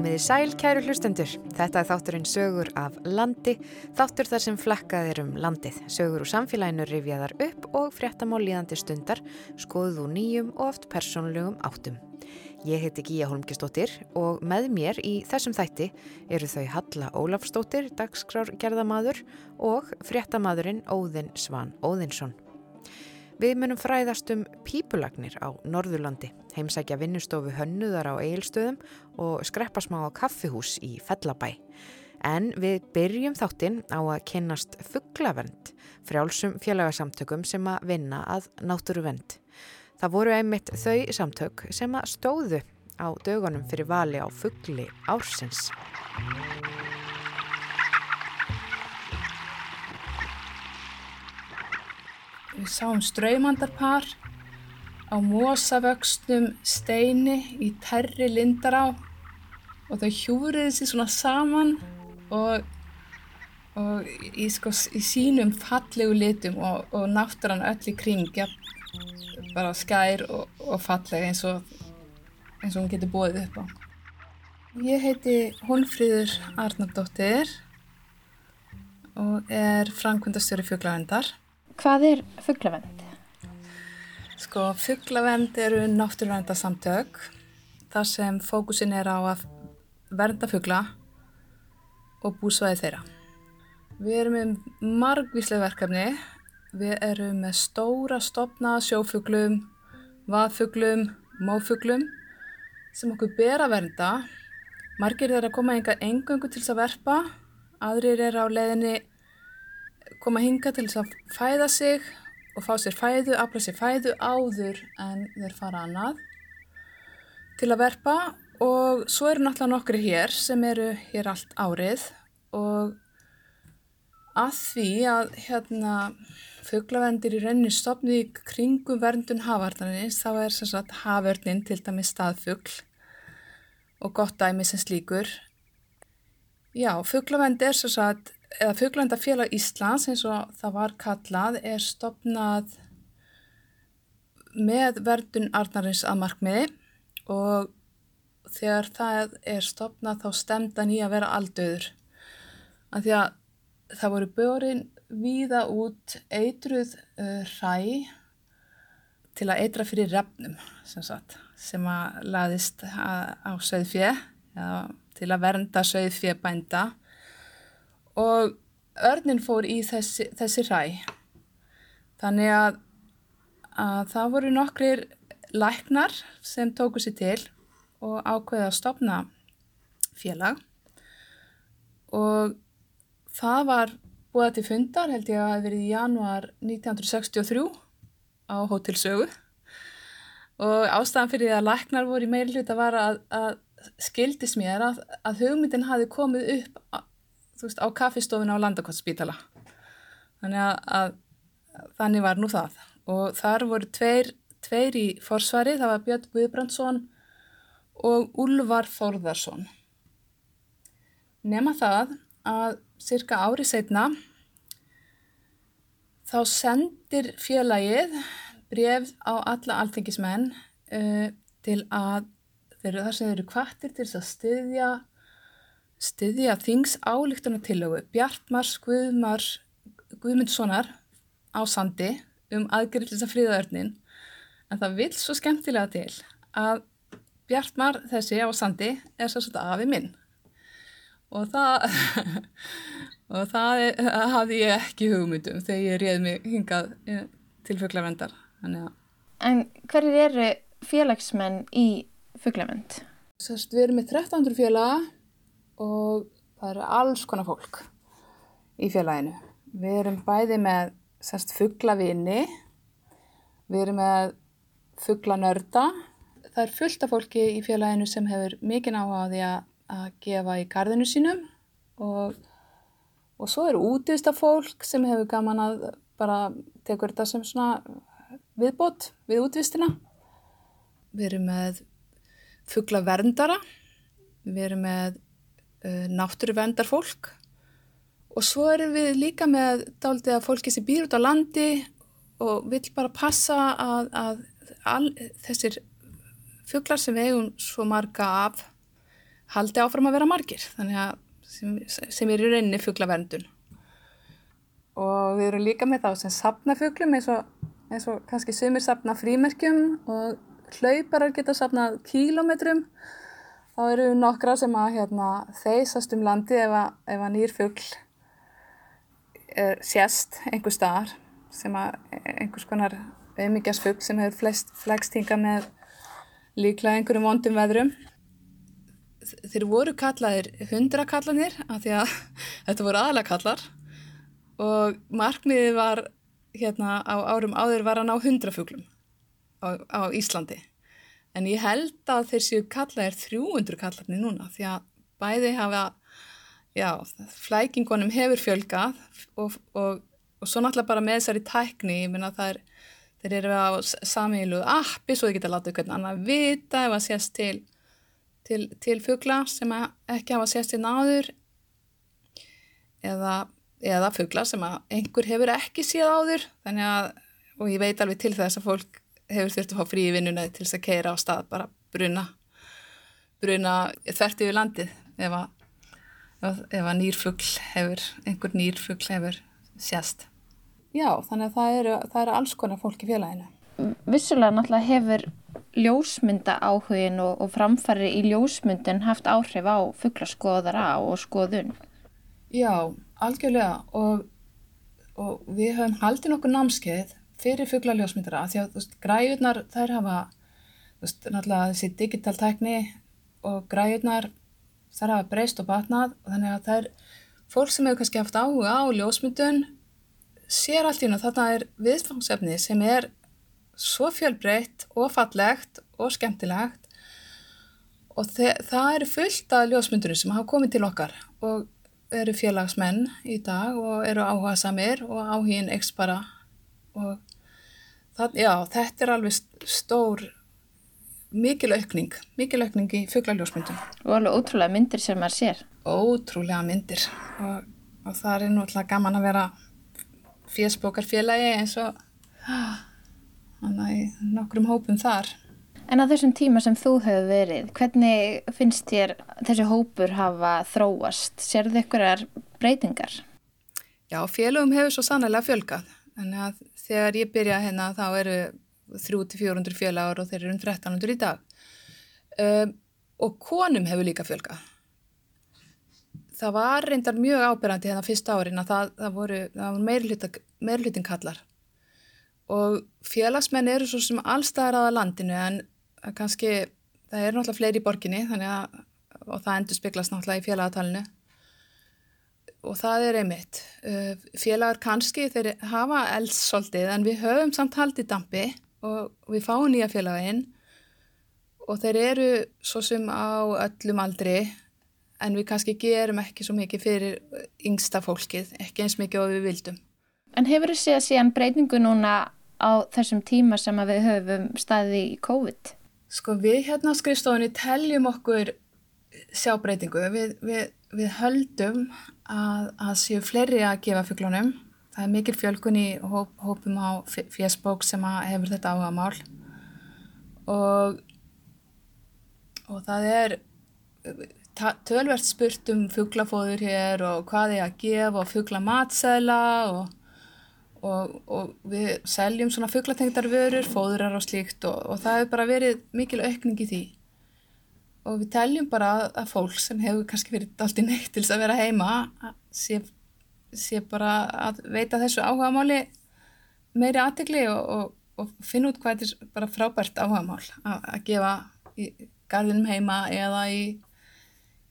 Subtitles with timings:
[0.00, 1.28] Komiði sæl, kæru hlustendur.
[1.52, 3.52] Þetta er þátturinn sögur af landi,
[3.98, 5.76] þáttur þar sem flakkað er um landið.
[5.92, 9.20] Sögur úr samfélaginu rifjaðar upp og fréttamál líðandi stundar,
[9.60, 12.00] skoðuð úr nýjum og oft persónulegum áttum.
[12.64, 15.92] Ég heiti Gíja Holmgistóttir og með mér í þessum þætti
[16.32, 19.20] eru þau Halla Ólafstóttir, dagskrárgerðamadur
[19.60, 22.32] og fréttamadurinn Óðinn Svan Óðinsson.
[23.40, 28.76] Við munum fræðast um pípulagnir á Norðurlandi, heimsækja vinnustofu hönnuðar á eigilstöðum
[29.16, 31.54] og skreppa smá kaffihús í Fellabæ.
[32.20, 35.72] En við byrjum þáttinn á að kennast fugglavend,
[36.04, 39.38] frjálsum félagasamtökum sem að vinna að náttúruvend.
[39.96, 42.60] Það voru einmitt þau samtök sem að stóðu
[43.00, 45.70] á dögunum fyrir vali á fuggli ársins.
[52.56, 54.06] Við sáum ströymandarpar
[55.10, 58.90] á mosavöxnum steini í terri lindará
[59.90, 61.76] og þau hjúriði sér svona saman
[62.30, 62.66] og,
[63.78, 68.46] og í, sko, í sínum fallegu litum og, og náttúrann öll í kring ja,
[69.54, 71.62] bara skær og, og falleg eins og
[72.60, 73.64] eins og hún getur bóðið upp á.
[74.86, 77.50] Ég heiti Hólfríður Arnardóttir
[79.18, 81.32] og er framkvöndastjóri fjöglavendar.
[81.80, 83.02] Hvað er fugglavend?
[84.36, 87.16] Sko, fugglavend eru náttúruverndarsamtök
[87.94, 89.46] þar sem fókusin er á að
[90.12, 90.82] vernda fuggla
[92.20, 93.00] og búsvæði þeirra.
[93.96, 94.52] Við erum með
[95.00, 96.04] margvíslega verkefni.
[96.76, 99.62] Við erum með stóra stopna sjófuglum,
[100.28, 101.08] vaðfuglum,
[101.40, 102.04] mófuglum
[102.92, 104.10] sem okkur ber að vernda.
[105.00, 107.22] Margir er að koma engöngu til þess að verpa,
[107.80, 108.98] aðrir er á leiðinni
[110.20, 112.08] koma hinga til þess að fæða sig
[112.56, 116.20] og fá sér fæðu, afla sér fæðu áður en þeir fara annað
[117.60, 118.16] til að verpa.
[118.60, 122.02] Og svo eru náttúrulega nokkri hér sem eru hér allt árið.
[122.56, 122.92] Og
[124.36, 125.94] að því að hérna
[126.68, 132.04] fugglavendir í rauninni stopnið í kringum verndun hafarnarins þá er sem sagt haförnin til dæmi
[132.04, 132.82] staðfugl
[134.04, 135.28] og gott dæmi sem slíkur.
[136.76, 142.74] Já, fugglavendi er sem sagt eða Fuglendafélag Íslands eins og það var kallað er stopnað
[144.56, 146.64] með verðun Arnarins að markmiði
[147.30, 147.70] og
[148.50, 151.90] þegar það er stopnað þá stemdan í að vera aldauður.
[152.90, 153.28] Því að
[154.00, 158.08] það voru börin víða út eitruð uh, hræ
[159.38, 164.10] til að eitra fyrir refnum sem, sagt, sem að laðist á söðfjö
[165.16, 166.82] til að vernda söðfjö bænda
[168.20, 168.56] og
[169.10, 170.82] örnin fór í þessi, þessi ræ.
[172.20, 172.80] Þannig að,
[173.80, 175.04] að það voru nokkrir
[175.56, 176.14] læknar
[176.44, 177.38] sem tóku sér til
[178.04, 179.20] og ákveði að stopna
[180.16, 180.60] félag
[182.16, 182.56] og
[183.36, 183.92] það var
[184.34, 187.64] búið til fundar held ég að það hefði verið í januar 1963
[188.50, 189.26] á Hótelsögu
[190.60, 193.50] og ástæðan fyrir að læknar voru í meilhlut að vara að, að
[194.02, 197.00] skildis mér að, að hugmyndin hafi komið upp
[197.60, 199.36] þú veist, á kaffistofuna á Landakottsspítala.
[200.40, 202.78] Þannig að, að þannig var nú það.
[203.10, 204.32] Og þar voru tveir,
[204.64, 207.02] tveir í forsvari, það var Björn Guðbrandsson
[208.10, 209.66] og Úlvar Þórðarsson.
[211.44, 212.16] Nefna það
[212.48, 214.08] að cirka ári setna
[216.30, 218.14] þá sendir félagið
[218.70, 221.28] bref á alla alþengismenn uh,
[221.64, 222.28] til að
[222.80, 224.90] þeir, þar sem þeir eru kvartir til að styðja
[226.00, 229.58] styðja þings álíktunartillögu Bjartmars Guðmars
[230.20, 230.88] Guðmundssonar
[231.52, 232.14] á sandi
[232.54, 233.92] um aðgerðlis að fríðaörnin
[234.70, 236.08] en það vil svo skemmtilega til
[236.56, 236.82] að
[237.50, 240.12] Bjartmar þessi á sandi er svo svona afi minn.
[241.34, 241.88] Og það
[243.34, 243.82] og það
[244.34, 247.24] hafði ég ekki hugmyndum þegar ég réði mig hingað eh,
[247.66, 248.34] til fugglavendar
[249.40, 250.48] En hverjir eru
[250.86, 252.06] félagsmenn í
[252.40, 253.00] fugglavend?
[253.40, 254.98] Við erum með 1300 félaga
[255.80, 256.26] og
[256.60, 257.80] það eru alls konar fólk
[258.80, 259.32] í félaginu.
[259.80, 260.92] Við erum bæði með
[261.24, 262.44] sérst fugglavinni,
[263.70, 264.34] við erum með
[265.00, 265.86] fugglanörda.
[266.50, 269.66] Það er fullt af fólki í félaginu sem hefur mikinn áhugaði að,
[270.22, 271.40] gefa í gardinu sínum
[271.98, 272.36] og,
[273.42, 275.80] og svo eru útvista fólk sem hefur gaman að
[276.20, 276.52] bara
[276.86, 277.80] tekur þetta sem svona
[278.60, 279.88] viðbót við útvistina.
[281.10, 281.80] Við erum með
[282.70, 283.56] fugglaverndara,
[284.46, 285.18] við erum með
[286.12, 287.30] náttúruvendar fólk
[288.36, 291.70] og svo erum við líka með dálítið að fólki sem býr út á landi
[292.40, 294.42] og vil bara passa að, að
[294.88, 295.08] all,
[295.44, 295.80] þessir
[296.70, 298.62] fugglar sem við eigum svo marga af
[299.56, 300.62] haldi áfram að vera margir.
[300.78, 301.18] Að
[301.50, 303.48] sem, sem er í rauninni fugglaverndun
[305.00, 307.46] og við erum líka með þá sem sapna fugglum eins og,
[307.90, 309.80] eins og kannski sumir sapna frímerkjum
[310.10, 312.84] og hlauparar geta sapnað kílometrum
[313.80, 315.26] þá eru nokkra sem að hérna,
[315.62, 317.86] þeisast um landi ef að, ef að nýr fuggl
[319.80, 321.14] sést einhver staðar
[321.50, 321.96] sem að
[322.28, 322.94] einhvers konar
[323.38, 325.70] auðmyggjasfugg sem hefur flest flegst hinga með
[326.60, 327.90] líklega einhverjum vondum veðrum.
[329.48, 332.14] Þeir voru kallaðir hundrakallanir af því að
[332.68, 333.66] þetta voru aðalega kallar
[334.60, 336.04] og markmiðið var
[336.52, 338.84] hérna á árum áður var að ná hundrafuglum
[339.64, 340.60] á, á Íslandi.
[341.36, 344.86] En ég held að þeir séu kallaðir 300 kallarnir núna því að
[345.20, 345.82] bæði hafa,
[346.74, 346.90] já,
[347.36, 348.96] flækingunum hefur fjölgað
[349.38, 350.00] og, og,
[350.40, 352.62] og svo náttúrulega bara með þessari tækni, ég minna það er
[353.20, 357.34] Þeir eru á samílu appi svo þið geta látið hvernig annar vita ef að sést
[357.36, 357.56] til,
[358.48, 361.28] til, til fuggla sem ekki hafa sést til náður
[363.04, 363.34] eða,
[363.84, 367.10] eða fuggla sem einhver hefur ekki séð áður að,
[367.60, 368.99] og ég veit alveg til þess að fólk
[369.30, 372.26] hefur þurft að fá frí í vinnuna til þess að keira á stað, bara bruna
[373.40, 373.74] bruna
[374.04, 374.90] þvert yfir landið
[375.20, 375.46] ef að,
[376.72, 379.40] ef að nýrfuggl hefur, einhver nýrfuggl hefur
[379.80, 380.26] sést.
[380.96, 383.46] Já, þannig að það eru, það eru alls konar fólk í félaginu.
[384.10, 385.24] Vissulega náttúrulega hefur
[385.78, 391.72] ljósmynda áhugin og, og framfæri í ljósmyndin haft áhrif á fugglaskoðara og skoðun.
[392.52, 392.90] Já,
[393.22, 394.26] algjörlega og,
[395.14, 400.18] og við höfum haldið nokkuð námskeið fyrir fugglaljósmyndara því að veist, græjurnar þær hafa
[401.00, 402.76] veist, náttúrulega þessi digital tækni
[403.46, 404.30] og græjurnar
[404.96, 406.90] þær hafa breyst og batnað og þannig að er
[407.50, 409.64] fólk sem hefur kannski haft áhuga á ljósmyndun
[410.50, 413.08] sér allt í hún að þarna er viðfangsefni sem er
[413.80, 416.88] svo fjölbreytt og fallegt og skemmtilegt
[418.18, 421.14] og það eru fullt af ljósmyndunum sem hafa komið til okkar
[421.46, 421.68] og
[422.10, 426.18] eru félagsmenn í dag og eru áhuga samir og áhugin ekst bara
[426.98, 427.18] og
[428.20, 430.26] það, já, þetta er alveg stór
[431.30, 433.80] mikil aukning, mikil aukning í fugglaljósmyndun.
[434.04, 435.64] Og alveg ótrúlega myndir sem maður sér.
[435.86, 437.04] Ótrúlega myndir
[437.40, 437.68] og,
[438.04, 439.44] og það er nú alltaf gaman að vera
[440.50, 442.00] fésbókarfélagi eins og
[443.60, 445.30] nokkrum hópum þar.
[445.90, 451.40] En á þessum tíma sem þú hefur verið, hvernig finnst þér þessi hópur hafa þróast?
[451.42, 452.22] Serðu ykkurar
[452.62, 453.16] breytingar?
[454.10, 455.88] Já, félagum hefur svo sannlega fjölgað.
[456.18, 458.36] Þannig að þegar ég byrja hérna þá eru
[458.90, 461.44] 300-400 félagur og þeir eru um 1300 í dag.
[462.40, 462.74] Um,
[463.20, 464.58] og konum hefur líka fjölgað.
[466.40, 471.40] Það var reyndar mjög ábyrgandi hérna fyrsta árin að það, það voru, voru meirlutin kallar.
[472.50, 475.60] Og félagsmenn eru svo sem allstæðar aða landinu en
[476.16, 476.54] kannski
[477.12, 478.80] það er náttúrulega fleiri í borginni að
[479.26, 481.02] og það endur spiklast náttúrulega í félagatalinu
[482.66, 488.10] og það er einmitt uh, félagar kannski þeir hafa eldssoltið en við höfum samt haldið
[488.10, 488.46] dampi
[488.86, 490.44] og við fáum nýja félagin
[491.68, 492.30] og þeir eru
[492.64, 494.42] svo sem á öllum aldri
[495.20, 497.18] en við kannski gerum ekki svo mikið fyrir
[497.68, 499.80] yngsta fólkið, ekki eins mikið og við vildum.
[500.38, 502.14] En hefur þið séð síðan breytingu núna
[502.60, 505.74] á þessum tíma sem við höfum staðið í COVID?
[506.10, 508.54] Sko við hérna á skrifstofunni teljum okkur
[509.36, 510.02] sjá breytingu.
[510.14, 511.84] Við, við, við höldum
[512.30, 514.54] að, að séu fleiri að gefa fugglunum.
[514.90, 519.14] Það er mikil fjölkun í hóp, hópum á fjesbók sem hefur þetta áhuga mál
[520.50, 520.98] og,
[522.66, 523.36] og það er
[524.88, 529.94] tölvert spurt um fugglafóður hér og hvað er að gefa og fugglamatseðla og,
[530.82, 536.24] og, og við seljum svona fugglatengtarvörur, fóðurar og slíkt og það hefur bara verið mikil
[536.26, 536.82] aukning í því
[538.08, 541.34] og við teljum bara að fólk sem hefur kannski verið allt í neitt til þess
[541.36, 541.90] að vera heima
[542.54, 542.80] sé,
[543.52, 544.14] sé bara
[544.48, 545.82] að veita þessu áhugamáli
[546.80, 551.34] meiri aðtegli og finna út hvað þetta er bara frábært áhugamál að gefa
[551.80, 551.92] í
[552.30, 553.62] garðinum heima eða í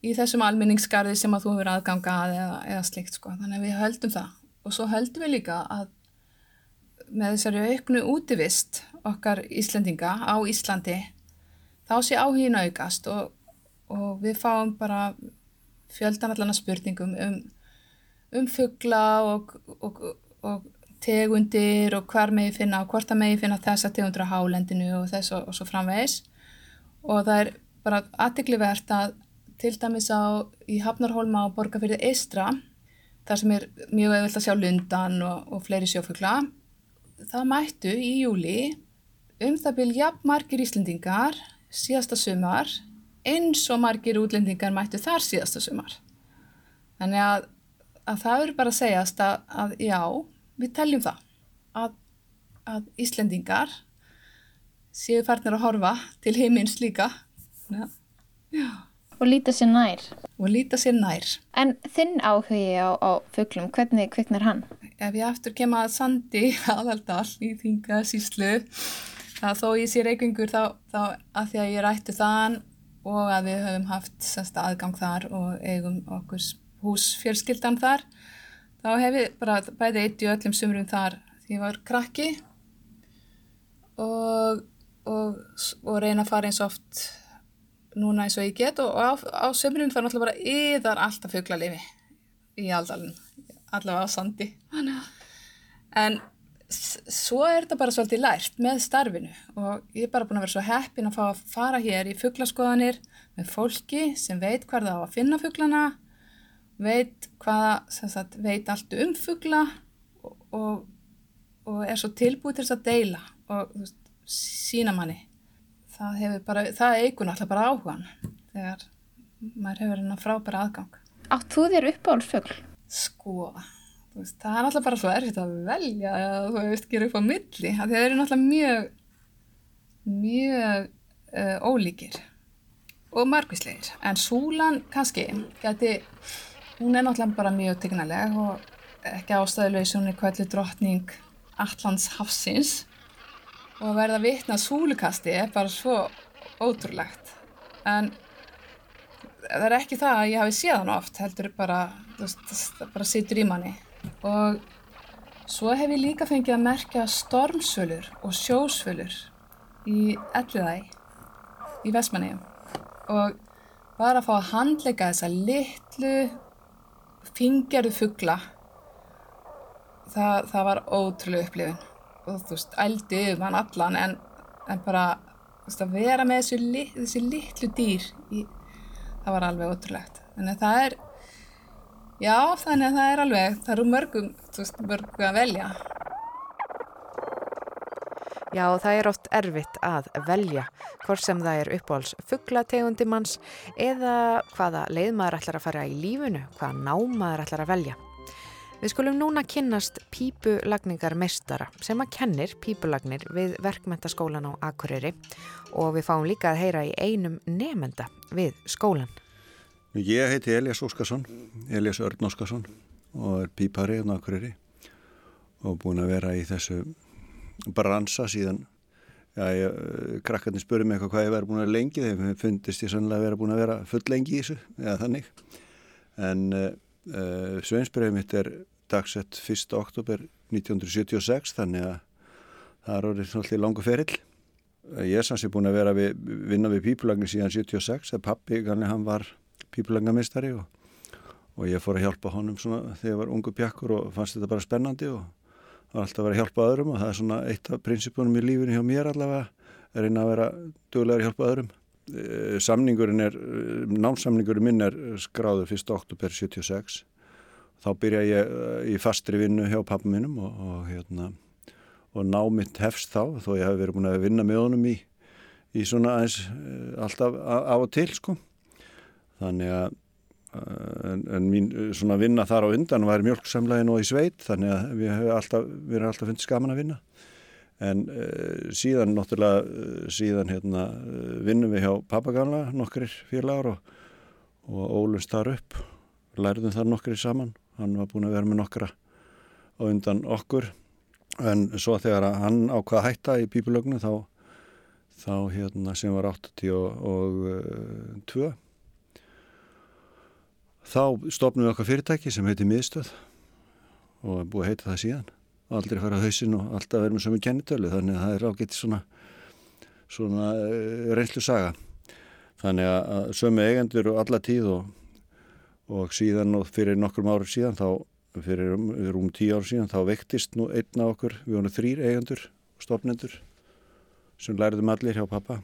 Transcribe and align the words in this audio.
í 0.06 0.16
þessum 0.16 0.44
alminningsgarði 0.46 1.16
sem 1.20 1.34
að 1.36 1.46
þú 1.46 1.56
hefur 1.56 1.72
aðganga 1.74 2.16
að 2.24 2.36
eða, 2.38 2.60
eða 2.72 2.84
slikt 2.88 3.18
sko. 3.18 3.34
Þannig 3.36 3.58
að 3.58 3.66
við 3.66 3.80
höldum 3.82 4.14
það 4.14 4.36
og 4.64 4.76
svo 4.76 4.86
höldum 4.92 5.26
við 5.26 5.34
líka 5.34 5.62
að 5.72 5.88
með 7.10 7.36
þessari 7.36 7.64
auknu 7.74 8.04
útivist 8.14 8.84
okkar 9.08 9.42
Íslendinga 9.50 10.14
á 10.24 10.36
Íslandi 10.48 11.00
þá 11.90 11.96
sé 12.06 12.18
áhugin 12.22 12.58
aukast 12.60 13.08
og, 13.12 13.32
og 13.90 14.20
við 14.24 14.38
fáum 14.42 14.76
bara 14.78 15.14
fjöldan 15.90 16.36
allan 16.36 16.54
að 16.54 16.60
spurningum 16.62 17.16
um, 17.18 17.40
um 18.38 18.50
fuggla 18.50 19.06
og, 19.26 19.56
og, 19.80 20.04
og 20.46 20.68
tegundir 21.02 21.96
og 21.98 22.12
hvar 22.12 22.34
megi 22.36 22.60
finna 22.60 22.84
og 22.84 22.94
hvort 22.94 23.12
að 23.12 23.22
megi 23.24 23.40
finna 23.42 23.58
þessa 23.64 23.92
tegundur 23.96 24.28
á 24.28 24.32
hálendinu 24.36 24.92
og 25.00 25.10
þess 25.10 25.34
og 25.40 25.50
svo 25.56 25.66
framvegis. 25.66 26.22
Og 27.02 27.24
það 27.26 27.42
er 27.42 27.52
bara 27.86 28.04
aðtiklivert 28.20 28.92
að 28.94 29.16
til 29.60 29.76
dæmis 29.80 30.10
á 30.12 30.46
í 30.72 30.80
Hafnarholma 30.84 31.48
á 31.48 31.54
Borgafyrði 31.56 32.00
Eistra 32.10 32.52
þar 33.28 33.42
sem 33.42 33.52
er 33.56 33.66
mjög 33.92 34.16
eðvilt 34.16 34.38
að 34.40 34.46
sjá 34.46 34.56
lundan 34.56 35.18
og, 35.26 35.50
og 35.52 35.66
fleiri 35.66 35.90
sjófugla 35.90 36.40
það 37.28 37.50
mættu 37.50 37.92
í 37.92 38.12
júli 38.22 38.60
um 39.44 39.58
það 39.60 39.78
byrja 39.82 40.12
margir 40.28 40.64
Íslendingar 40.64 41.38
síðasta 41.70 42.18
sumar 42.20 42.70
eins 43.28 43.66
og 43.70 43.82
margir 43.84 44.20
útlendingar 44.22 44.74
mættu 44.74 45.00
þar 45.02 45.24
síðasta 45.24 45.62
sumar. 45.64 45.96
Þannig 47.00 47.24
að, 47.24 47.48
að 48.10 48.22
það 48.24 48.44
eru 48.46 48.58
bara 48.58 48.74
að 48.74 48.80
segjast 48.80 49.24
að, 49.24 49.38
að 49.64 49.76
já, 49.84 50.02
við 50.60 50.74
teljum 50.80 51.06
það 51.06 51.22
að, 51.80 51.96
að 52.74 52.90
Íslendingar 53.06 53.78
séu 54.96 55.24
farnir 55.26 55.56
að 55.56 55.66
horfa 55.66 55.96
til 56.24 56.36
heimins 56.40 56.80
líka. 56.82 57.10
Já. 57.70 58.70
Og 59.20 59.28
líta 59.28 59.52
sér 59.52 59.68
nær. 59.68 60.04
Og 60.40 60.48
líta 60.48 60.80
sér 60.80 60.96
nær. 60.96 61.26
En 61.60 61.76
þinn 61.92 62.22
áhugi 62.24 62.80
á, 62.80 62.96
á 63.04 63.20
fugglum, 63.36 63.68
hvernig 63.76 64.12
kviknar 64.16 64.46
hann? 64.48 64.64
Ef 64.96 65.16
ég 65.16 65.28
aftur 65.28 65.56
kema 65.56 65.84
að 65.86 65.96
Sandi 65.98 66.44
aðaldal 66.72 67.28
í 67.44 67.52
þinga 67.60 68.02
það 69.40 69.62
þó 69.62 69.68
ég 69.80 69.92
sé 69.92 70.04
reykingur 70.06 70.52
þá, 70.52 70.64
þá 70.92 71.00
að 71.38 71.52
því 71.52 71.62
að 71.62 71.72
ég 71.74 71.86
rættu 71.86 72.16
þann 72.16 72.58
og 73.10 73.32
að 73.32 73.48
við 73.48 73.64
höfum 73.66 73.88
haft 73.90 74.18
semst 74.24 74.60
aðgang 74.60 74.98
þar 75.00 75.28
og 75.32 75.64
eigum 75.64 76.02
okkur 76.20 76.44
húsfjölskyldan 76.84 77.80
þar, 77.80 78.04
þá 78.84 78.90
hef 79.04 79.18
ég 79.20 79.40
bara 79.40 79.60
bæði 79.80 80.04
eitt 80.04 80.24
í 80.24 80.30
öllum 80.32 80.56
sumrum 80.56 80.88
þar 80.90 81.18
því 81.46 81.58
ég 81.58 81.64
var 81.64 81.80
krakki 81.88 82.28
og, 84.00 84.62
og, 85.10 85.40
og 85.84 86.02
reyna 86.04 86.24
að 86.26 86.32
fara 86.32 86.52
eins 86.52 86.62
oft 86.64 87.06
núna 88.00 88.28
eins 88.28 88.38
og 88.38 88.46
ég 88.46 88.56
get 88.58 88.80
og 88.84 88.96
á, 88.96 89.12
á 89.18 89.48
sömurinn 89.58 89.92
er 89.92 90.06
náttúrulega 90.06 90.28
bara 90.28 90.52
yðar 90.54 91.02
alltaf 91.04 91.34
fugglarlifi 91.34 91.80
í 92.60 92.70
aldalinn, 92.76 93.16
allavega 93.72 94.06
á 94.06 94.10
sandi. 94.12 94.50
En 95.98 96.20
svo 96.70 97.42
er 97.48 97.64
þetta 97.64 97.78
bara 97.80 97.94
svolítið 97.94 98.22
lært 98.22 98.60
með 98.62 98.82
starfinu 98.84 99.32
og 99.58 99.98
ég 99.98 100.06
er 100.06 100.12
bara 100.14 100.28
búin 100.30 100.38
að 100.40 100.46
vera 100.46 100.56
svo 100.56 100.66
heppin 100.68 101.10
að 101.10 101.16
fá 101.18 101.24
að 101.30 101.42
fara 101.50 101.82
hér 101.82 102.12
í 102.12 102.18
fugglaskoðanir 102.20 103.00
með 103.40 103.50
fólki 103.54 104.04
sem 104.20 104.42
veit 104.42 104.68
hvað 104.70 104.90
það 104.90 105.02
á 105.02 105.06
að 105.06 105.16
finna 105.16 105.40
fugglana 105.42 105.84
veit 106.80 107.30
hvað 107.42 107.90
sagt, 107.98 108.38
veit 108.44 108.70
allt 108.70 108.94
um 109.02 109.16
fuggla 109.18 109.64
og, 110.22 110.36
og, 110.54 110.86
og 111.66 111.82
er 111.88 111.98
svo 112.00 112.12
tilbúið 112.14 112.60
til 112.60 112.68
þess 112.68 112.78
að 112.78 112.86
deila 112.86 113.24
og 113.50 113.74
veist, 113.74 113.98
sína 114.30 114.94
manni 114.94 115.18
það 116.00 116.22
hefur 116.24 116.46
bara, 116.48 116.66
það 116.76 117.02
eigur 117.04 117.28
náttúrulega 117.28 117.52
bara 117.56 117.68
áhugan 117.70 118.06
þegar 118.54 118.88
maður 119.56 119.84
hefur 119.84 120.02
hennar 120.02 120.22
frábæra 120.22 120.64
aðgang. 120.66 120.98
Átt 121.32 121.54
þú 121.54 121.66
þér 121.74 121.90
uppáhaldsfjögl? 121.94 122.56
Sko, 122.90 123.36
veist, 124.16 124.38
það 124.42 124.56
er 124.56 124.66
náttúrulega 124.66 124.88
bara 124.88 125.02
svo 125.02 125.12
erfitt 125.14 125.38
að 125.42 125.54
velja 125.70 126.16
að 126.16 126.48
þú 126.50 126.64
veist, 126.72 126.90
gera 126.90 127.10
upp 127.10 127.20
á 127.20 127.24
milli, 127.30 127.76
það 127.78 127.96
eru 128.00 128.18
náttúrulega 128.20 128.50
mjög 128.50 128.90
mjög 130.10 130.90
uh, 130.90 131.58
ólíkir 131.70 132.20
og 133.10 133.30
margvíslegir, 133.30 133.94
en 134.06 134.20
súlan 134.20 134.84
kannski, 134.94 135.28
geti 135.62 135.96
hún 136.80 136.96
er 136.96 137.06
náttúrulega 137.06 137.38
bara 137.38 137.54
mjög 137.54 137.82
tegnaleg 137.84 138.38
og 138.38 138.70
ekki 139.10 139.36
ástæðulegs 139.38 139.96
hún 139.98 140.10
er 140.12 140.18
kvælið 140.20 140.52
drottning 140.54 141.12
Allands 141.60 142.08
Hafsins. 142.16 142.86
Og 143.80 143.92
að 143.92 144.00
verða 144.00 144.22
vitna 144.24 144.58
súlukasti 144.60 145.34
er 145.36 145.52
bara 145.54 145.72
svo 145.72 146.02
ótrúlegt. 146.60 147.34
En 147.88 148.12
það 149.46 149.68
er 149.70 149.76
ekki 149.80 150.00
það 150.00 150.18
að 150.22 150.32
ég 150.34 150.44
hafi 150.44 150.56
séð 150.56 150.76
hann 150.78 150.92
oft 150.94 151.22
heldur 151.24 151.52
bara, 151.56 151.80
það 152.20 152.92
bara 152.94 153.08
situr 153.08 153.40
í 153.40 153.48
manni 153.48 153.76
og 154.26 154.60
svo 155.50 155.74
hef 155.74 155.90
ég 155.90 156.04
líka 156.04 156.28
fengið 156.30 156.56
að 156.58 156.66
merkja 156.68 157.08
stormsvölur 157.10 158.12
og 158.22 158.36
sjósvölur 158.38 159.16
í 159.90 160.16
Elliðæ 160.38 160.76
í 161.88 161.96
Vestmanniðum 161.96 162.44
og 163.10 163.40
bara 164.00 164.22
að 164.22 164.28
fá 164.28 164.34
að 164.38 164.50
handleika 164.54 165.12
þessa 165.12 165.32
litlu 165.34 166.16
fingjarðu 167.36 167.92
fuggla 167.96 168.40
það, 170.14 170.48
það 170.52 170.68
var 170.70 170.82
ótrúlega 170.88 171.48
upplifun. 171.48 171.88
Og 172.30 172.40
þú 172.46 172.56
veist, 172.56 172.78
ældi 172.84 173.22
um 173.34 173.44
hann 173.46 173.58
allan 173.58 173.98
en, 173.98 174.16
en 174.70 174.82
bara, 174.86 175.04
veist, 175.66 175.84
að 175.84 175.96
vera 175.98 176.26
með 176.28 176.42
þessu, 176.44 176.60
lit, 176.76 176.96
þessu 176.98 177.22
litlu 177.26 177.72
dýr 177.78 178.08
í, 178.36 178.44
það 179.24 179.36
var 179.36 179.48
alveg 179.50 179.74
ótrúlegt. 179.74 180.22
Að 180.40 180.52
það 180.64 180.84
er 180.86 180.98
já, 182.24 182.38
þannig 182.64 182.90
að 182.90 183.00
það 183.00 183.14
er 183.14 183.24
alveg, 183.26 183.62
það 183.64 183.74
eru 183.78 183.88
mörgum 183.94 184.30
þú 184.50 184.64
veist, 184.64 184.84
mörgum 184.92 185.30
að 185.30 185.40
velja 185.44 185.72
Já, 188.50 188.66
það 188.82 188.96
er 188.98 189.08
oft 189.12 189.28
erfitt 189.38 189.76
að 189.86 190.08
velja 190.26 190.64
hvort 191.04 191.22
sem 191.22 191.42
það 191.44 191.60
er 191.62 191.70
uppáhalds 191.76 192.16
fugglategundi 192.32 193.06
manns 193.06 193.36
eða 193.78 194.42
hvaða 194.56 194.88
leið 194.90 195.12
maður 195.20 195.38
ætlar 195.38 195.60
að 195.60 195.66
fara 195.68 195.84
í 195.86 195.94
lífunu, 195.94 196.42
hvaða 196.58 196.80
ná 196.88 196.96
maður 197.14 197.44
ætlar 197.46 197.64
að 197.66 197.72
velja. 197.76 197.98
Við 198.80 198.94
skulum 198.94 199.20
núna 199.20 199.44
kynnast 199.44 200.00
pípulagningar 200.10 201.14
mestara 201.20 201.68
sem 201.84 202.00
að 202.02 202.14
kennir 202.16 202.58
pípulagnir 202.64 203.28
við 203.36 203.58
verkmentaskólan 203.62 204.50
á 204.50 204.52
Akureyri 204.72 205.14
og 205.78 205.98
við 206.00 206.08
fáum 206.10 206.26
líka 206.26 206.54
að 206.54 206.62
heyra 206.64 206.86
í 206.88 206.94
einum 206.98 207.38
nefenda 207.46 208.10
við 208.34 208.56
skólan. 208.66 209.12
Ég 209.98 210.30
heiti 210.30 210.54
Elias 210.54 210.84
Óskarsson, 210.86 211.26
Elias 211.70 212.00
Örn 212.00 212.28
Óskarsson 212.28 212.66
og 213.18 213.44
er 213.44 213.50
pípari 213.50 214.02
á 214.02 214.06
Akureyri 214.14 214.54
og 215.66 215.80
búin 215.82 216.02
að 216.04 216.12
vera 216.14 216.36
í 216.38 216.44
þessu 216.46 216.84
bransa 217.74 218.28
síðan 218.30 218.66
Já, 219.40 219.70
krakkarnir 220.26 220.60
spurði 220.60 220.88
mig 220.90 220.98
eitthvað 220.98 221.12
hvað 221.14 221.26
ég 221.26 221.34
verið 221.36 221.50
búin 221.52 221.62
að 221.64 221.72
lengi 221.72 222.02
þegar 222.04 222.38
fundist 222.42 222.82
ég 222.84 222.92
sannlega 222.92 223.22
að 223.22 223.26
vera 223.28 223.38
búin 223.40 223.54
að 223.54 223.62
vera 223.62 223.76
full 223.88 224.02
lengi 224.12 224.34
í 224.34 224.40
þessu, 224.42 224.56
eða 224.82 224.96
þannig 225.04 225.28
en 226.30 226.42
uh, 226.58 226.66
uh, 227.14 227.60
Sveinsbreið 227.64 228.16
mitt 228.16 228.34
er 228.36 228.50
dagsett 228.92 229.40
1. 229.40 229.76
oktober 229.78 230.26
1976 230.52 231.56
þannig 231.56 231.86
að 231.86 232.00
það 232.88 232.98
er 232.98 233.08
orðið 233.12 233.30
svolítið 233.30 233.62
langu 233.62 233.86
ferill. 233.86 234.18
Ég 235.06 235.22
er 235.22 235.28
sannsið 235.28 235.54
búin 235.54 235.70
að 235.70 235.78
vera 235.78 235.94
við, 235.94 236.18
vinna 236.50 236.72
við 236.74 236.88
pípulagnir 236.90 237.30
síðan 237.30 237.54
76 237.54 238.12
þegar 238.12 238.26
pappi 238.26 238.64
hann 238.66 239.06
var 239.08 239.28
pípulagnarmistari 239.74 240.54
og, 240.56 240.64
og 241.58 241.68
ég 241.70 241.84
fór 241.84 242.00
að 242.00 242.08
hjálpa 242.08 242.34
honum 242.34 242.58
svona 242.60 242.96
þegar 243.00 243.14
ég 243.14 243.20
var 243.24 243.34
ungu 243.36 243.54
pjakkur 243.56 243.96
og 243.98 244.14
fannst 244.16 244.38
þetta 244.38 244.52
bara 244.54 244.66
spennandi 244.66 245.12
og 245.12 245.22
var 245.94 246.06
alltaf 246.06 246.22
að 246.22 246.30
vera 246.30 246.38
að 246.38 246.42
hjálpa 246.44 246.70
öðrum 246.70 246.94
og 246.94 247.02
það 247.02 247.12
er 247.12 247.20
svona 247.20 247.42
eitt 247.50 247.72
af 247.74 247.84
prinsipunum 247.86 248.40
í 248.40 248.46
lífinu 248.46 248.78
hjá 248.78 248.86
mér 248.86 249.12
allavega 249.12 249.46
að 249.90 250.06
reyna 250.06 250.24
að 250.24 250.32
vera 250.34 250.50
duglegar 250.94 251.20
að 251.20 251.28
hjálpa 251.28 251.48
öðrum. 251.50 251.70
Eh, 252.10 252.58
samningurinn 252.62 253.22
er, 253.22 253.38
námsamningurinn 253.90 254.66
minn 254.66 254.86
er 254.86 254.98
skráður 255.22 255.70
1. 255.76 255.94
oktober 255.94 256.34
76 256.34 257.04
þá 257.84 257.90
byrja 258.02 258.24
ég 258.26 258.50
eh, 258.50 258.90
í 258.94 258.98
fastri 259.02 259.40
vinnu 259.42 259.68
hjá 259.70 259.80
pappum 259.86 260.16
minnum 260.16 260.40
og, 260.42 260.58
og, 260.66 260.80
hérna, 260.90 261.30
og 262.18 262.26
ná 262.26 262.42
mitt 262.54 262.82
hefst 262.82 263.14
þá 263.14 263.38
þó 263.44 263.52
ég 263.60 263.66
hef 263.68 263.78
verið 263.80 263.98
búin 263.98 264.10
að 264.10 264.24
vinna 264.26 264.46
með 264.48 264.62
honum 264.64 264.88
í, 264.90 264.96
í 265.78 265.86
svona 265.86 266.18
aðeins 266.18 266.40
eh, 266.50 266.94
alltaf 267.06 267.38
á 267.38 267.76
og 267.78 267.90
til 267.94 268.10
sko 268.16 268.38
þannig 269.40 269.74
að 269.74 269.98
eh, 270.60 271.02
en, 271.14 271.26
en 271.38 271.50
mín 271.52 271.70
svona 271.96 272.20
vinna 272.22 272.46
þar 272.50 272.70
á 272.70 272.74
undan 272.76 273.08
var 273.10 273.26
mjölksamlegin 273.26 273.92
og 273.94 274.04
í 274.04 274.08
sveit 274.10 274.46
þannig 274.46 274.76
að 274.76 274.96
við 275.00 275.14
hefum 275.16 275.36
alltaf, 275.38 275.68
við 275.68 276.00
erum 276.00 276.12
alltaf 276.12 276.32
fundið 276.32 276.48
skaman 276.48 276.76
að 276.76 276.82
vinna. 276.84 277.02
En 277.80 278.02
uh, 278.12 278.72
síðan 278.76 279.14
náttúrulega 279.16 279.62
uh, 279.64 280.08
síðan 280.12 280.50
hérna 280.52 280.90
vinnum 281.48 281.72
við 281.72 281.86
hjá 281.86 281.94
pappaganla 282.12 282.74
nokkrir 282.76 283.14
félagar 283.30 283.70
og, 283.72 283.94
og 284.68 284.96
ólumst 285.00 285.32
þar 285.32 285.54
upp 285.54 285.78
lærðum 286.40 286.76
þar 286.76 286.90
nokkri 286.92 287.16
saman. 287.20 287.54
Hann 287.80 287.96
var 287.96 288.10
búin 288.12 288.28
að 288.28 288.36
vera 288.36 288.50
með 288.50 288.60
nokkra 288.60 288.90
á 288.92 289.82
undan 289.88 290.26
okkur. 290.28 290.68
En 291.40 291.70
svo 291.80 291.96
þegar 292.04 292.36
hann 292.42 292.66
ákvaða 292.68 293.06
hætta 293.08 293.38
í 293.40 293.48
bíbulögnu 293.52 294.02
þá, 294.04 294.28
þá 295.24 295.36
hérna 295.56 295.96
sem 295.96 296.12
var 296.16 296.28
82 296.34 298.52
þá 300.86 301.32
stopnum 301.34 301.66
við 301.66 301.74
okkar 301.74 301.90
fyrirtæki 301.90 302.34
sem 302.34 302.48
heiti 302.50 302.68
Miðstöð 302.68 303.12
og 304.24 304.42
er 304.42 304.48
búið 304.52 304.64
að 304.66 304.70
heita 304.70 304.90
það 304.90 305.02
síðan. 305.04 305.34
Aldrei 305.70 306.00
fara 306.02 306.20
á 306.20 306.26
hausin 306.26 306.56
og 306.58 306.72
alltaf 306.78 307.04
verður 307.04 307.18
með 307.18 307.26
sömu 307.26 307.42
kennitölu 307.46 307.92
þannig 307.92 308.16
að 308.16 308.24
það 308.24 308.38
er 308.38 308.48
ágætt 308.50 308.78
svona, 308.78 309.02
svona 310.10 310.48
eh, 310.66 311.12
reynslu 311.20 311.44
saga 311.46 311.76
þannig 312.60 312.90
að 312.90 313.28
sömu 313.38 313.68
eigendur 313.68 314.10
og 314.14 314.24
alla 314.24 314.40
tíð 314.44 314.72
og 314.74 314.88
og 315.90 316.14
síðan 316.14 316.54
og 316.60 316.70
fyrir 316.70 316.98
nokkrum 317.00 317.32
árið 317.32 317.54
síðan 317.56 317.78
þá 317.80 317.88
fyrir 318.46 318.76
um, 318.76 318.90
um 318.94 319.30
tíu 319.34 319.58
árið 319.58 319.72
síðan 319.72 319.90
þá 319.90 320.00
vektist 320.12 320.58
nú 320.58 320.70
einn 320.70 321.02
af 321.02 321.16
okkur, 321.16 321.36
við 321.48 321.58
vonum 321.58 321.74
þrýr 321.74 322.04
eigendur 322.06 322.46
og 322.78 322.86
stofnendur 322.86 323.40
sem 324.40 324.60
læriðum 324.60 324.94
allir 324.94 325.18
hjá 325.18 325.26
pappa 325.30 325.60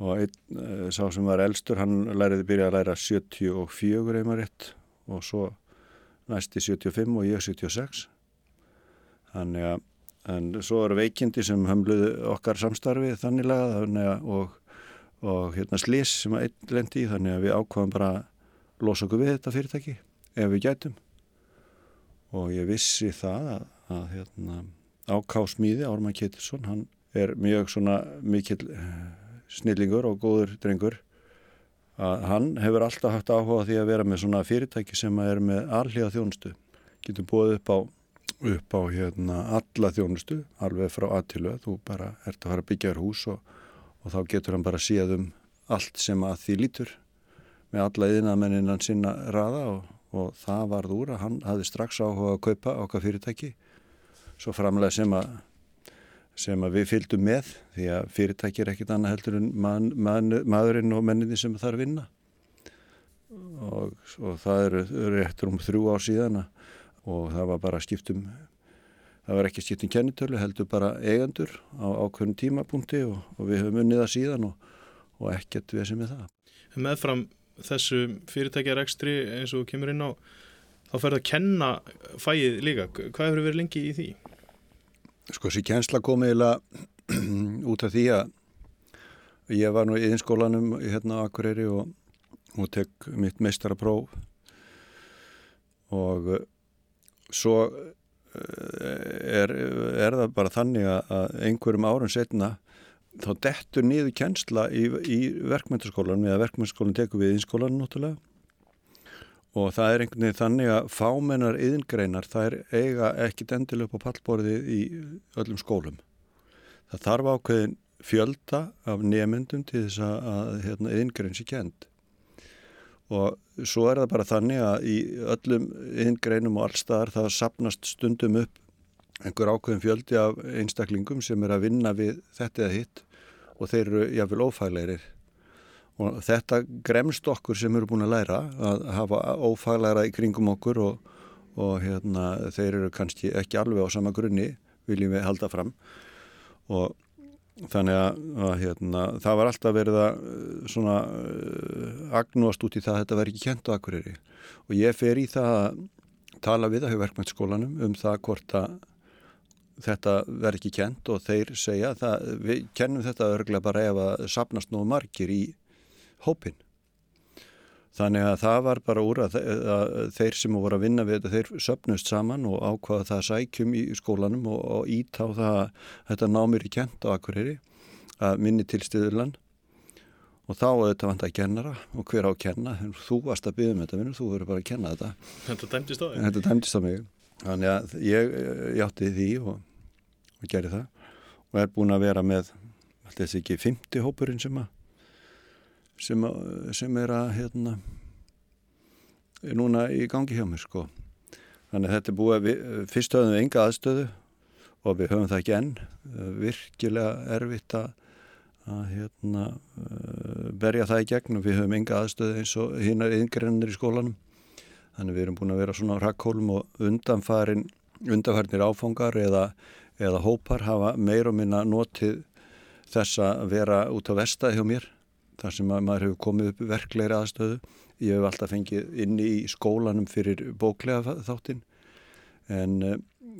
og 0.00 0.22
einn 0.22 0.60
e, 0.60 0.88
sá 0.94 1.04
sem 1.12 1.26
var 1.28 1.42
elstur 1.44 1.80
hann 1.80 2.06
læriði 2.16 2.46
byrja 2.48 2.70
að 2.70 2.76
læra 2.78 2.96
74 2.96 4.20
einmar 4.22 4.40
rétt. 4.40 4.72
Og 5.10 5.24
svo 5.26 5.50
næsti 6.30 6.62
75 6.62 7.16
og 7.18 7.26
ég 7.28 7.42
76 7.44 8.06
þannig 9.34 9.66
að 9.74 9.86
en 10.30 10.50
svo 10.62 10.82
eru 10.84 10.98
veikindi 10.98 11.42
sem 11.46 11.62
hömluðu 11.66 12.10
okkar 12.34 12.58
samstarfi 12.60 13.14
þannig 13.20 13.48
að 13.54 14.26
og, 14.28 14.56
og 15.24 15.54
hérna 15.56 15.80
slís 15.80 16.12
sem 16.24 16.34
að 16.36 16.48
einn 16.48 16.74
lendi 16.76 17.04
í 17.04 17.08
þannig 17.10 17.36
að 17.36 17.46
við 17.46 17.56
ákvaðum 17.56 17.94
bara 17.94 18.10
að 18.18 18.84
losa 18.86 19.06
okkur 19.06 19.22
við 19.22 19.32
þetta 19.34 19.54
fyrirtæki 19.54 19.96
ef 20.36 20.52
við 20.52 20.66
gætum. 20.66 20.98
Og 22.36 22.52
ég 22.54 22.68
vissi 22.68 23.10
það 23.16 23.48
að, 23.56 23.64
að 23.96 24.04
hérna, 24.14 24.58
ákásmíði 25.10 25.88
Ármann 25.88 26.14
Ketilsson, 26.14 26.68
hann 26.68 26.84
er 27.16 27.34
mjög 27.34 27.72
svona 27.72 27.96
mikil 28.22 28.60
eh, 28.70 29.08
snillingur 29.50 30.06
og 30.08 30.20
góður 30.22 30.56
drengur 30.62 31.00
að 32.00 32.26
hann 32.30 32.50
hefur 32.62 32.86
alltaf 32.86 33.16
haft 33.16 33.32
áhuga 33.32 33.66
því 33.68 33.80
að 33.80 33.90
vera 33.90 34.06
með 34.08 34.22
svona 34.22 34.44
fyrirtæki 34.46 34.96
sem 34.96 35.18
er 35.24 35.40
með 35.44 35.72
allíða 35.80 36.12
þjónustu. 36.14 36.54
Getur 37.04 37.26
búið 37.28 37.56
upp 37.58 37.72
á 37.74 37.78
upp 38.40 38.72
á 38.72 38.80
hérna 38.88 39.42
alla 39.58 39.90
þjónustu 39.92 40.38
alveg 40.64 40.88
frá 40.94 41.10
aðtilu 41.18 41.58
þú 41.60 41.76
bara 41.84 42.14
ert 42.24 42.40
að 42.40 42.52
fara 42.54 42.64
að 42.64 42.68
byggja 42.70 42.92
þér 42.92 43.00
hús 43.02 43.24
og, 43.28 43.40
og 44.00 44.14
þá 44.14 44.20
getur 44.32 44.56
hann 44.56 44.64
bara 44.64 44.80
síðan 44.80 45.16
um 45.16 45.26
allt 45.70 46.00
sem 46.00 46.24
að 46.24 46.38
því 46.44 46.56
lítur 46.62 46.94
með 47.70 47.84
alla 47.84 48.08
yðinamenninnan 48.14 48.82
sinna 48.82 49.12
raða 49.34 49.60
og, 49.74 49.90
og 50.16 50.32
það 50.40 50.64
varð 50.72 50.96
úr 50.96 51.12
að 51.14 51.22
hann 51.24 51.38
hafði 51.44 51.68
strax 51.68 52.00
áhuga 52.00 52.32
að 52.34 52.42
kaupa 52.48 52.74
okkar 52.82 53.04
fyrirtæki. 53.04 53.52
Svo 54.40 54.54
framlega 54.56 54.94
sem 54.94 55.12
að 55.14 55.36
sem 56.38 56.66
við 56.72 56.86
fylgdum 56.88 57.24
með 57.26 57.50
því 57.74 57.88
að 57.96 58.12
fyrirtæki 58.16 58.62
er 58.62 58.72
ekkit 58.72 58.92
annað 58.94 59.16
heldur 59.16 59.38
en 59.40 59.50
man, 59.54 59.90
man, 59.96 60.30
maðurinn 60.48 60.96
og 60.96 61.04
menninni 61.04 61.38
sem 61.38 61.56
þarf 61.60 61.78
að 61.78 61.82
vinna. 61.84 62.06
Og, 63.60 63.92
og 64.18 64.38
það 64.42 64.62
eru, 64.66 64.84
eftir 65.22 65.50
um 65.50 65.58
þrjú 65.62 65.82
ár 65.92 66.02
síðan 66.02 66.40
og 66.40 67.28
það 67.30 67.50
var 67.52 67.60
bara 67.62 67.82
skiptum 67.82 68.24
það 69.26 69.38
var 69.38 69.48
ekki 69.50 69.62
skiptum 69.62 69.92
kennitölu 69.92 70.40
heldur 70.40 70.66
bara 70.70 70.94
eigandur 70.98 71.52
á 71.78 71.86
ákveðin 71.86 72.34
tímapunkti 72.40 73.04
og, 73.06 73.20
og 73.36 73.46
við 73.46 73.62
höfum 73.62 73.82
unnið 73.84 74.02
það 74.02 74.12
síðan 74.16 74.48
og, 74.48 74.70
og 75.20 75.30
ekkert 75.36 75.76
við 75.76 75.86
sem 75.92 76.02
er 76.02 76.10
það 76.10 76.80
Meðfram 76.80 77.26
þessu 77.66 78.00
fyrirtækjarekstri 78.30 79.14
eins 79.38 79.54
og 79.54 79.68
kemur 79.70 79.92
inn 79.92 80.02
á 80.02 80.10
þá 80.90 80.96
ferðu 80.98 81.20
að 81.20 81.26
kenna 81.30 81.70
fæið 82.18 82.60
líka. 82.66 82.86
Hvað 82.90 83.28
hefur 83.28 83.44
verið 83.44 83.60
lengi 83.60 83.82
í 83.86 83.92
því? 83.96 84.08
Sko 85.28 85.50
þessi 85.50 85.62
kjensla 85.66 86.00
kom 86.04 86.24
eiginlega 86.24 86.60
út 87.72 87.84
af 87.84 87.92
því 87.94 88.06
að 88.16 88.32
ég 89.60 89.74
var 89.74 89.88
nú 89.88 89.98
í 89.98 90.08
einskólanum 90.08 90.76
hérna 90.80 91.20
á 91.20 91.26
Akureyri 91.26 91.66
og, 91.70 91.90
og 92.56 92.70
tek 92.72 93.10
mitt 93.12 93.42
meistarapróf 93.42 94.12
og 95.90 96.30
uh, 96.30 96.42
svo 97.34 97.56
uh, 97.66 97.92
er, 98.38 99.50
er 99.50 100.18
það 100.22 100.34
bara 100.36 100.54
þannig 100.54 100.86
að 100.86 101.38
einhverjum 101.50 101.88
árum 101.90 102.12
setna 102.12 102.54
þá 103.18 103.30
dettur 103.42 103.86
niður 103.86 104.14
kjensla 104.14 104.68
í, 104.70 104.86
í 104.86 105.20
verkmyndaskólanum 105.50 106.28
eða 106.30 106.44
verkmyndaskólan 106.44 106.96
tekur 106.96 107.24
við 107.24 107.36
einskólanum 107.36 107.82
náttúrulega 107.82 108.29
og 109.58 109.72
það 109.74 109.92
er 109.92 110.04
einhvern 110.04 110.26
veginn 110.26 110.40
þannig 110.40 110.72
að 110.76 110.88
fámennar 110.94 111.58
yðingreinar 111.58 112.28
þær 112.30 112.58
eiga 112.70 113.12
ekkit 113.26 113.54
endil 113.56 113.84
upp 113.86 113.96
á 113.98 114.04
pallborðið 114.06 114.68
í 114.70 114.80
öllum 115.40 115.58
skólum. 115.60 116.00
Það 116.90 117.06
þarf 117.06 117.30
ákveðin 117.34 117.76
fjölda 118.00 118.60
af 118.88 119.02
nefnendum 119.04 119.64
til 119.68 119.86
þess 119.86 120.00
að 120.04 120.52
hérna, 120.64 120.92
yðingrein 120.94 121.36
sé 121.36 121.44
kend 121.48 121.86
og 123.10 123.66
svo 123.66 123.88
er 123.90 124.00
það 124.00 124.10
bara 124.12 124.26
þannig 124.28 124.60
að 124.62 124.84
í 124.86 124.96
öllum 125.34 125.68
yðingreinum 125.90 126.58
og 126.60 126.68
allstaðar 126.68 127.10
það 127.16 127.30
sapnast 127.34 127.88
stundum 127.90 128.38
upp 128.44 128.60
einhver 129.20 129.50
ákveðin 129.52 129.82
fjöldi 129.82 130.18
af 130.18 130.38
einstaklingum 130.46 131.22
sem 131.24 131.42
er 131.44 131.56
að 131.56 131.66
vinna 131.66 131.92
við 131.96 132.20
þetta 132.38 132.66
eða 132.66 132.76
hitt 132.76 133.02
og 133.58 133.72
þeir 133.72 133.82
eru 133.82 134.04
jáfnvel 134.16 134.46
ófæleirir 134.46 135.08
og 136.00 136.20
þetta 136.24 136.62
gremst 136.86 137.28
okkur 137.28 137.58
sem 137.58 137.76
eru 137.76 137.88
búin 137.90 138.06
að 138.06 138.14
læra 138.14 138.40
að 138.70 138.86
hafa 138.96 139.20
ófaglæra 139.36 140.06
í 140.08 140.14
kringum 140.14 140.48
okkur 140.54 140.80
og, 140.84 141.12
og 141.60 141.76
hérna, 141.84 142.32
þeir 142.54 142.80
eru 142.80 142.90
kannski 142.94 143.34
ekki 143.36 143.60
alveg 143.60 143.84
á 143.84 143.88
sama 143.92 144.14
grunni 144.16 144.54
viljum 144.88 145.12
við 145.14 145.26
halda 145.26 145.50
fram. 145.52 145.74
Og 146.70 146.94
þannig 147.68 147.96
að, 147.98 148.20
að 148.40 148.52
hérna, 148.62 149.06
það 149.20 149.38
var 149.40 149.50
alltaf 149.50 149.74
verið 149.76 149.98
að 150.00 150.20
svona 150.72 150.98
uh, 151.04 152.18
agnúast 152.22 152.62
út 152.64 152.78
í 152.78 152.84
það 152.84 152.94
að 152.94 153.02
þetta 153.02 153.18
verði 153.18 153.34
ekki 153.34 153.48
kent 153.48 153.68
á 153.68 153.76
akkurýri 153.76 154.14
og 154.68 154.76
ég 154.78 154.96
fer 154.96 155.20
í 155.20 155.26
það 155.28 155.56
að 155.58 155.82
tala 156.40 156.70
við 156.72 156.86
að 156.86 156.94
hefur 156.94 157.04
verkmæntsskólanum 157.04 157.82
um 157.84 157.96
það 157.98 158.22
hvort 158.24 158.54
að 158.56 158.78
þetta 159.84 160.14
verði 160.28 160.60
ekki 160.60 160.72
kent 160.76 161.10
og 161.12 161.22
þeir 161.24 161.52
segja 161.58 161.92
að 162.06 162.26
við 162.44 162.66
kennum 162.76 163.04
þetta 163.04 163.32
örglega 163.34 163.64
bara 163.64 163.84
ef 163.90 164.00
að 164.04 164.24
sapnast 164.32 164.72
nógu 164.72 164.88
margir 164.88 165.32
í 165.32 165.42
hópin. 166.26 166.58
Þannig 168.00 168.22
að 168.22 168.36
það 168.44 168.60
var 168.64 168.80
bara 168.86 169.02
úr 169.02 169.20
að, 169.24 169.36
þeir 170.14 170.36
sem 170.38 170.56
voru 170.56 170.78
að 170.78 170.84
vinna 170.86 171.04
við 171.08 171.18
þetta, 171.18 171.32
þeir 171.34 171.64
söpnust 171.66 172.10
saman 172.10 172.46
og 172.48 172.62
ákvaða 172.62 173.08
það 173.08 173.24
sækjum 173.28 173.74
í 173.76 173.82
skólanum 173.98 174.46
og, 174.46 174.60
og 174.76 174.92
ít 174.94 175.18
á 175.18 175.26
það 175.26 175.58
að 175.58 175.70
þetta 176.12 176.28
námir 176.30 176.66
í 176.66 176.72
kent 176.76 177.06
á 177.06 177.08
Akureyri 177.16 177.56
að 178.22 178.44
minni 178.46 178.66
til 178.68 178.80
stiðurlan 178.86 179.34
og 180.46 180.58
þá 180.58 180.66
auðvitað 180.70 181.10
vant 181.10 181.26
að 181.26 181.34
kennara 181.40 181.74
og 181.94 182.06
hver 182.10 182.26
á 182.26 182.30
að 182.30 182.40
kenna, 182.46 182.76
þú 183.06 183.20
varst 183.26 183.46
að 183.50 183.58
byggja 183.58 183.74
um 183.74 183.82
þetta 183.84 184.00
vinnur, 184.00 184.16
þú 184.18 184.30
verður 184.32 184.50
bara 184.50 184.62
að 184.62 184.68
kenna 184.70 184.94
þetta. 184.94 185.10
Þetta 185.46 185.70
dæmtist 185.74 186.02
á 186.02 186.06
þig? 186.06 186.24
Þetta 186.24 186.42
dæmtist 186.46 186.78
á 186.78 186.80
mig. 186.86 187.04
Þannig 187.40 187.70
að 187.74 187.94
ég 188.04 188.34
játti 188.80 189.12
því 189.16 189.30
og, 189.40 189.60
og 190.40 190.50
gerði 190.50 190.72
það 190.74 191.06
og 191.50 191.62
er 191.62 191.70
búin 191.74 191.94
að 191.94 192.04
vera 192.06 192.22
með, 192.26 192.50
alltaf 193.06 193.24
þessi 193.24 193.40
ekki, 193.42 193.58
50 193.62 194.04
hópurinn 194.06 194.42
sem 194.42 194.58
að 194.60 194.68
sem, 196.00 196.24
sem 196.76 196.96
er 197.00 197.12
að 197.12 197.30
hérna, 197.36 197.76
er 199.44 199.56
núna 199.56 199.86
í 199.92 200.06
gangi 200.10 200.36
hjá 200.36 200.46
mér 200.48 200.62
sko. 200.62 200.86
Þannig 201.70 201.90
að 201.90 201.96
þetta 201.96 202.10
er 202.12 202.18
búið, 202.18 202.44
við, 202.46 202.62
fyrst 202.90 203.16
höfum 203.16 203.32
við 203.34 203.42
enga 203.44 203.64
aðstöðu 203.66 204.06
og 204.80 204.98
við 204.98 205.12
höfum 205.12 205.28
það 205.30 205.42
ekki 205.42 205.56
enn, 205.56 205.72
virkilega 206.40 207.34
erfitt 207.36 207.76
að, 207.78 207.90
að 208.70 208.80
hérna, 208.94 209.44
berja 210.62 210.88
það 210.90 211.02
í 211.04 211.10
gegn 211.12 211.40
og 211.40 211.44
við 211.46 211.60
höfum 211.60 211.76
enga 211.78 212.00
aðstöðu 212.00 212.40
eins 212.40 212.54
og 212.60 212.78
hinnar 212.80 213.16
yngrinnir 213.16 213.70
í 213.70 213.76
skólanum. 213.76 214.16
Þannig 214.96 215.16
við 215.16 215.26
erum 215.26 215.36
búin 215.38 215.54
að 215.54 215.62
vera 215.62 215.76
svona 215.76 216.00
á 216.00 216.02
rakkólum 216.02 216.54
og 216.56 216.80
undanfarin, 216.82 217.68
undanfarnir 218.08 218.64
áfangar 218.64 219.16
eða, 219.20 219.44
eða 220.00 220.24
hópar 220.24 220.64
hafa 220.66 220.96
meir 220.98 221.30
og 221.30 221.36
minna 221.38 221.62
notið 221.64 222.24
þess 222.90 223.20
að 223.22 223.44
vera 223.52 223.84
út 223.94 224.10
á 224.10 224.18
vestað 224.18 224.58
hjá 224.58 224.64
mér 224.66 224.88
þar 225.40 225.56
sem 225.56 225.70
maður 225.70 226.06
hefur 226.06 226.20
komið 226.26 226.52
upp 226.52 226.64
verklegri 226.70 227.16
aðstöðu. 227.16 227.60
Ég 228.00 228.16
hef 228.16 228.28
alltaf 228.30 228.52
fengið 228.52 228.96
inni 229.04 229.28
í 229.40 229.48
skólanum 229.50 230.08
fyrir 230.08 230.42
bóklega 230.60 231.16
þáttinn 231.26 231.62
en 232.50 232.82
uh, 232.82 232.96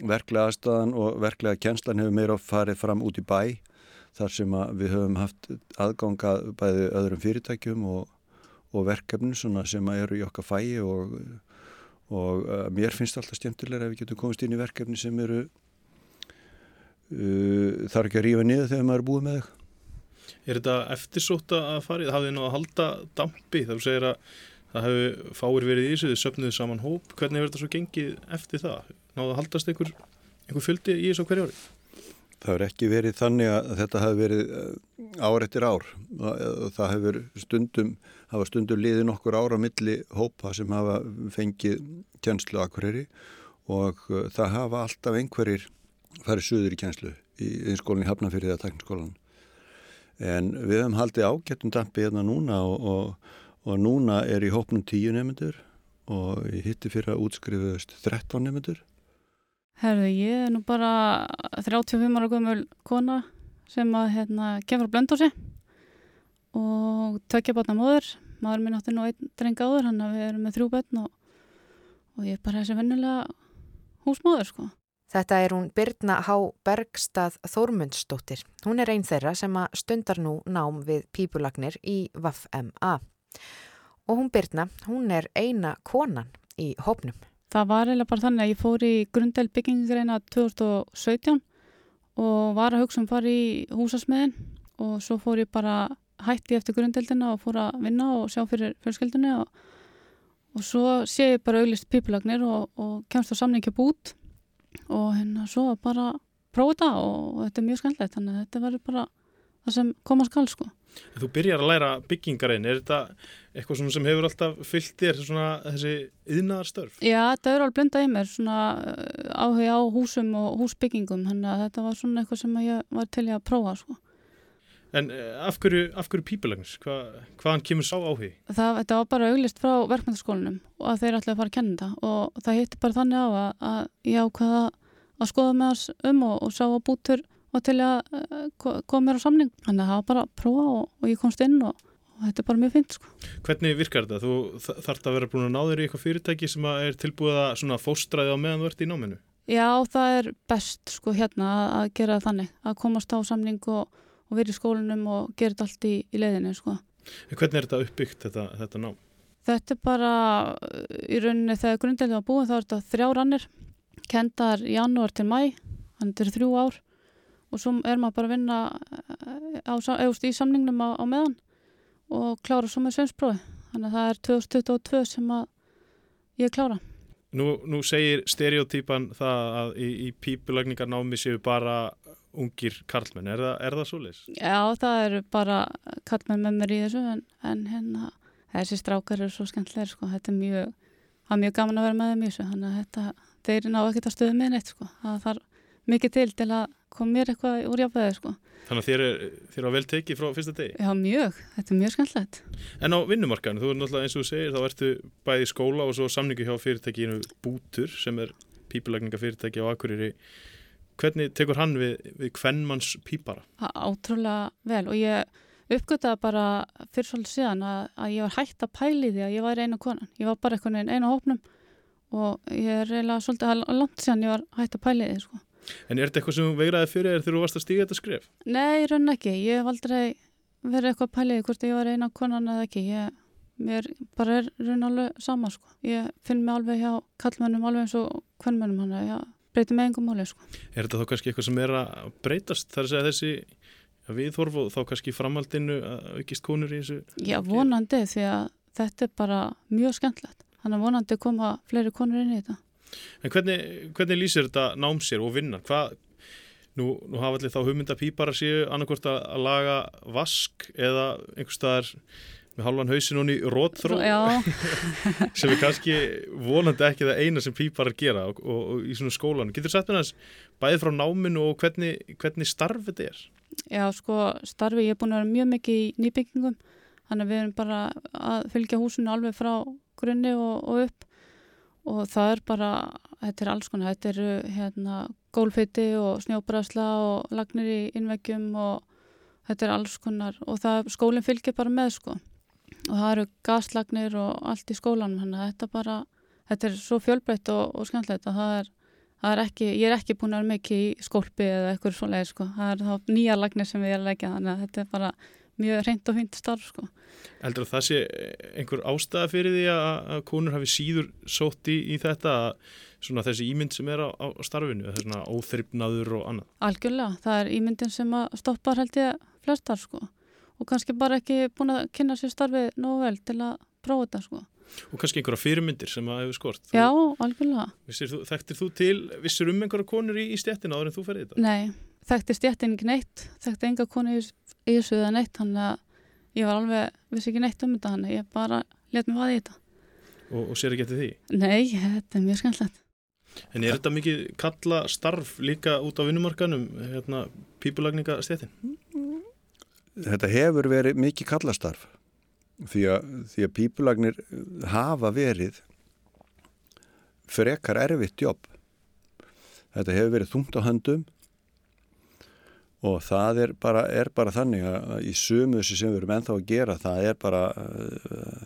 verklega 0.07 0.51
aðstöðan 0.51 0.95
og 0.97 1.19
verklega 1.23 1.61
kjenslan 1.61 2.01
hefur 2.01 2.17
meira 2.17 2.37
farið 2.41 2.81
fram 2.81 3.03
út 3.05 3.19
í 3.21 3.25
bæ 3.27 3.59
þar 4.17 4.35
sem 4.35 4.57
við 4.79 4.95
höfum 4.95 5.19
haft 5.21 5.51
aðganga 5.81 6.33
bæði 6.59 6.89
öðrum 6.99 7.23
fyrirtækjum 7.23 7.87
og, 7.91 8.09
og 8.75 8.87
verkefnum 8.89 9.35
sem 9.39 9.89
eru 9.95 10.19
í 10.19 10.25
okkar 10.27 10.47
fæi 10.47 10.81
og, 10.83 11.15
og 12.11 12.45
uh, 12.47 12.67
mér 12.75 12.97
finnst 12.97 13.19
alltaf 13.21 13.39
skemmtilega 13.39 13.87
ef 13.87 13.95
við 13.95 14.01
getum 14.05 14.21
komist 14.25 14.43
inn 14.47 14.57
í 14.57 14.61
verkefni 14.61 14.99
sem 14.99 15.23
eru 15.25 15.41
uh, 17.15 17.73
þarf 17.91 18.07
ekki 18.11 18.21
að 18.23 18.27
rífa 18.29 18.45
niður 18.47 18.71
þegar 18.75 18.87
maður 18.91 19.03
er 19.03 19.09
búið 19.13 19.27
með 19.29 19.41
þau. 19.41 19.60
Er 20.47 20.61
þetta 20.61 20.77
eftirsótt 20.95 21.55
að 21.57 21.83
farið? 21.87 22.13
Hafið 22.15 22.31
þið 22.31 22.37
náðu 22.37 22.47
að 22.49 22.55
halda 22.57 22.87
dampi? 23.19 23.65
Það 23.69 23.83
segir 23.87 24.07
að 24.11 24.31
það 24.71 24.87
hefur 24.87 25.35
fáir 25.41 25.67
verið 25.67 25.89
í 25.89 25.91
þessu, 25.95 26.13
þið 26.13 26.23
söpnuðu 26.23 26.57
saman 26.57 26.85
hóp. 26.85 27.13
Hvernig 27.19 27.41
hefur 27.41 27.51
þetta 27.51 27.63
svo 27.63 27.71
gengið 27.75 28.15
eftir 28.39 28.65
það? 28.65 28.95
Náðu 29.17 29.35
að 29.35 29.41
haldast 29.41 29.71
einhver, 29.73 29.93
einhver 30.49 30.67
fjöldi 30.67 30.97
í 30.97 31.11
þessu 31.11 31.27
hverju 31.31 31.49
ári? 31.49 31.59
Það 32.41 32.53
hefur 32.55 32.65
ekki 32.65 32.87
verið 32.89 33.19
þannig 33.19 33.51
að 33.53 33.73
þetta 33.83 34.05
hefur 34.05 34.21
verið 34.23 34.55
eh, 34.61 34.71
ár 35.21 35.45
eftir 35.45 35.67
ár. 35.67 35.89
Það 36.77 36.95
hefur 36.95 37.19
stundum, 37.43 37.91
hafa 38.33 38.47
stundum 38.49 38.81
liðið 38.81 39.05
nokkur 39.11 39.37
ára 39.37 39.59
milli 39.61 39.99
hópa 40.17 40.55
sem 40.57 40.73
hafa 40.73 41.03
fengið 41.35 41.83
kjenslu 42.25 42.63
akkurýri 42.65 43.05
og 43.71 44.01
eh, 44.09 44.31
það 44.33 44.57
hafa 44.57 44.87
alltaf 44.87 45.19
einhverjir 45.21 45.69
farið 46.25 46.47
suður 46.47 46.75
í 46.75 46.81
kjenslu 46.81 47.13
í 47.41 47.51
einskólinni 47.73 48.09
Hafnafyrðið 48.09 48.57
að 48.57 48.63
taknskólan 48.65 49.13
en 50.21 50.53
við 50.53 50.83
hefum 50.83 50.99
haldið 50.99 51.27
ágættum 51.27 51.73
dampi 51.73 52.05
hérna 52.05 52.23
núna 52.27 52.61
og, 52.69 52.87
og, 52.93 53.35
og 53.65 53.81
núna 53.81 54.21
er 54.29 54.45
í 54.45 54.53
hópnum 54.53 54.85
tíu 54.85 55.15
nefnendur 55.17 55.57
og 56.11 56.47
ég 56.51 56.67
hitti 56.67 56.91
fyrir 56.93 57.15
að 57.15 57.27
útskrifuðast 57.27 57.97
13 58.05 58.45
nefnendur 58.47 58.81
Herðu, 59.81 60.09
ég 60.13 60.47
er 60.47 60.51
nú 60.53 60.61
bara 60.67 61.27
35 61.57 62.19
ára 62.19 62.29
gömul 62.29 62.67
kona 62.85 63.23
sem 63.71 63.89
að 63.97 64.11
hérna, 64.17 64.59
kemur 64.69 64.91
á 64.91 64.93
blöndósi 64.93 65.31
og 66.57 67.21
tökja 67.31 67.55
bátna 67.57 67.79
móður 67.79 68.11
maður 68.43 68.65
minn 68.65 68.77
átti 68.77 68.93
nú 68.93 69.07
einn 69.07 69.33
dreng 69.39 69.61
áður 69.63 69.89
hann 69.89 70.03
að 70.05 70.17
við 70.17 70.27
erum 70.27 70.45
með 70.45 70.57
þrjú 70.57 70.69
bönn 70.75 71.01
og, 71.05 71.09
og 72.19 72.29
ég 72.29 72.37
er 72.37 72.45
bara 72.45 72.61
þessi 72.61 72.77
vennulega 72.77 73.25
húsmóður 74.05 74.51
sko 74.51 74.69
Þetta 75.11 75.41
er 75.43 75.51
hún 75.51 75.71
Birna 75.75 76.21
Há 76.23 76.37
Bergstað 76.63 77.41
Þórmundsdóttir. 77.51 78.45
Hún 78.63 78.79
er 78.79 78.93
einn 78.93 79.03
þeirra 79.03 79.33
sem 79.35 79.57
að 79.59 79.73
stundar 79.81 80.21
nú 80.23 80.37
nám 80.47 80.85
við 80.87 81.09
pípulagnir 81.11 81.81
í 81.83 82.05
VFMA. 82.15 82.93
Og 84.07 84.21
hún 84.21 84.31
Birna, 84.31 84.69
hún 84.87 85.11
er 85.11 85.27
eina 85.35 85.75
konan 85.83 86.31
í 86.55 86.77
hópnum. 86.87 87.17
Það 87.51 87.67
var 87.73 87.91
eiginlega 87.91 88.11
bara 88.13 88.25
þannig 88.27 88.45
að 88.45 88.53
ég 88.53 88.61
fór 88.61 88.85
í 88.87 88.93
grundel 89.11 89.47
byggingreina 89.51 90.21
2017 90.31 91.41
og 92.23 92.55
var 92.55 92.77
að 92.77 92.85
hugsa 92.85 93.03
um 93.03 93.11
fara 93.11 93.27
í 93.27 93.67
húsasmiðin 93.75 94.37
og 94.79 94.95
svo 95.03 95.19
fór 95.19 95.43
ég 95.43 95.51
bara 95.51 95.89
hætti 96.23 96.55
eftir 96.55 96.77
grundeldina 96.77 97.33
og 97.35 97.43
fór 97.43 97.59
að 97.65 97.83
vinna 97.83 98.13
og 98.21 98.31
sjá 98.31 98.45
fyrir 98.47 98.77
fjölskeldunni 98.85 99.35
og, 99.41 99.51
og 100.55 100.63
svo 100.63 101.01
sé 101.11 101.33
ég 101.33 101.43
bara 101.43 101.65
auglist 101.65 101.91
pípulagnir 101.91 102.47
og, 102.47 102.71
og 102.79 103.03
kemst 103.11 103.35
á 103.35 103.41
samningi 103.43 103.75
bút 103.75 104.15
og 104.89 105.15
hérna 105.17 105.47
svo 105.51 105.75
bara 105.77 106.13
prófa 106.55 106.75
þetta 106.75 106.91
og 106.99 107.41
þetta 107.45 107.63
er 107.63 107.67
mjög 107.69 107.81
skemmtilegt 107.81 108.17
þannig 108.17 108.37
að 108.37 108.45
þetta 108.45 108.63
verður 108.67 108.85
bara 108.91 109.07
það 109.65 109.77
sem 109.77 109.91
koma 110.07 110.27
skal 110.29 110.47
sko. 110.51 110.69
Þú 111.21 111.29
byrjar 111.31 111.63
að 111.63 111.69
læra 111.71 111.89
byggingarein, 112.11 112.65
er 112.67 112.81
þetta 112.81 112.99
eitthvað 113.55 113.93
sem 113.95 114.07
hefur 114.09 114.27
alltaf 114.27 114.57
fyllt 114.67 114.97
þér 114.99 115.21
svona 115.23 115.49
þessi 115.69 115.93
yðnaðarstörf? 116.27 116.97
Já, 116.99 117.21
þetta 117.31 117.53
er 117.53 117.65
alveg 117.65 117.77
blendað 117.77 118.07
í 118.07 118.11
mér 118.11 118.31
svona 118.31 118.59
uh, 118.75 119.29
áhuga 119.31 119.77
á 119.79 119.81
húsum 119.95 120.33
og 120.41 120.59
húsbyggingum 120.65 121.23
þannig 121.29 121.53
að 121.53 121.63
þetta 121.67 121.85
var 121.87 121.99
svona 122.01 122.25
eitthvað 122.25 122.43
sem 122.43 122.59
ég 122.67 122.97
var 122.99 123.11
til 123.15 123.27
að 123.29 123.45
prófa 123.47 123.77
sko. 123.79 123.99
En 124.97 125.11
eh, 125.15 125.35
af 125.47 125.59
hverju, 125.63 125.91
hverju 125.95 126.27
pípulagnis? 126.27 126.77
Hva, 126.83 126.97
hvaðan 127.41 127.65
kemur 127.67 127.87
sá 127.87 127.97
áhug? 127.99 128.33
Það, 128.51 128.81
var 128.91 129.09
bara 129.11 129.31
auglist 129.31 129.61
frá 129.63 129.73
verkmyndaskólinum 129.91 130.61
og 130.81 130.89
að 130.93 131.05
þeir 131.05 131.19
ætlaði 131.21 131.35
að 131.35 131.43
fara 131.43 131.53
að 131.53 131.57
kenna 131.59 131.75
þetta 131.77 132.09
og 132.11 132.45
það 132.47 132.61
hitti 132.61 132.81
bara 132.83 132.99
þannig 132.99 133.21
á 133.21 133.29
að, 133.29 133.51
að 133.71 133.83
ég 134.11 134.27
ákvaða 134.27 134.65
að 135.21 135.31
skoða 135.31 135.55
með 135.61 135.75
oss 135.75 135.85
um 136.11 136.25
og, 136.27 136.35
og 136.41 136.57
sá 136.57 136.65
að 136.67 136.83
bútur 136.89 137.23
og 137.51 137.63
til 137.67 137.77
að 137.83 137.97
uh, 138.15 138.83
koma 138.87 139.07
mér 139.07 139.21
á 139.21 139.25
samning. 139.27 139.55
Þannig 139.67 139.85
að 139.85 139.93
það 139.93 140.01
var 140.01 140.11
bara 140.11 140.27
að 140.27 140.35
prófa 140.39 140.67
og, 140.75 140.85
og 141.03 141.11
ég 141.11 141.23
komst 141.23 141.43
inn 141.45 141.57
og, 141.67 141.81
og 142.17 142.29
þetta 142.29 142.43
er 142.43 142.49
bara 142.51 142.63
mjög 142.65 142.77
fint 142.77 142.99
sko. 142.99 143.11
Hvernig 143.47 143.81
virkar 143.81 144.07
þetta? 144.07 144.21
Þú 144.23 144.77
þarf 144.87 145.03
að 145.03 145.19
vera 145.19 145.31
búin 145.33 145.49
að 145.49 145.57
ná 145.57 145.61
þér 145.71 145.83
í 145.83 145.87
eitthvað 145.87 146.05
fyrirtæki 146.05 146.51
sem 146.51 146.69
er 146.71 147.01
tilbúið 147.01 147.41
að 147.43 147.83
fóstræði 147.83 148.35
á 148.35 148.39
meðan 148.39 148.63
þú 148.63 148.71
ert 148.71 148.85
í 148.87 148.91
náminu? 148.91 149.19
Já, 149.51 149.83
það 149.91 150.17
er 150.21 150.31
best 150.51 150.93
sko 150.95 151.15
hérna 151.17 151.51
að 151.81 151.89
gera 151.99 152.21
þannig, 152.23 152.53
að 152.63 152.77
komast 152.79 153.11
á 153.11 153.19
samning 153.27 153.59
og, 153.73 153.89
og 154.31 154.39
vera 154.39 154.53
í 154.53 154.57
skólinum 154.57 155.07
og 155.11 155.33
gera 155.37 155.55
þetta 155.55 155.67
allt 155.67 155.87
í, 155.89 155.95
í 156.07 156.21
leiðinu 156.23 156.53
sko. 156.57 156.77
En 157.29 157.39
hvernig 157.39 157.59
er 157.59 157.67
þetta 157.67 157.81
uppbyggt 157.85 158.27
þetta, 158.27 158.45
þetta 158.61 158.83
nám? 158.83 158.99
Þetta 159.51 159.75
er 159.75 159.81
bara 159.83 160.13
í 161.09 161.19
rauninni 161.25 161.57
þegar 161.59 161.81
grundelið 161.83 162.19
var 162.19 162.27
búin 162.29 162.49
þá 162.49 162.55
er 162.57 162.67
þetta 162.67 162.93
þrjá 162.93 163.09
rannir, 163.17 163.47
kendar 164.11 164.65
janúar 164.69 165.15
til 165.17 165.27
mæ, 165.27 165.41
þannig 165.99 166.15
þetta 166.15 166.27
er 166.27 166.35
þrjú 166.37 166.51
ár 166.61 166.81
og 167.51 167.59
svo 167.59 167.73
er 167.83 167.99
maður 167.99 168.17
bara 168.19 168.29
að 168.29 168.35
vinna 168.37 168.59
á, 169.67 169.75
eðust, 169.75 170.27
í 170.29 170.35
samningnum 170.35 170.83
á, 170.85 170.89
á 170.95 171.05
meðan 171.09 171.35
og 172.11 172.39
klára 172.47 172.71
svo 172.71 172.83
með 172.85 172.99
sveinsprófi. 172.99 173.41
Þannig 173.71 173.89
að 173.89 173.97
það 173.97 174.13
er 174.13 174.21
2022 174.29 175.03
sem 175.07 175.35
að 175.35 175.45
ég 176.43 176.55
klára. 176.55 176.79
Nú, 177.39 177.53
nú 177.71 177.83
segir 177.87 178.25
stereotýpan 178.27 179.11
það 179.15 179.59
að 179.61 179.77
í, 179.79 179.91
í 180.07 180.13
pípulagningarnámi 180.19 181.19
séu 181.21 181.39
bara 181.43 181.93
ungir 182.35 182.81
karlmenn. 182.91 183.31
Er 183.31 183.43
það, 183.43 183.55
er 183.67 183.77
það 183.79 183.89
svo 183.91 184.01
leys? 184.05 184.23
Já, 184.37 184.59
það 184.81 185.05
eru 185.07 185.23
bara 185.35 185.61
karlmenn 186.09 186.45
með 186.47 186.59
mér 186.61 186.75
í 186.75 186.81
þessu 186.85 187.05
en, 187.15 187.23
en 187.53 187.65
hérna, 187.71 188.11
þessi 188.55 188.81
strákar 188.81 189.25
eru 189.25 189.35
svo 189.35 189.49
skemmtilegir 189.51 189.93
sko. 189.93 190.11
Þetta 190.11 190.33
er 190.33 190.39
mjög, 190.39 190.75
það 191.27 191.37
er 191.37 191.43
mjög 191.45 191.57
gaman 191.61 191.81
að 191.81 191.89
vera 191.89 191.99
með 192.01 192.13
þeim 192.13 192.23
í 192.23 192.31
þessu. 192.31 192.51
Þannig 192.51 192.69
að 192.69 192.77
þetta, 192.81 193.33
þeir 193.49 193.71
ná 193.71 193.81
ekkert 193.87 194.11
að 194.11 194.17
stöðu 194.17 194.37
með 194.39 194.55
neitt 194.55 194.75
sko. 194.75 194.91
Það 195.03 195.25
þarf 195.27 195.67
mikið 195.91 196.15
til 196.17 196.29
til 196.39 196.51
að 196.55 196.79
koma 196.91 197.17
mér 197.17 197.33
eitthvað 197.33 197.67
úr 197.71 197.85
jáfnveði 197.85 198.17
sko. 198.19 198.35
Þannig 198.71 198.85
að 198.85 198.89
þér 198.91 199.03
er, 199.03 199.23
þér 199.51 199.67
er 199.67 199.75
vel 199.75 199.87
tekið 199.91 200.19
frá 200.21 200.27
fyrsta 200.37 200.53
degi? 200.55 200.75
Já, 200.79 200.91
mjög. 200.95 201.39
Þetta 201.57 201.73
er 201.75 201.79
mjög 201.81 201.95
skemmtilegt. 201.95 202.41
En 202.79 202.95
á 202.95 202.99
vinnumarkaðinu, 203.09 203.63
þú 203.63 203.71
er 203.73 203.79
náttúrulega 203.81 204.07
eins 204.07 204.15
og 204.15 204.23
þú 204.23 204.29
segir, 204.29 204.53
þá 204.55 204.61
ertu 204.69 204.91
bæði 205.27 205.49
skóla 205.51 205.87
og 205.89 205.97
svo 205.99 206.07
samningu 206.13 206.47
hjá 206.47 206.55
fyrirtækinu 206.63 207.17
Bútur 207.43 207.91
sem 207.91 208.21
er 208.23 208.31
pípulækningafyrirtæki 208.71 209.65
á 209.65 209.67
Akureyri. 209.73 210.13
Hvernig 211.01 211.33
tekur 211.37 211.57
hann 211.61 211.77
við, 211.81 211.95
við 212.21 212.35
hvennmanns 212.37 212.93
pípara? 213.07 213.45
Átrúlega 213.61 214.51
vel 214.69 214.83
og 214.91 214.99
ég 214.99 215.41
uppgöttaði 215.71 216.19
bara 216.21 216.45
fyrir 216.91 217.09
svolítið 217.09 217.37
síðan 217.37 217.63
að, 217.65 217.81
að 217.95 218.15
ég 218.17 218.27
var 218.27 218.37
hægt 218.37 218.67
að 218.67 218.73
pæli 218.77 219.13
því 219.15 219.25
að 219.27 219.37
ég 219.37 219.47
var 219.47 219.63
einu 219.63 219.79
konan. 219.81 220.11
Ég 220.21 220.29
var 220.29 220.41
bara 220.43 220.59
einhvern 220.59 220.79
veginn 220.81 220.93
einu 220.93 221.13
hópnum 221.13 221.41
og 222.11 222.53
ég 222.53 222.83
er 222.83 222.91
reyna 222.91 223.21
svolítið 223.23 223.65
langt 223.71 224.03
síðan 224.03 224.27
ég 224.27 224.35
var 224.35 224.45
hægt 224.59 224.77
að 224.77 224.85
pæli 224.89 225.09
því 225.13 225.23
sko. 225.25 225.41
En 225.89 225.99
er 225.99 226.09
þetta 226.11 226.21
eitthvað 226.21 226.39
sem 226.39 226.53
vegraði 226.59 226.91
fyrir 226.91 227.15
þér 227.15 227.25
þegar 227.25 227.37
þú 227.37 227.43
varst 227.45 227.59
að 227.59 227.65
stíga 227.65 227.85
þetta 227.85 227.99
skref? 227.99 228.29
Nei, 228.49 228.87
raun 228.91 229.15
ekki. 229.15 229.35
Ég 229.45 229.61
hef 229.61 229.71
aldrei 229.71 230.05
verið 230.67 230.93
eitthvað 230.93 231.13
pæliði 231.17 231.45
hvort 231.47 231.67
ég 231.69 231.77
var 231.77 231.91
eina 231.91 232.09
konan 232.21 232.49
eða 232.51 232.65
ekki. 232.67 232.87
Ég, 232.91 233.19
mér 233.61 233.91
bara 234.19 234.41
er 234.41 234.49
raun 234.65 234.89
alveg 234.89 235.21
sama 235.23 235.53
sko. 235.53 235.77
Ég 235.87 236.09
finn 236.27 236.43
mig 236.47 236.57
alveg 236.57 236.81
hjá 236.83 236.97
kallmennum 237.23 237.69
alveg 237.69 237.87
eins 237.87 237.97
og 238.01 238.25
kvennmennum 238.43 238.83
hann 238.87 238.97
að 238.99 239.29
ég 239.51 239.57
breyti 239.57 239.77
með 239.77 239.91
engum 239.91 240.07
máli 240.07 240.27
sko. 240.29 240.47
Er 240.75 240.87
þetta 240.87 241.01
þá 241.01 241.11
kannski 241.11 241.31
eitthvað 241.31 241.49
sem 241.49 241.59
er 241.59 241.75
að 241.81 242.13
breytast 242.23 242.71
þar 242.71 242.87
að 242.87 242.93
segja 242.93 243.07
þessi 243.09 243.33
viðhorf 244.15 244.59
og 244.59 244.71
þá 244.75 244.81
kannski 244.91 245.15
framhaldinu 245.15 245.79
að 245.87 246.09
aukist 246.21 246.45
konur 246.47 246.73
í 246.73 246.81
þessu? 246.81 247.01
Já, 247.27 247.39
vonandi 247.47 248.03
því 248.11 248.27
að 248.31 248.45
þetta 248.79 249.07
er 249.07 249.13
bara 249.19 249.41
mjög 249.71 249.97
skemmtlegt. 249.99 250.47
Þannig 250.61 250.77
að 250.77 250.85
vonandi 250.87 251.19
koma 251.21 251.55
fleiri 251.71 251.93
konur 251.95 252.23
inn 252.23 252.35
í 252.35 252.41
þetta. 252.41 252.57
En 253.25 253.33
hvernig, 253.33 253.67
hvernig 253.97 254.19
lýsir 254.19 254.49
þetta 254.49 254.71
nám 254.81 255.01
sér 255.05 255.23
og 255.25 255.35
vinna? 255.37 255.61
Hvað, 255.67 255.95
nú, 256.79 256.93
nú 257.11 257.23
hafa 257.23 257.39
allir 257.39 257.55
þá 257.55 257.61
hugmyndapípar 257.63 258.33
að 258.33 258.41
séu 258.43 258.67
annarkort 258.69 259.09
að, 259.11 259.21
laga 259.41 259.79
vask 260.17 260.69
eða 260.75 261.07
einhver 261.37 261.57
staðar 261.57 261.93
með 262.61 262.69
halvan 262.69 262.93
hausin 262.93 263.21
og 263.21 263.27
ný 263.29 263.37
rótþró 263.51 263.99
sem 265.39 265.53
er 265.53 265.59
kannski 265.61 265.97
vonandi 266.45 266.87
ekki 266.87 267.09
það 267.09 267.21
eina 267.25 267.43
sem 267.45 267.57
pípar 267.57 267.91
að 267.91 267.99
gera 268.03 268.27
og, 268.31 268.41
og, 268.45 268.63
og 268.75 268.87
í 268.87 268.97
svona 268.99 269.15
skólan. 269.15 269.53
Getur 269.55 269.71
þú 269.71 269.75
sagt 269.75 269.91
mér 269.91 270.01
aðeins 270.01 270.15
bæðið 270.63 270.83
frá 270.85 270.93
náminu 270.95 271.45
og 271.49 271.61
hvernig, 271.63 272.17
hvernig 272.21 272.51
starf 272.51 272.89
þetta 272.89 273.09
er? 273.09 273.23
Já, 273.71 273.85
sko 273.97 274.33
starfi 274.47 274.87
ég 274.87 274.95
er 274.95 275.01
búin 275.01 275.15
að 275.15 275.23
vera 275.23 275.33
mjög 275.33 275.53
mikið 275.55 275.81
í 275.81 275.87
nýbyggingum. 276.05 276.59
Þannig 277.11 277.27
að 277.27 277.31
við 277.33 277.41
erum 277.43 277.55
bara 277.59 277.79
að 278.15 278.51
fylgja 278.53 278.81
húsinu 278.81 279.11
alveg 279.11 279.35
frá 279.35 279.53
grunni 280.01 280.35
og, 280.37 280.61
og 280.63 280.85
upp. 280.87 281.07
Og 281.91 282.03
það 282.13 282.35
er 282.37 282.43
bara, 282.47 282.71
þetta 283.25 283.45
er 283.45 283.53
alls 283.55 283.71
konar, 283.73 283.95
þetta 283.95 284.13
eru 284.13 284.55
hérna 284.55 284.99
gólfiti 285.35 285.89
og 285.99 286.21
snjóbrasla 286.23 286.87
og 287.01 287.35
lagnir 287.35 287.71
í 287.71 287.81
innveggjum 287.99 288.51
og 288.53 288.85
þetta 289.49 289.67
er 289.67 289.75
alls 289.75 289.97
konar. 290.03 290.39
Og 290.47 290.61
það, 290.63 290.93
skólinn 290.93 291.27
fylgir 291.27 291.57
bara 291.57 291.73
með 291.73 291.97
sko 291.97 292.21
og 292.91 292.99
það 292.99 293.13
eru 293.15 293.27
gaslagnir 293.47 294.19
og 294.19 294.45
allt 294.53 294.71
í 294.73 294.77
skólanum 294.77 295.23
þannig 295.23 295.41
að 295.41 295.51
þetta 295.53 295.71
bara, 295.79 295.97
þetta 296.51 296.69
er 296.69 296.79
svo 296.83 297.01
fjölbreytt 297.03 297.51
og, 297.55 297.75
og 297.75 297.89
skemmtilegt 297.89 298.29
að 298.31 298.39
það 298.41 298.55
er, 298.59 298.71
það 299.23 299.35
er 299.35 299.43
ekki, 299.45 299.69
ég 299.71 299.87
er 299.89 299.97
ekki 299.97 300.17
búin 300.21 300.35
að 300.35 300.43
vera 300.43 300.53
mikið 300.55 300.87
í 300.87 301.07
skólpi 301.07 301.47
eða 301.47 301.75
eitthvað 301.75 301.99
svoleið 301.99 302.31
sko, 302.33 302.49
það 302.57 302.73
er 302.75 302.87
þá 302.89 303.13
nýja 303.15 303.39
lagnir 303.39 303.71
sem 303.71 303.85
við 303.85 303.95
erum 303.95 304.07
að 304.07 304.11
leggja 304.11 304.33
þannig 304.35 304.53
að 304.53 304.65
þetta 304.67 304.83
er 304.83 304.91
bara 304.97 305.13
mjög 305.61 305.83
reynd 305.87 306.09
og 306.09 306.17
fint 306.17 306.39
starf 306.39 306.69
sko. 306.71 306.87
Heldur 307.43 307.67
að 307.67 307.73
það 307.75 307.83
sé 307.85 307.99
einhver 308.57 308.85
ástæða 308.89 309.33
fyrir 309.33 309.57
því 309.57 309.65
að 309.75 310.23
konur 310.31 310.57
hafi 310.57 310.71
síður 310.73 311.11
sótt 311.29 311.69
í, 311.69 311.77
í 311.93 311.99
þetta 312.01 312.37
svona 313.01 313.25
þessi 313.27 313.49
ímynd 313.51 313.77
sem 313.77 313.89
er 313.93 314.01
á, 314.05 314.09
á 314.09 314.29
starfinu 314.45 314.95
svona 314.97 315.21
óþryfnaður 315.29 316.15
og 316.21 316.25
annað? 316.31 316.49
Algjörlega, 316.65 317.19
það 317.25 317.43
er 317.43 317.53
ímyndin 317.59 317.93
sem 317.93 318.17
stoppar 318.41 318.81
held 318.81 318.97
ég 319.01 319.29
flestar 319.45 319.81
sko 319.81 320.01
og 320.61 320.69
kannski 320.69 320.97
bara 320.97 321.19
ekki 321.21 321.51
búin 321.57 321.75
að 321.75 321.91
kynna 321.97 322.17
sér 322.21 322.33
starfið 322.35 322.71
nógu 322.81 323.05
vel 323.05 323.17
til 323.25 323.39
að 323.41 323.61
prófa 323.85 324.07
þetta 324.07 324.25
sko 324.29 324.47
Og 324.95 325.01
kannski 325.03 325.19
einhverja 325.19 325.43
fyrirmyndir 325.43 325.91
sem 325.91 326.07
að 326.07 326.21
hefur 326.23 326.37
skort 326.37 326.61
þú, 326.69 326.77
Já, 326.79 326.87
algjörlega 327.25 327.65
þú, 327.91 328.21
Þekktir 328.29 328.59
þú 328.61 328.69
til, 328.79 328.97
vissir 329.25 329.51
um 329.51 329.65
einhverja 329.65 329.89
konur 329.91 330.21
í, 330.21 330.29
í 330.31 330.37
stjættina 330.39 330.79
áður 330.79 330.93
en 330.93 330.95
þú 330.95 331.05
ferði 331.09 331.25
þetta? 331.25 331.43
Nei, 331.43 331.73
þekkti 332.07 332.37
stjættin 332.39 332.77
ekki 332.77 332.87
neitt 332.87 333.25
þekkti 333.43 333.71
enga 333.71 333.89
konur 333.91 334.21
í 334.21 334.23
í 334.23 334.77
þessu 334.77 335.01
eða 335.01 335.15
neitt 335.17 335.33
þannig 335.37 335.65
að 335.65 336.39
ég 336.39 336.47
var 336.47 336.61
alveg, 336.61 337.01
vissi 337.11 337.33
ekki 337.33 337.43
neitt 337.43 337.65
um 337.67 337.75
þetta 337.75 337.95
þannig 337.97 338.15
ég 338.15 338.31
bara 338.37 338.61
let 338.95 339.11
mér 339.11 339.21
vaði 339.25 339.35
í 339.35 339.41
þetta 339.41 339.59
Og, 340.31 340.45
og 340.45 340.59
sér 340.61 340.77
ekki 340.77 340.87
eftir 340.87 341.01
því? 341.01 341.11
Nei, 341.41 341.65
þetta 341.75 342.21
er 342.21 342.27
mjög 342.29 342.41
skemmtilegt 342.45 342.81
En 343.55 343.65
er 343.65 343.77
þetta 343.77 343.93
mikið 343.95 344.23
kalla 344.39 344.85
starf 344.91 345.37
líka 345.43 345.77
út 345.87 345.99
á 345.99 346.07
vinnumarkanum 346.07 346.67
hérna, 346.93 347.25
pípulagningastéttin? 347.63 348.51
Þetta 350.01 350.31
hefur 350.33 350.69
verið 350.71 351.01
mikið 351.01 351.29
kallastarf 351.29 351.87
því 352.71 352.85
að, 352.93 353.11
því 353.33 353.47
að 353.47 353.55
pípulagnir 353.57 354.21
hafa 354.73 355.11
verið 355.17 355.61
frekar 357.31 357.79
erfitt 357.81 358.21
jobb. 358.21 358.49
Þetta 359.75 359.97
hefur 359.97 360.15
verið 360.17 360.33
þungt 360.33 360.59
á 360.59 360.61
höndum 360.67 361.05
og 362.81 363.03
það 363.05 363.43
er 363.45 363.53
bara, 363.61 363.85
er 363.93 364.09
bara 364.17 364.33
þannig 364.33 364.65
að 364.65 365.05
í 365.05 365.13
sumu 365.17 365.61
þessu 365.61 365.77
sem 365.77 365.93
við 365.93 366.01
erum 366.01 366.15
ennþá 366.17 366.37
að 366.39 366.49
gera 366.49 366.79
það 366.81 367.09
er 367.11 367.21
bara 367.21 367.43
uh, 367.61 368.43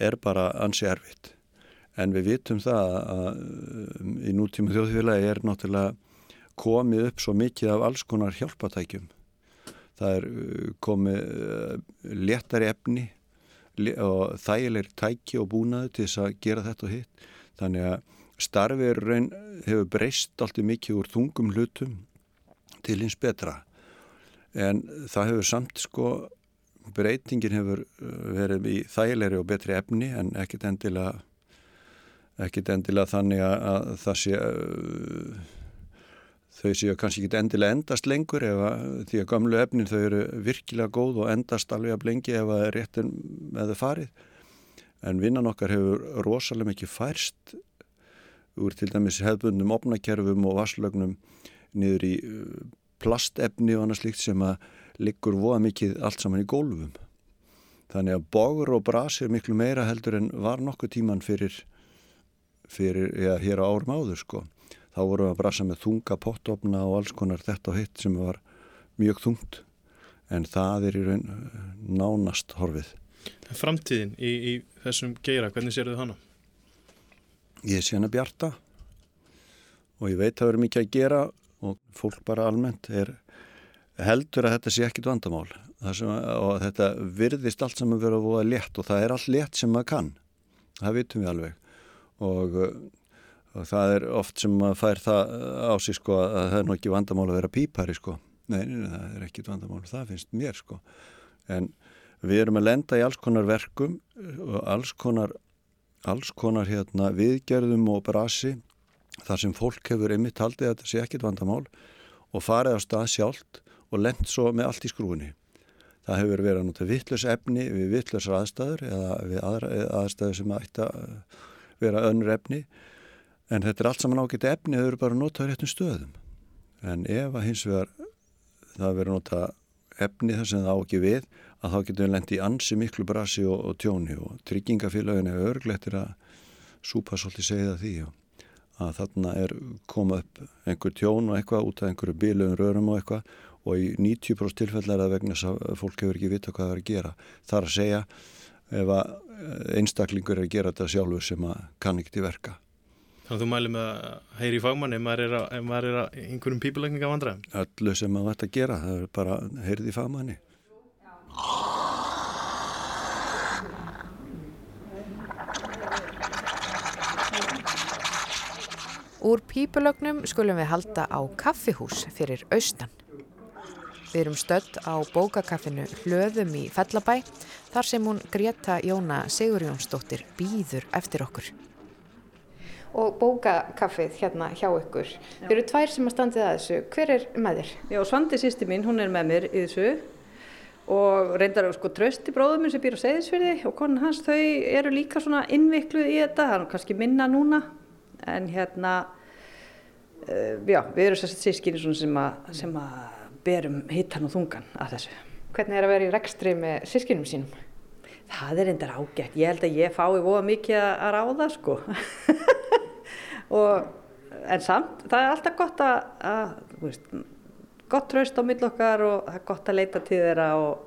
er 0.00 0.16
bara 0.16 0.48
ansi 0.64 0.88
erfitt. 0.88 1.34
En 2.00 2.14
við 2.16 2.30
vitum 2.32 2.60
það 2.62 2.94
að 3.00 3.40
í 4.24 4.32
nútíma 4.32 4.72
þjóðfélagi 4.72 5.28
er 5.28 5.42
náttúrulega 5.44 5.96
komið 6.60 7.10
upp 7.10 7.24
svo 7.24 7.34
mikið 7.36 7.74
af 7.74 7.88
alls 7.88 8.04
konar 8.08 8.36
hjálpatækjum 8.36 9.08
það 10.00 10.16
er 10.18 10.28
komið 10.82 11.32
léttari 12.28 12.70
efni 12.70 13.06
og 14.00 14.36
þægilegri 14.40 14.96
tæki 14.98 15.40
og 15.40 15.50
búnaði 15.52 15.92
til 15.94 16.06
þess 16.06 16.20
að 16.24 16.38
gera 16.44 16.64
þetta 16.66 16.86
og 16.86 16.94
hitt. 16.94 17.24
Þannig 17.60 17.88
að 17.90 17.98
starfið 18.40 19.00
hefur 19.66 19.88
breyst 19.92 20.42
alltaf 20.42 20.66
mikið 20.66 21.00
úr 21.00 21.10
þungum 21.12 21.54
hlutum 21.54 21.96
til 22.86 23.00
hins 23.04 23.16
betra. 23.20 23.60
En 24.56 24.82
það 25.08 25.32
hefur 25.34 25.48
samt 25.50 25.80
sko 25.80 26.12
breytingin 26.96 27.54
hefur 27.54 27.84
verið 28.00 28.66
í 28.66 28.78
þægilegri 28.90 29.38
og 29.38 29.48
betri 29.52 29.76
efni 29.76 30.10
en 30.16 30.32
ekkit 30.40 30.64
endilega 30.66 31.20
ekkit 32.40 32.70
endilega 32.72 33.10
þannig 33.10 33.42
að 33.44 33.90
það 34.00 34.20
sé 34.22 34.38
þau 36.60 36.72
séu 36.76 36.96
kannski 36.98 37.24
ekki 37.24 37.38
endilega 37.38 37.76
endast 37.76 38.08
lengur 38.10 38.44
eða 38.44 38.70
því 39.08 39.22
að 39.22 39.28
gamlu 39.32 39.60
efnin 39.60 39.88
þau 39.88 40.00
eru 40.00 40.20
virkilega 40.44 40.92
góð 40.92 41.22
og 41.22 41.30
endast 41.32 41.72
alveg 41.72 41.94
að 41.94 42.02
blengi 42.04 42.36
ef 42.36 42.50
það 42.50 42.64
er 42.66 42.76
réttin 42.76 43.12
með 43.54 43.72
það 43.72 43.80
farið. 43.80 44.10
En 45.08 45.22
vinnan 45.22 45.48
okkar 45.48 45.72
hefur 45.72 46.04
rosalega 46.26 46.68
mikið 46.74 46.92
færst 46.92 47.54
úr 48.60 48.76
til 48.76 48.90
dæmis 48.92 49.22
hefðbundum 49.24 49.72
opnakerfum 49.72 50.48
og 50.50 50.58
vasslögnum 50.58 51.16
niður 51.72 52.04
í 52.04 52.14
uh, 52.28 52.60
plastefni 53.00 53.78
og 53.78 53.86
annað 53.86 54.02
slíkt 54.02 54.20
sem 54.20 54.44
að 54.44 54.60
liggur 55.00 55.38
voða 55.40 55.62
mikið 55.64 55.96
allt 56.04 56.20
saman 56.20 56.44
í 56.44 56.50
gólfum. 56.50 56.92
Þannig 57.90 58.18
að 58.18 58.26
bogur 58.36 58.76
og 58.76 58.84
brasi 58.84 59.24
er 59.24 59.32
miklu 59.32 59.56
meira 59.56 59.88
heldur 59.88 60.18
en 60.18 60.28
var 60.44 60.60
nokkuð 60.60 60.92
tíman 60.98 61.24
fyrir 61.24 61.54
fyrir, 62.70 63.08
já, 63.16 63.32
hér 63.40 63.64
á 63.64 63.66
árum 63.66 63.96
áður 63.96 64.20
sko 64.20 64.44
þá 64.94 65.00
vorum 65.00 65.28
við 65.28 65.34
að 65.34 65.40
brasa 65.40 65.66
með 65.66 65.82
þunga 65.84 66.16
pottofna 66.24 66.84
og 66.86 66.96
alls 67.00 67.12
konar 67.16 67.44
þetta 67.44 67.72
og 67.72 67.78
hitt 67.78 68.02
sem 68.02 68.16
var 68.18 68.40
mjög 69.00 69.22
þungt 69.24 69.60
en 70.30 70.46
það 70.46 70.88
er 70.88 70.98
í 70.98 71.04
raun 71.06 71.24
uh, 71.34 71.62
nánast 71.90 72.54
horfið. 72.58 72.92
Framtíðin 73.50 74.14
í, 74.16 74.30
í 74.30 74.52
þessum 74.84 75.16
geira, 75.26 75.50
hvernig 75.52 75.74
sér 75.74 75.90
þið 75.90 76.02
hana? 76.04 76.18
Ég 77.66 77.84
sé 77.84 77.98
hana 77.98 78.10
bjarta 78.12 78.52
og 80.00 80.08
ég 80.08 80.20
veit 80.20 80.32
að 80.32 80.44
það 80.44 80.52
eru 80.52 80.62
mikið 80.64 80.84
að 80.84 80.92
gera 80.94 81.24
og 81.60 81.80
fólk 81.92 82.22
bara 82.24 82.46
almennt 82.48 82.88
er 82.88 83.12
heldur 84.00 84.48
að 84.48 84.56
þetta 84.56 84.72
sé 84.72 84.86
ekkit 84.86 85.10
vandamál 85.10 85.48
sem, 85.96 86.08
og 86.08 86.60
þetta 86.62 86.92
virðist 87.20 87.64
allt 87.64 87.82
sem 87.82 87.92
að 87.92 88.06
vera 88.06 88.20
að 88.20 88.28
voða 88.28 88.46
létt 88.48 88.80
og 88.80 88.88
það 88.88 89.04
er 89.04 89.14
allt 89.16 89.28
létt 89.32 89.60
sem 89.60 89.72
maður 89.72 89.90
kann 89.92 90.10
það 90.80 90.96
vitum 90.96 91.24
við 91.24 91.32
alveg 91.34 91.58
og 92.30 92.56
og 93.56 93.66
það 93.66 93.94
er 93.96 94.08
oft 94.20 94.42
sem 94.42 94.52
maður 94.56 94.80
fær 94.80 95.02
það 95.04 95.32
á 95.66 95.74
sig 95.82 95.98
sko 95.98 96.18
að 96.22 96.34
það 96.38 96.58
er 96.60 96.68
nokkið 96.70 96.94
vandamál 96.94 97.28
að 97.28 97.38
vera 97.40 97.52
pípari 97.56 97.96
sko. 97.96 98.16
Nei, 98.50 98.62
nei, 98.64 98.76
nei, 98.82 98.90
það 98.90 99.16
er 99.16 99.26
ekkit 99.26 99.50
vandamál, 99.50 99.82
það 99.86 100.12
finnst 100.12 100.32
mér 100.34 100.58
sko. 100.58 100.80
En 101.50 101.70
við 102.22 102.44
erum 102.44 102.60
að 102.60 102.66
lenda 102.68 102.98
í 102.98 103.04
alls 103.04 103.18
konar 103.22 103.48
verkum 103.48 103.98
og 104.16 104.60
alls 104.68 104.92
konar 104.92 105.34
alls 106.08 106.30
konar 106.32 106.68
hérna 106.68 107.10
viðgerðum 107.12 107.88
og 107.92 108.04
brasi 108.06 108.54
þar 109.26 109.42
sem 109.42 109.52
fólk 109.56 109.90
hefur 109.92 110.14
einmitt 110.14 110.40
haldið 110.40 110.68
að 110.68 110.74
þetta 110.74 110.88
sé 110.88 111.02
ekkit 111.02 111.26
vandamál 111.26 111.64
og 112.30 112.44
farið 112.44 112.78
á 112.78 112.80
stað 112.80 113.10
sjálft 113.12 113.60
og 113.90 114.00
lend 114.00 114.24
svo 114.30 114.48
með 114.54 114.70
allt 114.70 114.86
í 114.86 114.92
skrúinni 114.92 115.32
það 116.08 116.22
hefur 116.22 116.44
verið 116.46 116.60
að 116.60 116.68
nota 116.70 116.88
vittlös 116.88 117.26
efni 117.28 117.66
við 117.68 117.92
vittlösar 117.96 118.38
aðstæður 118.40 118.86
eða 118.88 119.18
við 119.28 119.42
aðra, 119.50 119.70
aðstæður 120.00 120.38
sem 120.38 120.54
ætti 120.56 120.86
að 120.86 121.42
vera 121.80 122.04
önnur 122.08 122.32
efni 122.36 122.62
En 123.50 123.64
þetta 123.66 123.82
er 123.82 123.88
allt 123.90 124.04
saman 124.04 124.22
ágætt 124.22 124.46
efni 124.46 124.78
að 124.78 124.84
þau 124.84 124.90
eru 124.90 125.00
bara 125.00 125.16
að 125.16 125.22
nota 125.24 125.46
réttum 125.48 125.70
stöðum. 125.70 126.12
En 126.86 127.02
ef 127.10 127.34
að 127.34 127.46
hins 127.48 127.64
vegar 127.66 127.90
það 128.76 128.96
verður 129.00 129.10
að 129.10 129.16
nota 129.16 129.40
efni 130.00 130.36
þar 130.38 130.48
sem 130.48 130.64
það 130.64 130.78
á 130.78 130.82
ekki 130.84 131.02
við 131.02 131.26
að 131.60 131.74
þá 131.74 131.78
getur 131.80 132.04
við 132.04 132.12
lendi 132.14 132.36
í 132.38 132.40
ansi 132.46 132.78
miklu 132.80 133.04
brasi 133.08 133.44
og, 133.44 133.58
og 133.68 133.76
tjóni 133.82 134.16
og 134.16 134.38
tryggingafélagin 134.48 135.28
er 135.28 135.44
örglettir 135.50 135.98
að 135.98 136.14
súpa 136.80 137.18
svolítið 137.20 137.48
segja 137.50 137.76
því 137.80 137.94
að 138.80 138.94
þarna 138.96 139.34
er 139.42 139.54
komað 139.90 140.22
upp 140.22 140.70
einhver 140.70 140.94
tjón 140.96 141.28
og 141.28 141.36
eitthvað 141.36 141.68
út 141.68 141.82
af 141.82 141.90
einhverju 141.90 142.16
bílöfum 142.22 142.56
rörum 142.56 142.88
og 142.88 143.00
eitthvað 143.00 143.34
og 143.68 143.76
í 143.76 143.90
90% 144.00 144.56
tilfell 144.56 144.86
er 144.86 145.02
það 145.02 145.14
vegna 145.18 145.36
að 145.50 145.76
fólk 145.82 146.00
hefur 146.00 146.16
ekki 146.16 146.32
vita 146.32 146.54
hvað 146.54 146.70
það 146.70 146.72
er 146.72 146.80
að 146.80 146.88
gera. 146.88 147.12
Það 147.44 147.58
er 147.58 147.66
að 147.66 147.76
segja 147.76 148.00
ef 148.80 148.92
að 148.96 149.76
einstaklingur 149.76 150.38
er 150.38 150.46
að 150.46 150.54
gera 150.54 150.72
þetta 150.72 150.92
sjálfur 150.94 151.26
sem 151.28 151.46
að 151.50 151.62
kann 151.82 152.00
ekki 152.00 152.16
til 152.16 152.24
verka. 152.24 152.56
Þannig 153.30 153.44
að 153.44 153.46
þú 153.46 153.54
mæli 153.54 153.68
með 153.70 153.84
að 153.86 154.38
heyri 154.40 154.56
í 154.58 154.60
fagmann 154.64 154.94
ef 154.96 155.02
maður 155.06 155.20
er 155.22 155.34
að, 155.38 155.44
ef 155.54 155.66
maður 155.68 155.84
er 155.86 155.98
að 156.00 156.14
einhverjum 156.18 156.62
pípulegninga 156.64 157.10
vandræðum? 157.12 157.44
Öllu 157.60 157.92
sem 157.94 158.10
maður 158.10 158.32
ætti 158.32 158.48
að 158.48 158.56
gera, 158.56 158.78
það 158.82 158.96
er 158.96 159.04
bara 159.14 159.36
heyrið 159.68 159.86
í 159.86 159.94
fagmanni. 159.94 160.34
Úr 169.30 169.46
pípulögnum 169.54 170.26
skulum 170.26 170.58
við 170.58 170.70
halda 170.74 171.06
á 171.06 171.20
kaffihús 171.38 172.02
fyrir 172.10 172.42
austan. 172.50 172.90
Við 174.10 174.20
erum 174.24 174.42
stödd 174.42 174.82
á 174.82 174.98
bókakaffinu 175.14 175.86
Hlöðum 176.02 176.50
í 176.58 176.66
Fellabæ 176.66 177.20
þar 177.70 177.94
sem 177.94 178.10
hún 178.10 178.18
Greta 178.34 178.82
Jóna 178.82 179.22
Sigurjónsdóttir 179.30 180.26
býður 180.34 180.90
eftir 180.98 181.30
okkur 181.30 181.54
og 182.94 183.18
bókakaffið 183.20 184.16
hérna 184.18 184.50
hjá 184.58 184.68
ykkur. 184.68 185.12
Þau 185.44 185.52
eru 185.54 185.66
tvær 185.68 185.92
sem 185.92 186.08
að 186.08 186.14
standið 186.16 186.46
að 186.46 186.56
þessu. 186.56 186.78
Hver 186.94 187.12
er 187.14 187.26
með 187.36 187.60
þér? 187.60 187.74
Já, 187.94 188.00
Svandi 188.08 188.40
sýsti 188.40 188.66
mín, 188.70 188.86
hún 188.86 189.02
er 189.02 189.12
með 189.12 189.30
mér 189.30 189.46
í 189.50 189.62
þessu 189.62 189.92
og 190.90 191.36
reyndar 191.38 191.68
sko 191.76 191.90
trösti 191.94 192.34
bróðum 192.34 192.64
minn 192.64 192.72
sem 192.72 192.82
býr 192.82 192.96
á 192.98 193.02
Seyðisfjörði 193.04 193.52
og 193.68 193.76
konin 193.78 194.00
hans 194.02 194.24
þau 194.26 194.34
eru 194.34 194.90
líka 194.90 195.22
svona 195.22 195.44
innvikluð 195.52 196.08
í 196.10 196.18
þetta, 196.18 196.48
það 196.48 196.56
er 196.56 196.66
kannski 196.72 196.96
minna 196.98 197.28
núna 197.30 197.60
en 198.26 198.48
hérna 198.50 198.94
uh, 200.26 200.56
já, 200.66 200.80
við 200.96 201.04
erum 201.04 201.20
sérst 201.20 201.46
sískinni 201.46 201.94
sem 201.94 202.18
að, 202.18 202.52
sem 202.58 202.74
að 202.80 203.00
berum 203.46 203.82
hittan 203.92 204.26
og 204.26 204.34
þungan 204.34 204.66
að 204.82 204.96
þessu. 204.96 205.18
Hvernig 205.54 205.78
er 205.78 205.86
að 205.86 205.94
vera 205.94 206.08
í 206.08 206.14
rekstri 206.14 206.54
með 206.58 206.88
sískinum 206.90 207.26
sínum? 207.28 207.69
Það 208.30 208.60
er 208.62 208.68
reyndar 208.70 208.92
ágætt, 208.94 209.36
ég 209.38 209.50
held 209.50 209.64
að 209.66 209.78
ég 209.80 209.94
fái 209.94 210.20
voða 210.22 210.42
mikið 210.46 210.78
að 210.80 211.14
ráða 211.16 211.48
sko. 211.50 211.76
Og, 213.60 213.88
en 214.46 214.62
samt 214.62 215.02
það 215.10 215.24
er 215.24 215.32
alltaf 215.32 215.56
gott 215.58 215.82
að, 215.82 215.96
að 216.30 216.52
veist, 216.84 217.08
gott 217.90 218.06
tröst 218.12 218.38
á 218.38 218.42
mill 218.46 218.62
okkar 218.62 219.02
og 219.02 219.26
það 219.26 219.38
er 219.40 219.46
gott 219.50 219.70
að 219.72 219.78
leita 219.80 220.02
til 220.06 220.20
þeirra 220.22 220.48
og, 220.60 220.84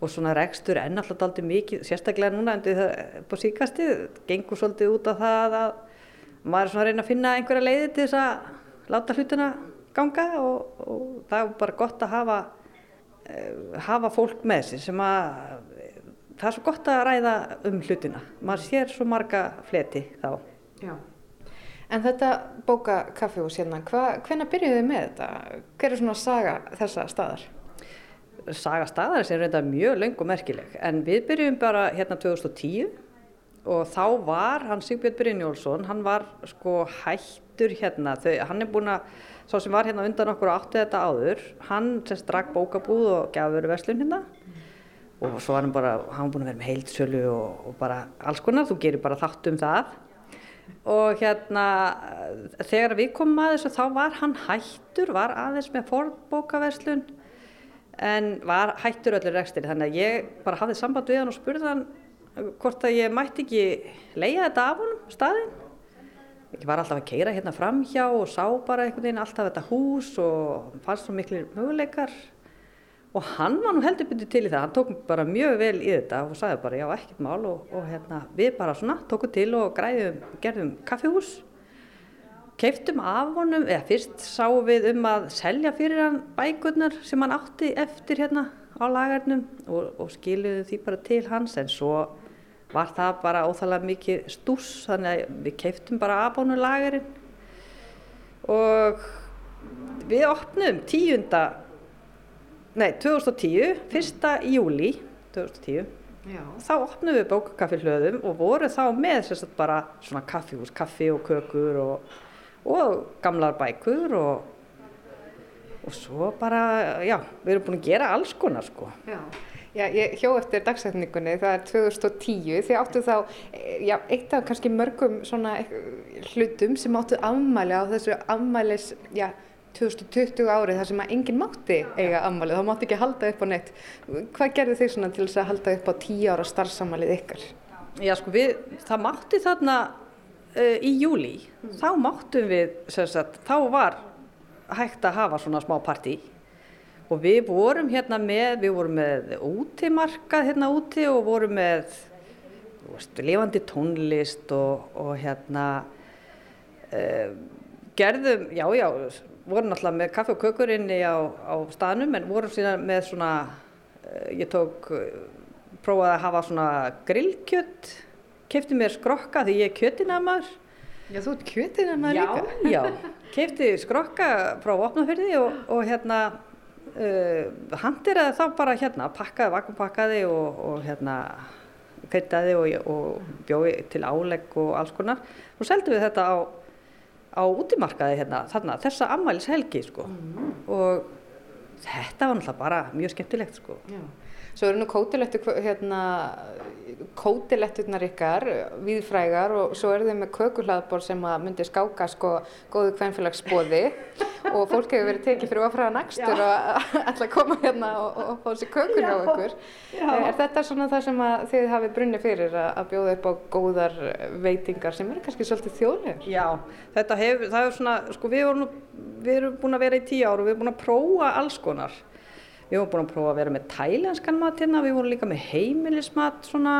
og 0.00 0.10
svona 0.10 0.32
rekstur 0.36 0.80
er 0.80 0.88
náttúrulega 0.94 1.28
aldrei 1.28 1.48
mikið, 1.50 1.84
sérstaklega 1.86 2.32
núna 2.34 2.56
en 2.56 2.64
það 2.64 2.80
er 2.86 3.26
búið 3.28 3.44
síkastið, 3.44 3.92
gengur 4.30 4.60
svolítið 4.60 4.94
út 4.96 5.12
af 5.12 5.20
það 5.20 5.58
að 5.60 5.74
maður 6.42 6.64
er 6.64 6.72
svona 6.72 6.82
að 6.84 6.88
reyna 6.88 7.04
að 7.04 7.10
finna 7.12 7.34
einhverja 7.36 7.66
leiði 7.68 7.92
til 7.92 8.06
þess 8.06 8.18
að 8.22 8.96
láta 8.96 9.16
hlutina 9.18 9.50
ganga 9.94 10.26
og, 10.40 10.82
og 10.88 11.04
það 11.28 11.44
er 11.44 11.54
bara 11.60 11.78
gott 11.84 12.02
að 12.02 12.14
hafa 12.16 12.38
eh, 13.28 13.80
hafa 13.86 14.10
fólk 14.16 14.46
með 14.48 14.64
sér 14.70 14.84
sem 14.88 15.04
að 15.04 15.91
það 16.38 16.48
er 16.48 16.56
svo 16.56 16.64
gott 16.66 16.90
að 16.90 17.04
ræða 17.08 17.34
um 17.68 17.80
hlutina. 17.82 18.20
Maður 18.40 18.64
sér 18.66 18.92
svo 18.92 19.06
marga 19.08 19.42
fleti 19.68 20.04
þá. 20.22 20.30
Já. 20.82 20.94
En 21.92 22.00
þetta 22.00 22.28
bóka 22.66 23.02
kaffihús 23.16 23.58
hérna, 23.60 23.82
hvenna 23.84 24.46
byrjuðu 24.48 24.78
þið 24.78 24.86
með 24.88 25.02
þetta? 25.02 25.26
Hver 25.80 25.92
er 25.92 26.00
svona 26.00 26.16
saga 26.16 26.54
þessa 26.78 27.04
staðar? 27.12 27.42
Saga 28.56 28.86
staðar 28.88 29.28
er 29.28 29.42
reynda 29.44 29.60
mjög 29.66 29.98
laung 30.00 30.14
og 30.16 30.30
merkileg 30.30 30.76
en 30.80 31.02
við 31.06 31.26
byrjuðum 31.28 31.58
bara 31.60 31.84
hérna 31.94 32.16
2010 32.22 32.88
og 33.62 33.84
þá 33.92 34.06
var 34.26 34.64
hann 34.66 34.80
Sigbjörn 34.82 35.18
Brynjólfsson, 35.20 35.84
hann 35.86 36.00
var 36.02 36.24
sko 36.50 36.80
hættur 37.04 37.76
hérna, 37.78 38.16
Þau, 38.18 38.32
hann 38.48 38.64
er 38.64 38.70
búin 38.72 38.90
að, 38.90 39.04
svo 39.50 39.60
sem 39.62 39.76
var 39.76 39.86
hérna 39.86 40.08
undan 40.08 40.32
okkur 40.32 40.50
og 40.50 40.56
átti 40.56 40.80
þetta 40.80 41.04
áður, 41.06 41.44
hann 41.68 41.92
semst 42.08 42.26
drakk 42.26 42.50
bókabúð 42.56 43.04
og 43.12 43.30
gafur 43.36 43.68
verslun 43.70 44.02
hérna 44.02 44.24
og 45.22 45.38
svo 45.42 45.54
var 45.54 45.66
hann 45.66 45.74
bara, 45.74 45.92
hann 46.10 46.26
var 46.26 46.32
búin 46.34 46.44
að 46.44 46.50
vera 46.50 46.60
með 46.60 46.70
heildsölu 46.70 47.22
og, 47.30 47.66
og 47.68 47.76
bara 47.78 47.98
alls 48.26 48.42
konar, 48.42 48.66
þú 48.66 48.78
gerir 48.82 49.02
bara 49.02 49.18
þátt 49.20 49.48
um 49.52 49.58
það. 49.60 49.96
Og 50.92 51.20
hérna 51.22 51.64
þegar 52.66 52.96
við 52.98 53.10
komum 53.16 53.42
að 53.42 53.56
þessu 53.56 53.72
þá 53.76 53.82
var 53.94 54.16
hann 54.18 54.36
hættur, 54.46 55.12
var 55.14 55.34
aðeins 55.38 55.70
með 55.74 55.88
forbókaverslun 55.90 57.04
en 58.02 58.28
var 58.48 58.74
hættur 58.82 59.18
öllur 59.18 59.36
rekstir 59.36 59.66
þannig 59.68 59.92
að 59.92 59.98
ég 60.00 60.30
bara 60.46 60.58
hafði 60.62 60.78
samband 60.78 61.10
við 61.10 61.20
hann 61.20 61.30
og 61.30 61.36
spurði 61.36 61.68
hann 61.68 61.82
hvort 62.62 62.86
að 62.88 62.96
ég 62.96 63.12
mætti 63.12 63.44
ekki 63.44 63.64
leiða 64.16 64.48
þetta 64.48 64.68
af 64.70 64.80
honum 64.80 65.12
staðinn. 65.12 65.50
Ég 66.52 66.68
var 66.68 66.82
alltaf 66.82 66.98
að 66.98 67.08
keira 67.08 67.32
hérna 67.32 67.52
framhjá 67.56 68.06
og 68.12 68.26
sá 68.28 68.44
bara 68.66 68.86
einhvern 68.86 69.06
veginn 69.06 69.20
alltaf 69.22 69.48
þetta 69.48 69.66
hús 69.70 70.10
og 70.20 70.74
fannst 70.84 71.06
svo 71.06 71.14
miklu 71.16 71.46
möguleikar 71.54 72.12
og 73.12 73.22
hann 73.36 73.58
var 73.60 73.76
nú 73.76 73.84
heldur 73.84 74.08
byrju 74.08 74.28
til 74.32 74.46
í 74.46 74.50
það, 74.50 74.60
hann 74.62 74.74
tók 74.76 74.92
bara 75.08 75.24
mjög 75.28 75.58
vel 75.60 75.78
í 75.82 75.90
þetta 75.90 76.22
og 76.30 76.36
sagði 76.38 76.62
bara 76.62 76.80
já 76.80 76.86
ekkert 76.94 77.22
mál 77.26 77.42
og, 77.44 77.66
og 77.72 77.84
hérna, 77.90 78.22
við 78.38 78.54
bara 78.56 78.76
svona 78.78 78.98
tókum 79.10 79.32
til 79.34 79.50
og 79.58 79.74
græðum, 79.76 80.22
gerðum 80.40 80.72
kaffihús, 80.88 81.34
keiftum 82.62 83.02
af 83.04 83.34
honum, 83.36 83.66
eða 83.68 83.84
fyrst 83.88 84.24
sáum 84.24 84.64
við 84.68 84.88
um 84.94 85.06
að 85.10 85.28
selja 85.34 85.74
fyrir 85.76 86.00
hann 86.06 86.18
bækurnar 86.38 86.96
sem 87.04 87.20
hann 87.24 87.36
átti 87.36 87.72
eftir 87.76 88.22
hérna 88.22 88.48
á 88.80 88.84
lagarnum 88.88 89.44
og, 89.66 89.92
og 90.00 90.12
skiluðum 90.12 90.66
því 90.68 90.78
bara 90.84 91.00
til 91.06 91.22
hans. 91.30 91.56
En 91.60 91.70
svo 91.70 91.94
var 92.72 92.92
það 92.96 93.18
bara 93.22 93.46
óþálega 93.48 93.88
mikið 93.90 94.30
stús 94.32 94.70
þannig 94.88 95.24
að 95.26 95.42
við 95.46 95.58
keiftum 95.64 96.00
bara 96.02 96.22
af 96.26 96.38
honum 96.40 96.60
lagarinn. 96.60 97.10
Og 98.50 99.02
við 100.10 100.26
opnum 100.26 100.80
tíunda 100.88 101.42
nei, 102.74 102.92
2010, 103.02 103.82
1. 103.90 104.46
júli 104.52 104.94
2010 105.34 105.84
Já. 106.22 106.42
þá 106.62 106.72
opnum 106.76 107.16
við 107.16 107.24
bókakaffi 107.32 107.80
hlöðum 107.82 108.20
og 108.22 108.36
voru 108.38 108.68
þá 108.70 108.84
með 108.94 109.24
sérstaklega 109.26 109.58
bara 109.58 109.78
svona 110.06 110.22
kaffihús, 110.30 110.70
kaffi 110.74 111.08
og 111.10 111.24
kökur 111.26 111.80
og, 111.82 112.12
og 112.62 112.92
gamlar 113.24 113.56
bækur 113.58 114.14
og, 114.14 114.44
og 115.82 115.96
svo 115.96 116.30
bara, 116.38 117.02
já, 117.02 117.16
við 117.42 117.56
erum 117.56 117.66
búin 117.66 117.80
að 117.80 117.88
gera 117.88 118.12
alls 118.14 118.36
konar 118.38 118.66
sko. 118.66 118.92
Já. 119.08 119.18
Já, 119.72 119.86
ég 119.88 120.18
hjó 120.20 120.34
eftir 120.36 120.60
dagsetningunni, 120.66 121.38
það 121.40 121.54
er 121.56 121.62
2010, 121.64 122.58
þið 122.68 122.76
áttu 122.76 123.00
þá, 123.06 123.14
já, 123.80 123.94
eitt 124.12 124.34
af 124.36 124.42
kannski 124.44 124.68
mörgum 124.68 125.22
svona 125.24 125.54
hlutum 126.34 126.74
sem 126.76 126.98
áttu 127.00 127.16
afmæli 127.16 127.78
á 127.80 127.88
þessu 127.88 128.18
afmælis, 128.20 128.90
já, 129.16 129.30
2020 129.78 130.50
árið 130.52 130.78
þar 130.80 130.90
sem 130.90 131.02
að 131.02 131.14
enginn 131.16 131.40
mátti 131.40 131.78
eiga 131.96 132.22
afmælið, 132.26 132.58
þá 132.58 132.68
mátti 132.68 132.88
ekki 132.88 133.00
halda 133.00 133.32
upp 133.32 133.42
á 133.42 133.46
neitt. 133.48 133.72
Hvað 134.36 134.54
gerði 134.58 134.78
þið 134.80 134.92
svona 134.94 135.10
til 135.12 135.26
þess 135.26 135.40
að 135.42 135.50
halda 135.50 135.74
upp 135.78 135.90
á 135.90 135.94
10 136.04 136.22
ára 136.34 136.46
starfsamælið 136.50 137.14
ykkar? 137.16 137.46
Já 138.02 138.14
sko 138.16 138.32
við, 138.32 138.54
það 138.86 139.04
mátti 139.06 139.40
þarna 139.44 139.76
uh, 140.56 140.76
í 140.80 140.92
júli, 141.00 141.34
mm. 141.40 141.74
þá 141.80 141.88
máttum 142.00 142.48
við, 142.52 142.76
sagt, 142.92 143.40
þá 143.48 143.56
var 143.72 143.98
hægt 144.72 145.04
að 145.04 145.18
hafa 145.18 145.40
svona 145.42 145.60
smá 145.64 145.76
partí 145.84 146.18
og 147.12 147.20
við 147.20 147.42
vorum 147.50 147.90
hérna 147.92 148.16
með, 148.20 148.62
við 148.62 148.76
vorum 148.76 148.94
með 148.96 149.34
útimarkað 149.44 150.46
hérna 150.48 150.70
úti 150.72 151.04
og 151.10 151.26
vorum 151.26 151.56
með 151.58 151.82
veist, 152.86 153.20
lifandi 153.20 153.60
tónlist 153.68 154.54
og, 154.56 154.86
og 154.96 155.12
hérna 155.20 155.66
uh, 156.88 157.34
gerðum, 157.98 158.48
já 158.56 158.64
já, 158.78 158.88
vorum 159.48 159.72
náttúrulega 159.72 159.98
með 159.98 160.12
kaffe 160.14 160.34
og 160.36 160.42
kökur 160.42 160.72
inni 160.74 161.00
á, 161.02 161.18
á 161.26 161.54
staðnum 161.74 162.14
en 162.18 162.28
vorum 162.30 162.52
síðan 162.52 162.84
með 162.86 163.08
svona, 163.10 163.30
uh, 164.04 164.28
ég 164.38 164.50
tók, 164.52 164.90
uh, 164.94 165.24
prófaði 165.82 166.12
að 166.14 166.24
hafa 166.26 166.42
svona 166.46 166.68
grillkjött, 167.08 167.92
kefti 168.52 168.78
mér 168.78 168.94
skrokka 168.94 169.42
því 169.46 169.56
ég 169.58 169.72
er 169.72 169.76
kjöttinamar. 169.78 170.46
Já, 171.12 171.20
þú 171.24 171.34
ert 171.34 171.44
kjöttinamar 171.48 172.16
líka? 172.16 172.44
Já, 172.62 172.70
já, 172.70 173.12
kefti 173.34 173.72
skrokka 173.82 174.28
frá 174.62 174.74
opnafyrði 174.76 175.34
og, 175.40 175.58
og 175.72 175.82
hérna 175.88 176.20
uh, 176.94 177.50
handiraði 177.82 178.36
þá 178.38 178.44
bara 178.58 178.78
hérna, 178.78 179.10
pakkaði, 179.16 179.54
vakumpakkaði 179.56 180.22
og, 180.28 180.62
og 180.68 180.86
hérna 180.86 181.18
kryttaði 182.12 182.56
og, 182.58 182.88
og 182.90 183.44
bjóði 183.48 183.76
til 183.92 184.02
álegg 184.06 184.56
og 184.60 184.74
alls 184.78 184.92
konar 184.96 185.22
og 185.58 185.68
seldum 185.68 185.94
við 185.94 186.04
þetta 186.06 186.26
á 186.28 186.36
á 187.32 187.42
útimarkaði 187.48 188.18
hérna, 188.20 188.44
þarna, 188.52 188.78
þessa 188.82 189.08
ammælis 189.14 189.48
helgi 189.50 189.82
sko 189.86 190.06
mm. 190.08 190.52
og 190.68 191.10
þetta 191.82 192.28
var 192.28 192.38
náttúrulega 192.38 192.58
bara 192.58 192.80
mjög 192.94 193.14
skemmtilegt 193.14 193.58
sko. 193.58 193.78
Já. 193.90 194.00
Svo 194.52 194.68
eru 194.68 194.82
nú 194.82 194.86
hérna, 195.62 196.02
kótiletturnar 197.16 198.02
ykkar 198.06 198.44
viðfrægar 198.84 199.54
og 199.56 199.72
svo 199.78 199.92
eru 199.94 200.08
þau 200.08 200.18
með 200.18 200.30
kökuhlaðbor 200.36 201.04
sem 201.04 201.24
að 201.28 201.46
myndi 201.46 201.64
skáka 201.66 202.06
sko 202.10 202.32
góðu 202.72 202.92
kvænfélagsbóði 202.98 203.82
og 204.56 204.66
fólk 204.70 204.92
hefur 204.92 205.08
verið 205.08 205.24
tekið 205.26 205.50
fyrir 205.50 205.66
að 205.66 205.74
fræða 205.76 205.94
nægstur 205.96 206.42
og 206.44 206.86
ætla 207.00 207.26
að 207.26 207.32
koma 207.32 207.58
hérna 207.62 207.90
og, 208.02 208.20
og 208.22 208.38
fá 208.44 208.60
sér 208.60 208.72
kökur 208.74 209.08
á 209.08 209.14
okkur. 209.16 209.56
Já. 209.96 210.06
Er 210.18 210.38
þetta 210.40 210.64
svona 210.68 210.88
það 210.92 211.04
sem 211.08 211.24
þið 211.52 211.68
hafið 211.72 211.96
brunni 211.98 212.22
fyrir 212.22 212.56
að 212.62 212.92
bjóða 212.92 213.16
upp 213.16 213.28
á 213.28 213.32
góðar 213.56 213.98
veitingar 214.44 214.96
sem 214.98 215.12
eru 215.12 215.24
kannski 215.24 215.48
svolítið 215.48 215.76
þjóðlegur? 215.80 216.30
Já, 216.32 216.46
þetta 216.96 217.20
hefur, 217.22 217.44
það 217.48 217.60
hefur 217.66 217.76
svona, 217.78 217.98
sko 218.16 218.32
við 218.32 218.48
vorum, 218.50 218.80
við 219.22 219.36
erum 219.40 219.60
búin 219.62 219.78
að 219.78 219.86
vera 219.86 220.00
í 220.00 220.08
tíu 220.12 220.24
ár 220.26 220.42
og 220.42 220.48
við 220.48 220.54
erum 220.54 220.64
búin 220.64 220.74
að 220.74 220.82
prófa 220.82 221.34
alls 221.42 221.60
konar. 221.62 222.00
Við 222.72 222.80
vorum 222.80 222.88
búin 222.88 223.02
að 223.04 223.10
prófa 223.10 223.30
að 223.34 223.36
vera 223.36 223.50
með 223.52 223.64
tælenskan 223.68 224.38
mat 224.40 224.60
hérna, 224.62 224.80
við 224.80 224.94
vorum 224.96 225.12
líka 225.12 225.26
með 225.28 225.42
heimilismat 225.50 226.46
svona, 226.48 226.76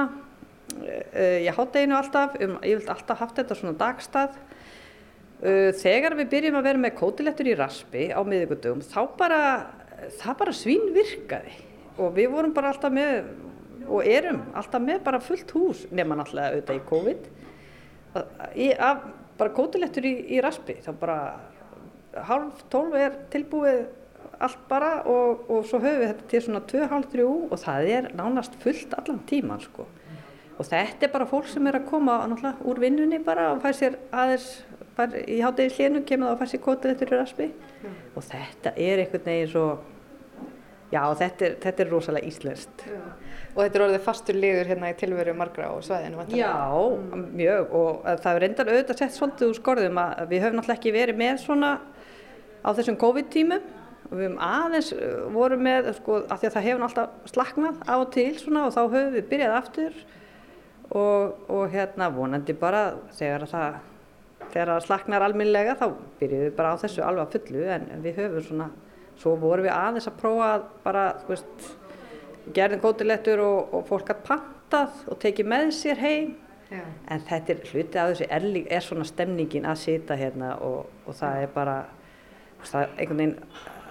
uh, 0.79 1.35
ég 1.45 1.53
hátta 1.53 1.83
einu 1.83 1.99
alltaf, 1.99 2.39
um, 2.41 2.55
ég 2.65 2.79
vilt 2.79 2.89
alltaf 2.95 3.21
haft 3.21 3.37
þetta 3.37 3.59
svona 3.59 3.75
dagstað. 3.83 4.39
Uh, 5.43 5.69
þegar 5.83 6.17
við 6.17 6.33
byrjum 6.33 6.57
að 6.63 6.67
vera 6.71 6.83
með 6.87 6.97
kótilettur 7.03 7.53
í 7.53 7.59
raspi 7.61 8.09
á 8.09 8.25
miðugundum, 8.25 8.81
þá 8.89 9.03
bara, 9.21 9.43
það 10.17 10.41
bara 10.41 10.57
svín 10.57 10.89
virkaði. 10.97 11.61
Og 12.01 12.17
við 12.17 12.33
vorum 12.39 12.57
bara 12.57 12.73
alltaf 12.73 12.97
með, 12.97 13.29
og 13.85 14.09
erum 14.17 14.47
alltaf 14.57 14.89
með 14.89 15.05
bara 15.05 15.21
fullt 15.21 15.57
hús, 15.59 15.87
nema 15.93 16.17
náttúrulega 16.17 16.55
auðvitað 16.55 16.81
í 16.81 16.87
COVID, 16.89 17.33
í, 18.57 18.73
af, 18.81 19.11
bara 19.37 19.59
kótilettur 19.61 20.09
í, 20.09 20.19
í 20.39 20.41
raspi, 20.41 20.81
þá 20.81 20.95
bara 21.05 21.23
halv 22.33 22.65
tólf 22.73 22.97
er 22.97 23.27
tilbúið 23.33 23.91
allt 24.43 24.63
bara 24.69 24.93
og, 25.09 25.47
og 25.51 25.67
svo 25.69 25.81
höfum 25.83 26.03
við 26.03 26.11
þetta 26.11 26.29
til 26.31 26.43
svona 26.47 26.63
2,5-3 26.71 27.27
og 27.27 27.59
það 27.63 27.91
er 27.97 28.09
nánast 28.19 28.57
fullt 28.63 28.95
allan 28.99 29.23
tíman 29.29 29.63
sko. 29.63 29.87
Og 30.59 30.69
þetta 30.69 31.07
er 31.07 31.13
bara 31.15 31.29
fólk 31.29 31.49
sem 31.51 31.67
er 31.67 31.79
að 31.79 31.89
koma 31.89 32.19
úr 32.69 32.83
vinnunni 32.83 33.23
bara 33.25 33.53
og 33.55 33.63
fær 33.65 33.77
sér 33.77 33.97
aðeins, 34.13 34.51
bara 34.97 35.23
í 35.25 35.41
hátegi 35.43 35.79
hlénu 35.79 36.05
kemur 36.07 36.29
það 36.29 36.35
og 36.35 36.43
fær 36.43 36.53
sér 36.53 36.63
kótið 36.67 36.95
eftir 36.95 37.15
raspi 37.17 37.49
mm. 37.49 37.97
og 38.15 38.27
þetta 38.29 38.75
er 38.77 39.03
einhvern 39.03 39.27
veginn 39.27 39.51
svo, 39.55 39.67
já 40.93 41.03
þetta 41.23 41.49
er, 41.49 41.59
þetta 41.65 41.85
er 41.85 41.93
rosalega 41.95 42.29
íslenskt. 42.29 42.87
Já. 42.87 43.03
Og 43.53 43.59
þetta 43.63 43.79
er 43.79 43.85
orðið 43.87 44.05
fastur 44.07 44.39
liður 44.39 44.71
hérna 44.71 44.93
í 44.93 44.97
tilveru 45.01 45.35
margra 45.37 45.73
á 45.73 45.77
svæðinu? 45.85 46.27
Já, 46.37 46.53
mm. 46.53 47.29
mjög 47.41 47.77
og 47.81 48.09
það 48.13 48.33
er 48.35 48.45
reyndar 48.47 48.73
auðvitað 48.73 49.03
sett 49.03 49.17
svolítið 49.17 49.53
úr 49.53 49.61
skorðum 49.61 50.03
að 50.05 50.27
við 50.31 50.45
höfum 50.47 50.61
náttúrulega 50.61 50.81
ekki 50.81 50.95
verið 50.99 51.23
með 51.25 51.41
svona 51.47 51.73
á 52.63 52.69
þessum 52.71 53.01
COVID-tímum 53.01 53.71
og 54.13 54.19
við 54.19 54.27
hefum 54.27 54.41
aðeins 54.45 54.91
uh, 54.93 55.13
voru 55.33 55.57
með, 55.57 55.89
sko, 55.97 56.19
af 56.29 56.43
því 56.43 56.49
að 56.49 56.57
það 56.57 56.67
hefur 56.67 56.83
alltaf 56.87 57.31
slaknað 57.33 57.79
á 57.89 57.95
og 57.95 58.11
til 58.13 58.29
svona 58.37 58.67
og 58.67 58.75
þá 58.75 58.83
höfum 58.83 59.15
við 59.17 59.31
byrjað 59.31 59.57
aftur. 59.57 60.03
Og, 60.93 61.39
og 61.49 61.73
hérna 61.73 62.11
vonandi 62.13 62.53
bara 62.61 62.83
þegar 63.17 63.47
það, 63.49 63.79
þegar 64.43 64.73
það 64.75 64.83
slaknar 64.85 65.25
alminlega 65.25 65.79
þá 65.81 65.87
byrjuðum 66.21 66.51
við 66.51 66.57
bara 66.59 66.75
á 66.77 66.83
þessu 66.83 67.07
alveg 67.07 67.25
að 67.25 67.39
fullu. 67.39 67.63
En 67.73 67.89
við 68.05 68.21
höfum 68.21 68.47
svona, 68.51 68.69
svo 69.23 69.33
vorum 69.41 69.65
við 69.65 69.73
aðeins 69.79 70.11
að 70.11 70.21
prófa 70.21 70.51
að 70.59 70.69
bara, 70.85 71.07
þú 71.23 71.33
veist, 71.33 71.71
gerðin 72.53 72.85
gótilettur 72.85 73.45
og, 73.47 73.73
og 73.79 73.89
fólk 73.89 74.13
að 74.13 74.23
pantað 74.29 75.03
og 75.09 75.23
tekið 75.25 75.53
með 75.55 75.73
sér 75.81 76.05
heim. 76.05 76.39
Já. 76.73 76.87
en 77.13 77.21
þetta 77.29 77.53
er 77.53 77.67
hluti 77.69 77.99
af 78.01 78.11
þessu 78.15 78.27
er, 78.33 78.45
er 78.73 78.81
svona 78.81 79.05
stemningin 79.05 79.67
að 79.69 79.81
sita 79.83 80.17
hérna 80.17 80.55
og, 80.65 80.87
og 81.05 81.17
það 81.19 81.43
er 81.43 81.51
bara 81.53 81.75
það 82.65 82.85
er 82.87 82.95
einhvern 82.97 83.21
veginn 83.21 83.35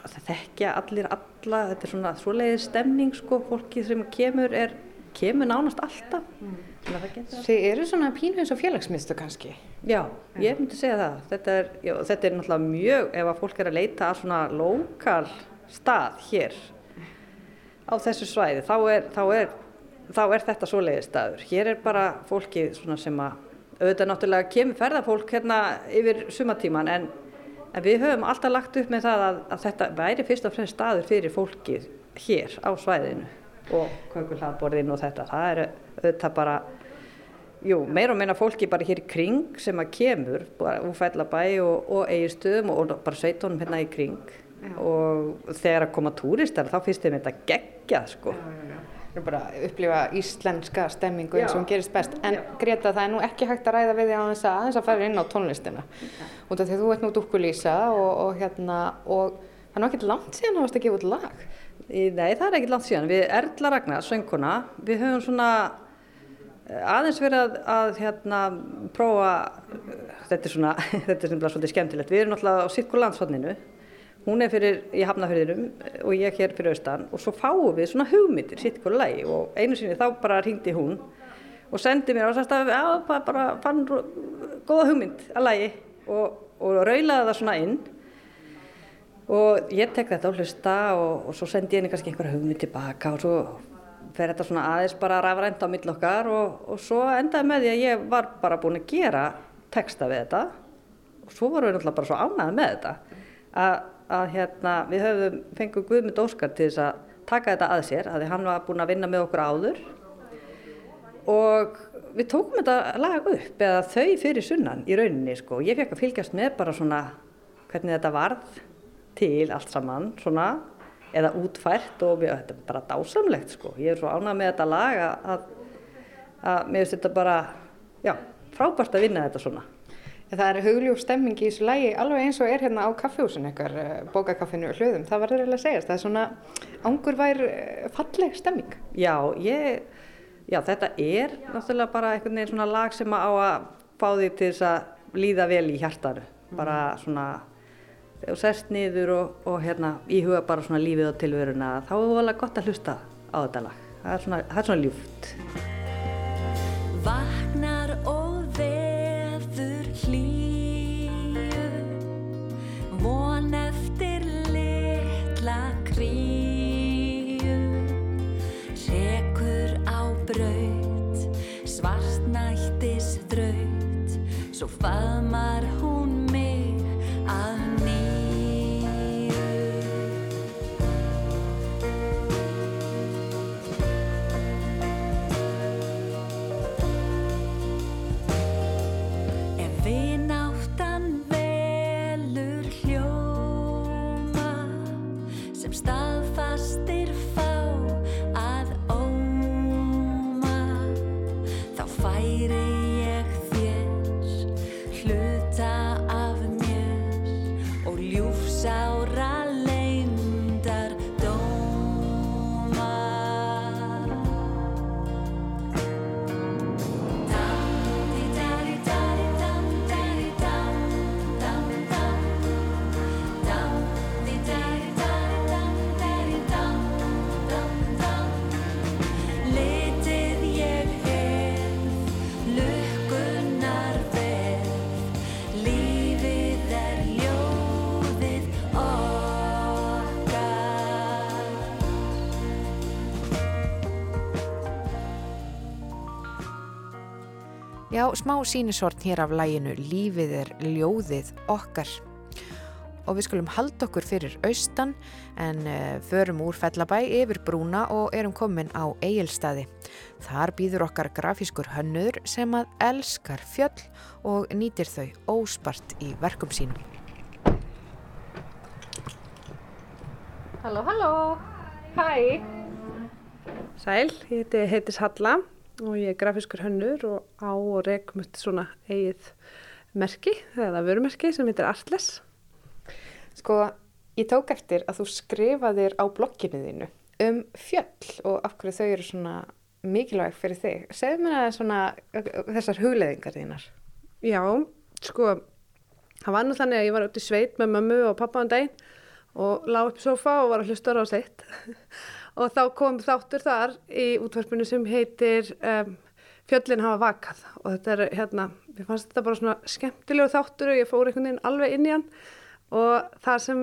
það 0.06 0.28
þekkja 0.30 0.74
allir 0.80 1.10
alla, 1.14 1.62
þetta 1.72 1.88
er 1.88 1.94
svona 1.94 2.14
svoleiðið 2.20 2.64
stemning 2.66 3.16
sko, 3.18 3.42
fólki 3.50 3.84
sem 3.86 4.04
kemur 4.14 4.56
er, 4.56 4.76
kemur 5.18 5.50
nánast 5.50 5.82
alltaf 5.84 6.28
mm. 6.40 6.60
Þið 6.82 7.66
eru 7.68 7.84
svona 7.86 8.08
pínu 8.16 8.42
eins 8.42 8.50
og 8.50 8.58
félagsmyndstöð 8.58 9.18
kannski? 9.20 9.52
Já, 9.86 10.00
ég 10.42 10.58
myndi 10.58 10.78
segja 10.80 10.98
það 10.98 11.20
þetta 11.30 11.58
er, 11.60 11.68
já, 11.86 11.94
þetta 12.10 12.28
er 12.28 12.36
náttúrulega 12.38 12.72
mjög 12.72 13.12
ef 13.22 13.30
að 13.30 13.42
fólk 13.44 13.62
er 13.62 13.70
að 13.70 13.78
leita 13.78 14.08
að 14.08 14.22
svona 14.24 14.40
lokal 14.50 15.28
stað 15.72 16.24
hér 16.32 16.58
á 17.86 17.94
þessu 18.02 18.28
svæði, 18.30 18.66
þá 18.66 18.76
er, 18.96 19.08
þá 19.14 19.22
er, 19.36 19.54
þá 20.10 20.24
er 20.26 20.46
þetta 20.50 20.72
svoleiðið 20.72 21.06
staður 21.06 21.46
hér 21.52 21.72
er 21.76 21.82
bara 21.86 22.06
fólki 22.30 22.66
svona 22.78 22.98
sem 23.02 23.22
að 23.22 23.38
auðvitað 23.82 24.12
náttúrulega 24.12 24.52
kemur 24.54 24.78
ferðarfólk 24.82 25.36
hérna 25.36 25.60
yfir 25.90 26.26
sumatíman 26.34 26.90
en 26.92 27.08
En 27.72 27.84
við 27.86 28.02
höfum 28.04 28.26
alltaf 28.28 28.52
lagt 28.52 28.78
upp 28.82 28.90
með 28.92 29.06
það 29.06 29.22
að, 29.26 29.38
að 29.54 29.64
þetta 29.66 29.88
væri 29.96 30.26
fyrst 30.28 30.48
og 30.48 30.56
fremst 30.56 30.76
staður 30.76 31.08
fyrir 31.08 31.32
fólkið 31.32 31.88
hér 32.20 32.58
á 32.68 32.72
svæðinu 32.76 33.30
og 33.72 33.96
kökulhlaðborðin 34.12 34.92
og 34.92 35.00
þetta. 35.00 35.26
Það 35.30 35.48
er 35.52 35.62
auðvitað 35.64 36.36
bara, 36.36 36.56
jú, 37.72 37.80
meir 37.88 38.12
og 38.12 38.20
meina 38.20 38.36
fólki 38.36 38.68
bara 38.72 38.88
hér 38.88 39.04
í 39.04 39.08
kring 39.08 39.60
sem 39.62 39.80
að 39.80 39.92
kemur, 39.96 40.46
úr 40.60 40.96
Fællabæ 41.00 41.44
og, 41.64 41.92
og 41.96 42.12
Eirstöðum 42.12 42.74
og, 42.74 42.96
og 42.98 43.04
bara 43.06 43.22
sveitónum 43.22 43.62
hérna 43.64 43.80
í 43.84 43.88
kring. 43.92 44.20
Já. 44.62 44.74
Og 44.78 45.54
þegar 45.58 45.88
að 45.88 45.94
koma 45.96 46.12
túristar 46.18 46.68
þá 46.70 46.82
finnst 46.86 47.06
þeim 47.06 47.16
þetta 47.18 47.38
geggjað 47.50 48.12
sko. 48.18 48.36
Já, 48.36 48.74
já, 48.74 48.82
bara 49.20 49.42
upplifa 49.68 50.02
íslenska 50.16 50.86
stemmingu 50.94 51.40
eins 51.40 51.52
og 51.52 51.60
hún 51.60 51.68
gerist 51.68 51.92
best. 51.92 52.14
En. 52.24 52.38
Greta 52.62 52.94
það 52.96 53.04
er 53.04 53.12
nú 53.12 53.24
ekki 53.26 53.48
hægt 53.50 53.68
að 53.68 53.76
ræða 53.76 53.96
við 53.98 54.12
því 54.12 54.20
á 54.20 54.24
þess 54.30 54.48
að 54.48 54.68
þess 54.68 54.80
að 54.80 54.86
fara 54.88 55.08
inn 55.08 55.20
á 55.20 55.24
tónlistina. 55.34 55.84
Út 56.48 56.62
af 56.62 56.70
því 56.70 56.78
að 56.78 56.84
þú 56.84 56.92
ert 56.94 57.04
nú 57.04 57.12
dúkkulísa 57.18 57.76
og, 57.92 58.12
og 58.24 58.40
hérna 58.40 58.78
og 59.04 59.36
það 59.42 59.76
er 59.76 59.84
nú 59.84 59.90
ekkert 59.90 60.08
langt 60.08 60.40
síðan 60.40 60.54
að 60.54 60.60
það 60.60 60.66
varst 60.66 60.80
að 60.80 60.86
gefa 60.86 61.00
út 61.02 61.08
lag. 61.12 61.44
Nei, 61.92 62.30
það 62.40 62.46
er 62.48 62.58
ekkert 62.60 62.74
langt 62.76 62.88
síðan. 62.88 63.12
Við 63.12 63.24
Erla 63.42 63.74
Ragnar, 63.74 64.06
söngkona, 64.08 64.54
við 64.88 65.04
höfum 65.04 65.26
svona 65.26 65.50
eh, 66.70 66.94
aðeins 66.96 67.20
verið 67.24 67.44
að, 67.44 67.60
að 67.76 68.00
hérna, 68.00 68.42
prófa, 68.96 69.34
þetta 70.30 70.40
er 70.40 70.56
svona, 70.56 70.74
þetta 71.10 71.20
er 71.20 71.34
svona 71.34 71.52
svolítið 71.52 71.74
skemmtilegt, 71.74 72.16
við 72.16 72.24
erum 72.24 72.36
náttúrulega 72.36 72.64
á 72.64 72.74
Sitkur 72.76 73.04
landsfanninu, 73.04 73.58
hún 74.26 74.44
er 74.46 74.52
fyrir 74.54 74.84
í 74.94 75.06
Hafnafjörðinum 75.08 75.70
og 76.06 76.14
ég 76.14 76.38
hér 76.38 76.54
fyrir 76.58 76.76
austan 76.76 77.08
og 77.10 77.22
svo 77.22 77.34
fáum 77.34 77.74
við 77.78 77.94
svona 77.94 78.10
hugmyndir 78.12 78.62
Sitkur 78.62 78.94
lagi 78.94 79.24
og 79.26 79.56
einu 79.58 79.78
sinni 79.78 79.98
þá 79.98 80.12
bara 80.22 80.42
ringdi 80.46 80.76
hún 80.78 81.00
og 81.72 81.80
sendi 81.80 82.14
mér 82.14 82.30
og 82.30 82.36
sæst 82.36 82.52
að 82.52 82.70
já, 82.74 82.84
bara 83.08 83.48
fann 83.64 83.86
góða 84.68 84.88
hugmynd 84.92 85.24
að 85.34 85.46
lagi 85.48 85.72
og, 86.08 86.38
og 86.60 86.80
raulaði 86.88 87.28
það 87.28 87.38
svona 87.40 87.58
inn. 87.62 87.76
Og 89.32 89.72
ég 89.72 89.94
tek 89.96 90.10
þetta 90.12 90.28
á 90.28 90.36
hlusta 90.36 90.78
og, 91.00 91.30
og 91.30 91.38
svo 91.38 91.48
sendi 91.48 91.78
ég 91.78 91.82
henni 91.82 91.92
kannski 91.92 92.12
einhverja 92.12 92.36
hugmynd 92.36 92.60
tilbaka 92.60 93.14
og 93.16 93.24
svo 93.24 93.36
fer 94.18 94.34
þetta 94.34 94.48
svona 94.50 94.66
aðeins 94.74 94.98
bara 95.00 95.22
rafrænt 95.24 95.64
á 95.64 95.68
mill 95.72 95.94
okkar 95.94 96.28
og, 96.28 96.58
og 96.74 96.82
svo 96.84 97.06
endaði 97.16 97.48
með 97.48 97.64
því 97.64 97.72
að 97.72 97.86
ég 97.86 98.04
var 98.12 98.28
bara 98.42 98.60
búin 98.60 98.82
að 98.82 98.90
gera 98.92 99.24
texta 99.72 100.10
við 100.12 100.26
þetta. 100.26 100.44
Og 101.24 101.36
svo 101.38 101.52
vorum 101.54 101.72
við 101.72 101.78
náttúrulega 101.78 102.00
bara 102.02 102.12
svo 102.12 102.20
ánæði 102.20 102.58
með 102.58 102.74
þetta 102.74 102.94
að, 103.62 103.80
að 104.12 104.26
hérna, 104.36 104.76
við 104.92 105.06
höfum 105.06 105.40
fengið 105.58 105.88
Guðmund 105.90 106.22
Óskar 106.22 106.54
til 106.56 106.68
þess 106.68 106.84
að 106.86 107.02
taka 107.32 107.54
þetta 107.54 107.70
að 107.76 107.84
sér 107.88 108.10
að 108.12 108.28
hann 108.32 108.48
var 108.48 108.64
búin 108.66 108.84
að 108.84 108.92
vinna 108.92 109.10
með 109.12 109.26
okkur 109.28 109.44
áður 109.46 109.82
og 111.32 111.78
við 112.18 112.28
tókum 112.32 112.58
þetta 112.60 112.98
lag 113.00 113.30
upp 113.30 113.62
eða 113.62 113.84
þau 113.94 114.18
fyrir 114.20 114.46
sunnan 114.46 114.84
í 114.90 114.98
rauninni 114.98 115.36
sko. 115.40 115.62
Ég 115.64 115.78
fekk 115.80 115.96
að 115.96 116.02
fylgjast 116.02 116.36
með 116.38 116.52
bara 116.58 116.76
svona 116.76 117.02
hvernig 117.72 117.96
þetta 117.96 118.14
varð 118.16 118.60
til 119.20 119.48
allt 119.54 119.72
saman 119.72 120.12
svona 120.20 120.48
eða 121.16 121.34
útfært 121.40 122.04
og 122.08 122.22
mér, 122.22 122.42
þetta 122.42 122.56
er 122.56 122.68
bara 122.68 122.84
dásamlegt 122.90 123.56
sko. 123.56 123.74
Ég 123.80 123.94
er 123.94 124.00
svo 124.00 124.12
ánað 124.12 124.38
með 124.40 124.52
þetta 124.52 124.68
lag 124.72 125.02
að, 125.06 125.26
að, 125.34 125.48
að 126.52 126.72
mér 126.72 126.84
finnst 126.84 126.98
þetta 126.98 127.14
bara, 127.16 127.38
já, 128.06 128.14
frábært 128.56 128.96
að 128.96 129.06
vinna 129.08 129.26
þetta 129.28 129.44
svona. 129.44 129.66
Það 130.32 130.48
er 130.48 130.60
hugljúf 130.64 131.02
stemming 131.04 131.36
í 131.36 131.50
þessu 131.50 131.66
lægi 131.68 131.90
alveg 132.00 132.26
eins 132.26 132.40
og 132.40 132.48
er 132.48 132.64
hérna 132.64 132.86
á 132.88 132.90
kaffehúsin 132.96 133.50
eitthvað, 133.50 133.76
bókakaffinu 134.14 134.70
og 134.70 134.80
hlöðum. 134.80 135.04
Það 135.10 135.24
var 135.24 135.34
reyðilega 135.34 135.58
að 135.58 135.66
segja, 135.66 135.84
það 135.88 135.96
er 135.98 136.02
svona 136.06 136.24
angurvær 136.88 137.42
falleg 137.98 138.38
stemming. 138.40 138.78
Já, 138.96 139.16
ég, 139.44 139.82
já, 140.48 140.62
þetta 140.70 140.94
er 140.96 141.36
náttúrulega 141.52 141.92
bara 141.92 142.16
einhvern 142.16 142.40
veginn 142.40 142.54
svona 142.54 142.70
lag 142.72 142.96
sem 142.96 143.12
á 143.12 143.28
að 143.28 143.70
fá 144.00 144.10
því 144.16 144.34
til 144.40 144.52
þess 144.54 144.68
að 144.72 145.20
líða 145.20 145.50
vel 145.52 145.66
í 145.68 145.80
hjartaru. 145.84 146.28
Bara 146.56 146.78
svona 147.04 147.28
og 148.30 148.38
sest 148.38 148.70
niður 148.74 149.14
og, 149.16 149.46
og 149.50 149.62
hérna, 149.64 149.96
íhuga 150.12 150.44
bara 150.48 150.64
svona 150.66 150.82
lífið 150.84 151.10
og 151.10 151.18
tilveruna 151.22 151.74
þá 151.88 151.94
er 151.96 152.04
það 152.06 152.22
alveg 152.24 152.42
gott 152.44 152.60
að 152.62 152.70
hlusta 152.70 152.98
á 153.34 153.38
þetta 153.40 153.64
lag 153.66 153.78
það 154.04 154.14
er 154.14 154.26
svona, 154.26 154.40
það 154.52 154.62
er 154.62 154.66
svona 154.70 154.84
ljúft 154.86 155.22
hlýju 160.04 161.70
von 163.02 163.54
eftir 163.54 164.26
litla 164.56 165.62
kríu 165.86 167.60
sekur 168.74 169.78
á 169.86 170.02
braut 170.26 171.20
svartnættis 171.66 173.18
þraut 173.30 174.20
svo 174.52 174.68
faðmar 174.82 175.66
hún 175.78 175.91
sem 195.72 195.86
staðfastir 195.86 197.01
Já, 248.02 248.08
smá 248.18 248.42
sínisort 248.42 249.04
hér 249.06 249.20
af 249.22 249.30
læginu 249.30 249.76
Lífið 249.78 250.32
er 250.34 250.50
ljóðið 250.66 251.28
okkar. 251.54 251.90
Og 253.06 253.14
við 253.14 253.28
skulum 253.28 253.52
halda 253.54 253.86
okkur 253.86 254.08
fyrir 254.10 254.38
austan 254.42 254.96
en 255.38 255.60
uh, 255.70 256.00
förum 256.10 256.42
úr 256.42 256.58
Fellabæ 256.58 256.98
yfir 257.06 257.38
brúna 257.46 257.84
og 257.94 258.10
erum 258.18 258.34
komin 258.34 258.74
á 258.74 258.90
Egilstaði. 259.06 259.68
Þar 260.26 260.56
býður 260.58 260.88
okkar 260.88 261.12
grafískur 261.14 261.70
hönnur 261.76 262.18
sem 262.26 262.58
að 262.58 262.74
elskar 262.82 263.46
fjöll 263.54 263.86
og 264.26 264.50
nýtir 264.50 264.90
þau 264.90 265.38
óspart 265.38 265.94
í 266.02 266.16
verkum 266.26 266.50
sínum. 266.50 266.82
Halló, 270.66 270.82
halló, 270.90 271.14
hæ. 272.02 272.42
Sæl, 273.78 274.10
ég 274.10 274.40
heiti 274.42 274.70
heitis 274.74 275.04
Halla 275.06 275.38
og 275.82 275.98
ég 275.98 276.14
er 276.14 276.20
grafiskur 276.20 276.62
hönnur 276.64 277.04
og 277.08 277.44
á 277.44 277.52
og 277.52 277.84
rekum 277.88 278.24
upp 278.24 278.38
svona 278.38 278.68
eigið 278.88 279.32
merki, 279.98 280.34
eða 280.56 280.84
vörumerki 280.86 281.34
sem 281.36 281.48
heitir 281.50 281.68
Artles. 281.68 282.22
Sko, 283.36 283.64
ég 284.20 284.30
tók 284.30 284.54
eftir 284.54 284.86
að 284.88 285.02
þú 285.02 285.08
skrifaðir 285.12 285.98
á 285.98 286.06
blogginu 286.08 286.62
þínu 286.64 286.92
um 287.22 287.42
fjöll 287.58 288.22
og 288.26 288.40
af 288.46 288.56
hverju 288.58 288.78
þau 288.80 288.88
eru 288.88 289.06
svona 289.06 289.34
mikilvæg 289.82 290.38
fyrir 290.38 290.60
þig. 290.62 290.86
Segðu 290.94 291.26
mér 291.26 291.38
að 291.40 291.52
svona 291.58 291.80
þessar 292.50 292.82
hugleðingar 292.82 293.36
þínar. 293.36 293.68
Já, 294.26 294.42
sko, 295.02 295.36
það 296.22 296.38
var 296.38 296.48
nú 296.48 296.58
þannig 296.58 296.82
að 296.82 296.88
ég 296.88 296.96
var 296.96 297.06
út 297.08 297.18
í 297.18 297.24
sveit 297.24 297.62
með 297.62 297.76
mömmu 297.76 298.00
og 298.10 298.18
pappa 298.20 298.44
um 298.44 298.52
daginn 298.52 298.74
og 299.42 299.68
lág 299.72 299.92
upp 299.92 300.02
í 300.02 300.04
sofa 300.04 300.42
og 300.44 300.52
var 300.52 300.64
að 300.64 300.74
hlusta 300.74 300.98
á 300.98 301.06
sitt. 301.10 301.46
Og 302.36 302.54
þá 302.56 302.64
kom 302.78 303.00
þáttur 303.04 303.44
þar 303.44 303.76
í 303.90 304.08
útvarpinu 304.22 304.66
sem 304.68 304.86
heitir 304.88 305.54
um, 305.60 305.98
Fjöllin 306.52 306.82
hafa 306.84 307.00
vakað. 307.00 307.44
Og 307.62 307.68
þetta 307.72 307.92
er 307.94 308.16
hérna, 308.18 308.48
mér 308.76 308.88
fannst 308.90 309.08
þetta 309.08 309.24
bara 309.24 309.40
svona 309.40 309.72
skemmtilegu 309.72 310.32
þáttur 310.34 310.72
og 310.74 310.80
ég 310.82 310.90
fór 310.90 311.08
einhvern 311.08 311.30
veginn 311.30 311.46
alveg 311.48 311.76
inn 311.78 311.86
í 311.88 311.94
hann. 311.94 312.04
Og 312.76 313.22
það 313.24 313.44
sem 313.46 313.62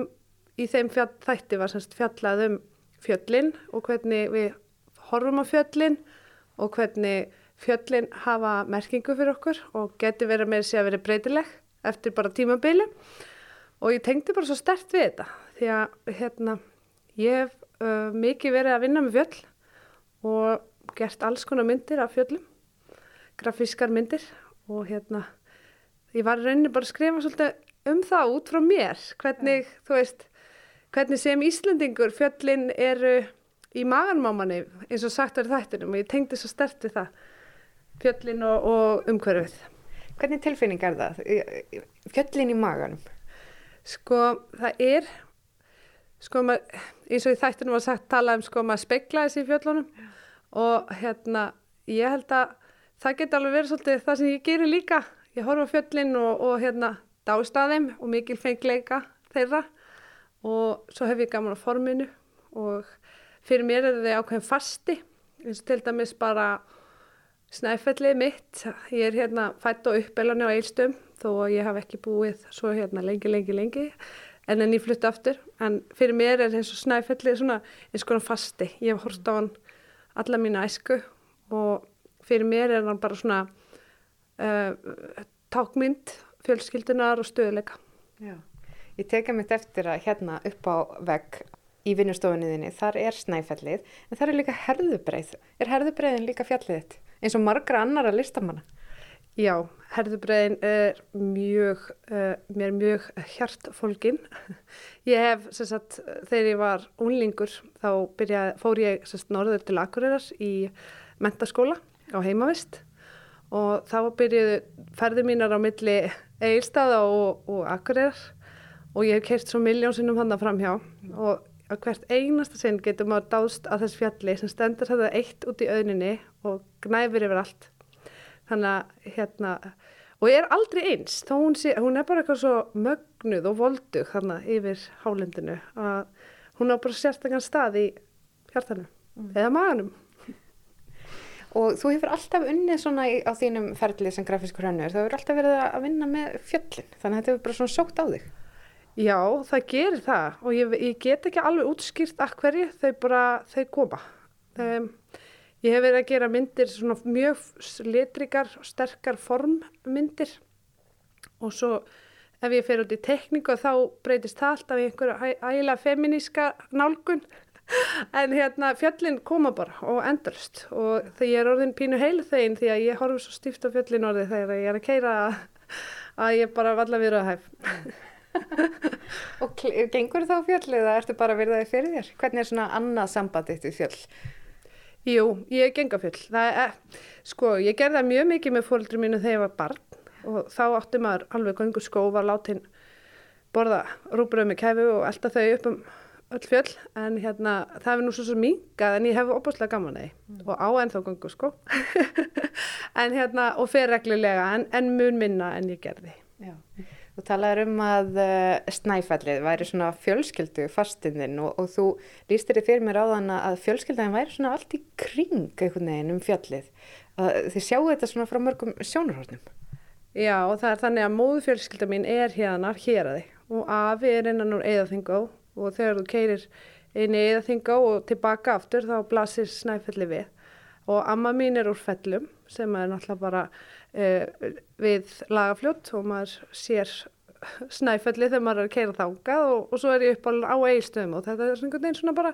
í 0.59 0.65
þeim 0.69 0.89
fjall, 0.93 1.11
þætti 1.25 1.59
var 1.59 1.73
semst 1.73 1.93
fjallað 1.97 2.45
um 2.47 2.57
fjöllin 3.03 3.51
og 3.73 3.85
hvernig 3.85 4.31
við 4.33 4.55
horfum 5.11 5.41
á 5.41 5.45
fjöllin 5.47 5.99
og 6.59 6.73
hvernig 6.75 7.29
fjöllin 7.59 8.09
hafa 8.25 8.63
merkingu 8.71 9.15
fyrir 9.15 9.35
okkur 9.35 9.59
og 9.77 9.95
geti 10.01 10.27
verið 10.29 10.51
með 10.51 10.65
sig 10.67 10.81
að 10.81 10.89
vera 10.89 11.03
breytileg 11.05 11.53
eftir 11.89 12.15
bara 12.15 12.31
tímabili 12.35 12.87
og 13.79 13.93
ég 13.93 14.03
tengdi 14.03 14.35
bara 14.35 14.49
svo 14.49 14.57
stert 14.59 14.91
við 14.91 15.05
þetta 15.05 15.27
því 15.59 15.71
að 15.75 16.15
hérna 16.19 16.57
ég 17.19 17.55
uh, 17.83 18.11
mikið 18.15 18.55
verið 18.55 18.75
að 18.75 18.83
vinna 18.85 19.03
með 19.05 19.17
fjöll 19.17 19.39
og 20.29 20.95
gert 20.97 21.25
alls 21.25 21.45
konar 21.47 21.67
myndir 21.67 22.01
af 22.03 22.15
fjöllum 22.15 22.43
grafískar 23.39 23.91
myndir 23.93 24.23
og 24.67 24.89
hérna 24.89 25.23
ég 26.15 26.25
var 26.27 26.41
rauninni 26.41 26.71
bara 26.73 26.87
að 26.87 26.93
skrifa 26.93 27.23
svolítið 27.23 27.91
um 27.93 28.03
það 28.05 28.35
út 28.35 28.51
frá 28.51 28.59
mér 28.63 29.03
hvernig, 29.21 29.67
þú 29.87 29.97
veist, 29.97 30.27
hvernig 30.95 31.21
sem 31.21 31.47
Íslandingur 31.47 32.13
fjöllin 32.15 32.69
eru 32.75 33.17
í 33.77 33.85
maganmámanni 33.85 34.63
eins 34.89 35.05
og 35.05 35.13
sagt 35.13 35.39
er 35.39 35.49
þættinum 35.49 35.93
og 35.93 36.01
ég 36.01 36.09
tengdi 36.09 36.39
svo 36.39 36.51
stert 36.51 36.83
við 36.83 36.97
það 36.97 37.11
fjöllin 38.03 38.47
og, 38.47 38.71
og 38.73 39.11
umhverfið 39.13 39.59
Hvernig 40.19 40.41
tilfinning 40.43 40.81
er 40.83 40.97
það? 40.99 41.19
Fjöllin 42.11 42.49
í 42.51 42.55
maganum? 42.59 42.99
Sko, 43.87 44.17
það 44.59 44.81
er 44.83 45.05
sko 46.23 46.43
maður, 46.45 46.79
eins 47.09 47.27
og 47.27 47.35
í 47.35 47.39
þættunum 47.39 47.75
var 47.77 47.83
sagt 47.85 48.07
tala 48.11 48.35
um 48.37 48.43
sko 48.45 48.63
maður 48.65 48.85
speklaði 48.85 49.33
sér 49.33 49.45
í 49.45 49.49
fjöllunum. 49.49 49.87
Og 50.59 50.93
hérna 50.99 51.43
ég 51.89 52.15
held 52.15 52.33
að 52.35 52.55
það 53.03 53.19
geti 53.21 53.37
alveg 53.37 53.55
verið 53.55 53.71
svolítið 53.71 54.05
það 54.05 54.21
sem 54.21 54.31
ég 54.33 54.45
gerir 54.47 54.71
líka. 54.71 55.01
Ég 55.37 55.47
horfa 55.47 55.67
fjöllin 55.73 56.15
og, 56.19 56.45
og 56.45 56.55
hérna 56.63 56.95
dáist 57.29 57.59
að 57.59 57.75
þeim 57.75 57.91
og 57.99 58.13
mikil 58.15 58.39
fengleika 58.39 59.03
þeirra. 59.33 59.63
Og 60.47 60.95
svo 60.95 61.09
hef 61.09 61.21
ég 61.23 61.31
gaman 61.31 61.55
á 61.55 61.59
forminu. 61.59 62.09
Og 62.57 62.87
fyrir 63.45 63.67
mér 63.67 63.91
er 63.91 64.01
þau 64.03 64.23
ákveðin 64.23 64.47
fasti. 64.47 64.99
Eins 65.45 65.61
og 65.63 65.69
til 65.69 65.83
dæmis 65.85 66.15
bara 66.17 66.57
snæfellið 67.53 68.17
mitt. 68.17 68.65
Ég 68.91 69.11
er 69.11 69.21
hérna 69.23 69.51
fætt 69.61 69.87
og 69.87 69.99
uppelani 70.01 70.45
á 70.45 70.51
eilstum 70.51 70.97
þó 71.19 71.49
ég 71.51 71.67
hafa 71.67 71.81
ekki 71.83 71.99
búið 72.03 72.45
svo 72.53 72.71
hérna 72.71 73.03
lengi, 73.03 73.27
lengi, 73.31 73.55
lengi 73.55 73.85
en 74.49 74.65
en 74.65 74.73
ég 74.73 74.83
flutti 74.83 75.07
aftur 75.07 75.39
en 75.61 75.79
fyrir 75.95 76.17
mér 76.17 76.45
er 76.47 76.57
eins 76.57 76.73
og 76.73 76.81
snæfellið 76.81 77.39
svona 77.41 77.59
eins 77.93 78.05
konar 78.07 78.25
fasti 78.25 78.71
ég 78.81 78.95
hef 78.95 79.05
horft 79.05 79.29
á 79.29 79.33
hann 79.37 79.51
alla 80.19 80.41
mína 80.41 80.65
æsku 80.67 80.99
og 81.53 81.85
fyrir 82.25 82.47
mér 82.49 82.75
er 82.79 82.89
hann 82.89 83.01
bara 83.01 83.15
svona 83.15 83.43
uh, 84.41 84.73
tákmynd 85.53 86.17
fjölskyldunar 86.45 87.21
og 87.21 87.29
stöðuleika 87.29 87.77
Já. 88.19 88.35
Ég 88.99 89.07
teka 89.07 89.31
mitt 89.31 89.51
eftir 89.55 89.87
að 89.87 90.01
hérna 90.03 90.41
upp 90.43 90.67
á 90.67 90.77
vegg 91.07 91.37
í 91.87 91.93
vinnustofunniðinni, 91.95 92.71
þar 92.75 92.97
er 92.99 93.15
snæfellið, 93.15 93.85
en 94.09 94.19
þar 94.19 94.31
er 94.31 94.35
líka 94.35 94.55
herðubreið. 94.65 95.29
Er 95.63 95.71
herðubreiðin 95.71 96.25
líka 96.27 96.43
fjallið 96.47 96.81
þitt? 96.81 96.97
Eins 97.23 97.37
og 97.39 97.45
margra 97.45 97.85
annara 97.85 98.11
listamanna. 98.11 98.65
Já, 99.39 99.53
herðubreiðin 99.93 100.57
er 100.67 100.97
mjög, 101.15 101.85
uh, 102.11 102.33
mér 102.51 102.65
er 102.65 102.73
mjög 102.75 103.05
hjartfólkin. 103.37 104.17
Ég 105.07 105.21
hef, 105.23 105.45
sem 105.55 105.69
sagt, 105.69 106.01
þegar 106.27 106.49
ég 106.49 106.59
var 106.59 106.83
unlingur, 106.99 107.53
þá 107.79 107.91
byrjað, 108.19 108.51
fór 108.59 108.81
ég 108.83 109.07
sagt, 109.07 109.31
norður 109.31 109.63
til 109.63 109.77
Akureyrar 109.79 110.27
í 110.43 110.51
mentaskóla 111.23 111.77
á 112.11 112.19
heimavist 112.25 112.81
og 113.55 113.87
þá 113.87 114.11
byrjuðu 114.19 114.59
ferði 114.99 115.25
mínar 115.25 115.55
á 115.55 115.59
milli 115.61 115.97
Egilstaða 116.43 116.99
og, 117.07 117.47
og 117.47 117.63
Akureyrar 117.71 118.19
og 118.91 119.07
ég 119.07 119.21
hef 119.21 119.27
keirt 119.29 119.49
svo 119.55 119.63
miljónsinnum 119.63 120.19
hann 120.19 120.35
að 120.35 120.43
framhjá 120.43 120.75
og 121.15 121.47
að 121.71 121.83
hvert 121.85 122.11
einasta 122.11 122.59
sinn 122.59 122.83
getur 122.83 123.07
maður 123.07 123.31
dást 123.33 123.71
að 123.71 123.85
þess 123.85 123.99
fjalli 124.03 124.37
sem 124.41 124.51
stendur 124.51 124.91
þetta 124.91 125.15
eitt 125.15 125.47
út 125.47 125.63
í 125.63 125.71
auðninni 125.71 126.15
og 126.43 126.63
gnæfir 126.83 127.29
yfir 127.29 127.45
allt. 127.47 127.69
Þannig 128.49 128.69
að 128.73 129.13
hérna, 129.15 129.53
og 130.19 130.31
er 130.33 130.49
aldrei 130.53 130.81
eins, 130.93 131.21
þó 131.27 131.35
hún, 131.37 131.55
sé, 131.59 131.75
hún 131.77 131.99
er 131.99 132.07
bara 132.07 132.23
eitthvað 132.23 132.41
svo 132.41 132.53
mögnuð 132.73 133.49
og 133.51 133.57
voldug 133.59 134.09
þarna 134.09 134.39
yfir 134.49 134.85
hálendinu 135.03 135.57
að 135.79 136.05
hún 136.59 136.73
á 136.73 136.81
bara 136.81 136.97
sérstakann 136.99 137.43
stað 137.43 137.77
í 137.79 137.87
hjartanum 138.51 138.89
eða 139.35 139.51
maganum. 139.53 139.91
Og 141.57 141.79
þú 141.81 141.95
hefur 141.95 142.11
alltaf 142.13 142.43
unnið 142.45 142.81
svona 142.81 143.07
í, 143.09 143.21
á 143.25 143.33
þínum 143.37 143.71
ferlið 143.77 144.13
sem 144.17 144.25
grafískur 144.27 144.67
hannur, 144.69 144.91
þú 144.93 145.01
hefur 145.01 145.15
alltaf 145.17 145.39
verið 145.39 145.55
að 145.63 145.85
vinna 145.87 146.09
með 146.09 146.35
fjöllin, 146.45 146.91
þannig 147.01 147.15
að 147.15 147.19
þetta 147.21 147.31
hefur 147.31 147.45
bara 147.47 147.57
svona 147.57 147.73
sókt 147.73 148.01
á 148.01 148.05
þig. 148.11 148.27
Já, 148.99 149.19
það 149.47 149.65
gerir 149.71 150.01
það 150.03 150.39
og 150.43 150.55
ég, 150.57 150.75
ég 150.83 150.99
get 151.01 151.27
ekki 151.29 151.41
alveg 151.41 151.69
útskýrt 151.69 152.21
að 152.21 152.35
hverju 152.41 152.67
þau 152.81 152.91
bara, 153.05 153.23
þau 153.49 153.63
koma. 153.77 153.99
Um, 154.59 154.89
ég 155.65 155.73
hef 155.75 155.83
verið 155.83 156.01
að 156.01 156.09
gera 156.11 156.29
myndir 156.31 156.69
svona 156.71 156.95
mjög 157.03 157.41
litrikar 157.87 158.51
og 158.59 158.67
sterkar 158.67 159.19
formmyndir 159.19 160.31
og 161.43 161.53
svo 161.55 161.81
ef 162.39 162.55
ég 162.55 162.65
fer 162.67 162.83
út 162.83 162.95
í 162.95 163.01
tekníku 163.03 163.57
þá 163.59 163.71
breytist 164.05 164.39
það 164.39 164.55
alltaf 164.55 164.79
í 164.79 164.87
einhverja 164.87 165.35
ægilega 165.43 165.83
feminíska 165.83 166.49
nálgun 166.71 167.23
en 168.19 168.33
hérna 168.33 168.73
fjöllin 168.79 169.19
koma 169.25 169.51
bara 169.55 169.75
og 169.85 170.01
endurst 170.07 170.65
og 170.71 171.09
þegar 171.19 171.31
ég 171.31 171.41
er 171.41 171.51
orðin 171.53 171.75
pínu 171.77 171.99
heilu 172.01 172.25
þegin 172.27 172.57
því 172.59 172.71
að 172.73 172.85
ég 172.87 173.01
horfum 173.03 173.23
svo 173.23 173.35
stíft 173.35 173.67
á 173.67 173.69
fjöllin 173.73 174.07
orði 174.09 174.27
þegar 174.31 174.55
ég 174.55 174.71
er 174.71 174.79
að 174.79 174.87
keira 174.87 175.15
að, 175.25 175.39
að 176.25 176.37
ég 176.39 176.55
bara 176.55 176.77
valla 176.79 177.01
við 177.01 177.19
að 177.19 177.29
hæf. 177.33 177.51
og 179.43 179.63
gengur 179.93 180.25
þá 180.29 180.35
fjöll 180.47 180.75
eða 180.79 180.97
ertu 181.01 181.15
bara 181.17 181.35
að 181.35 181.43
verða 181.43 181.61
þig 181.61 181.71
fyrir 181.73 181.95
þér? 181.97 182.11
Hvernig 182.21 182.43
er 182.43 182.49
svona 182.51 182.67
annað 182.77 183.13
samband 183.13 183.49
eitt 183.51 183.65
við 183.67 183.79
fjöll? 183.81 184.03
Jú, 185.07 185.45
ég 185.53 185.71
geng 185.75 185.93
á 185.95 185.99
fjöll. 186.01 186.19
Er, 186.35 186.73
sko, 187.23 187.55
ég 187.61 187.77
gerði 187.79 188.01
það 188.01 188.09
mjög 188.09 188.27
mikið 188.33 188.55
með 188.57 188.67
fólkdur 188.67 189.01
mínu 189.01 189.21
þegar 189.21 189.37
ég 189.37 189.45
var 189.45 189.55
barn 189.61 189.85
og 190.27 190.51
þá 190.51 190.65
átti 190.75 190.99
maður 190.99 191.25
alveg 191.37 191.55
gangur 191.61 191.83
skó 191.83 192.03
var 192.11 192.27
látin 192.27 192.59
borða 193.55 193.85
rúbröð 194.11 194.51
með 194.51 194.59
kefu 194.59 194.85
og 194.97 195.05
elda 195.07 195.31
þau 195.33 195.45
upp 195.53 195.69
um 195.71 195.79
öll 196.29 196.45
fjöll 196.45 196.75
en 196.99 197.17
hérna 197.23 197.53
það 197.79 197.87
hefur 197.87 198.05
nú 198.05 198.11
svo 198.13 198.25
svo 198.27 198.35
mingað 198.37 198.97
en 198.99 199.07
ég 199.09 199.17
hef 199.17 199.31
opaslega 199.33 199.71
gaman 199.73 199.97
því 199.97 200.09
mm. 200.11 200.41
og 200.45 200.61
á 200.61 200.69
ennþá 200.83 201.01
gangur 201.07 201.33
sko 201.33 201.49
en 203.01 203.15
hérna 203.17 203.47
og 203.57 203.71
fer 203.71 203.89
reglulega 203.89 204.45
en, 204.57 204.67
en 204.69 204.91
mun 204.97 205.17
minna 205.17 205.55
en 205.57 205.71
ég 205.73 205.81
gerði. 205.81 206.13
Já. 206.43 206.53
Þú 207.19 207.23
talaður 207.27 207.59
um 207.65 207.79
að 207.83 208.17
uh, 208.23 208.69
snæfellið 208.71 209.41
væri 209.43 209.65
svona 209.67 209.89
fjölskyldu 209.99 210.69
fastindin 210.71 211.33
og, 211.43 211.57
og 211.59 211.65
þú 211.73 211.87
lístir 212.31 212.55
þið 212.55 212.69
fyrir 212.69 212.85
mér 212.87 212.99
á 213.03 213.05
þann 213.09 213.33
að 213.35 213.57
fjölskyldaðin 213.65 214.13
væri 214.15 214.31
svona 214.31 214.51
allt 214.55 214.75
í 214.77 214.79
kring 215.03 215.49
einhvern 215.49 215.89
veginn 215.91 216.13
um 216.13 216.21
fjallið. 216.23 216.69
Að 217.19 217.49
þið 217.51 217.65
sjáu 217.65 217.81
þetta 217.89 218.09
svona 218.13 218.27
frá 218.29 218.39
mörgum 218.45 218.71
sjónarhórnum. 218.79 219.41
Já 220.15 220.37
og 220.45 220.55
það 220.61 220.69
er 220.71 220.81
þannig 220.85 221.07
að 221.09 221.17
móðufjölskylda 221.17 221.89
mín 221.91 222.07
er 222.07 222.37
hérna 222.37 222.71
hér 222.85 223.11
að 223.11 223.19
þið 223.19 223.59
og 223.59 223.75
afi 223.81 224.15
er 224.15 224.31
innan 224.31 224.55
úr 224.55 224.65
eðaþingó 224.71 225.21
og 225.59 225.75
þegar 225.75 225.99
þú 225.99 226.09
keirir 226.15 226.49
inn 227.03 227.19
í 227.19 227.25
eðaþingó 227.33 227.81
og 227.89 228.07
tilbaka 228.07 228.55
aftur 228.61 228.87
þá 228.87 228.95
blasir 229.11 229.51
snæfellið 229.51 230.15
við 230.15 230.27
og 230.87 231.03
amma 231.03 231.35
mín 231.35 231.59
er 231.59 231.67
úr 231.67 231.83
fellum 231.83 232.31
sem 232.47 232.79
er 232.79 232.87
náttúrulega 232.89 233.21
bara 233.27 233.43
uh, 233.95 234.51
við 234.81 235.15
lagafljótt 235.31 235.93
og 235.97 236.09
maður 236.11 236.35
sér 236.55 236.93
snæfelli 237.71 238.27
þegar 238.27 238.43
maður 238.43 238.63
er 238.63 238.69
að 238.69 238.73
keira 238.73 238.95
þángað 238.97 239.45
og, 239.53 239.61
og 239.71 239.81
svo 239.81 239.93
er 239.93 240.05
ég 240.09 240.17
upp 240.17 240.27
á, 240.27 240.55
eigstöðum 240.73 241.15
og 241.15 241.27
þetta 241.27 241.45
er 241.45 241.61
svona, 241.61 241.93
svona 241.95 242.15
bara 242.17 242.33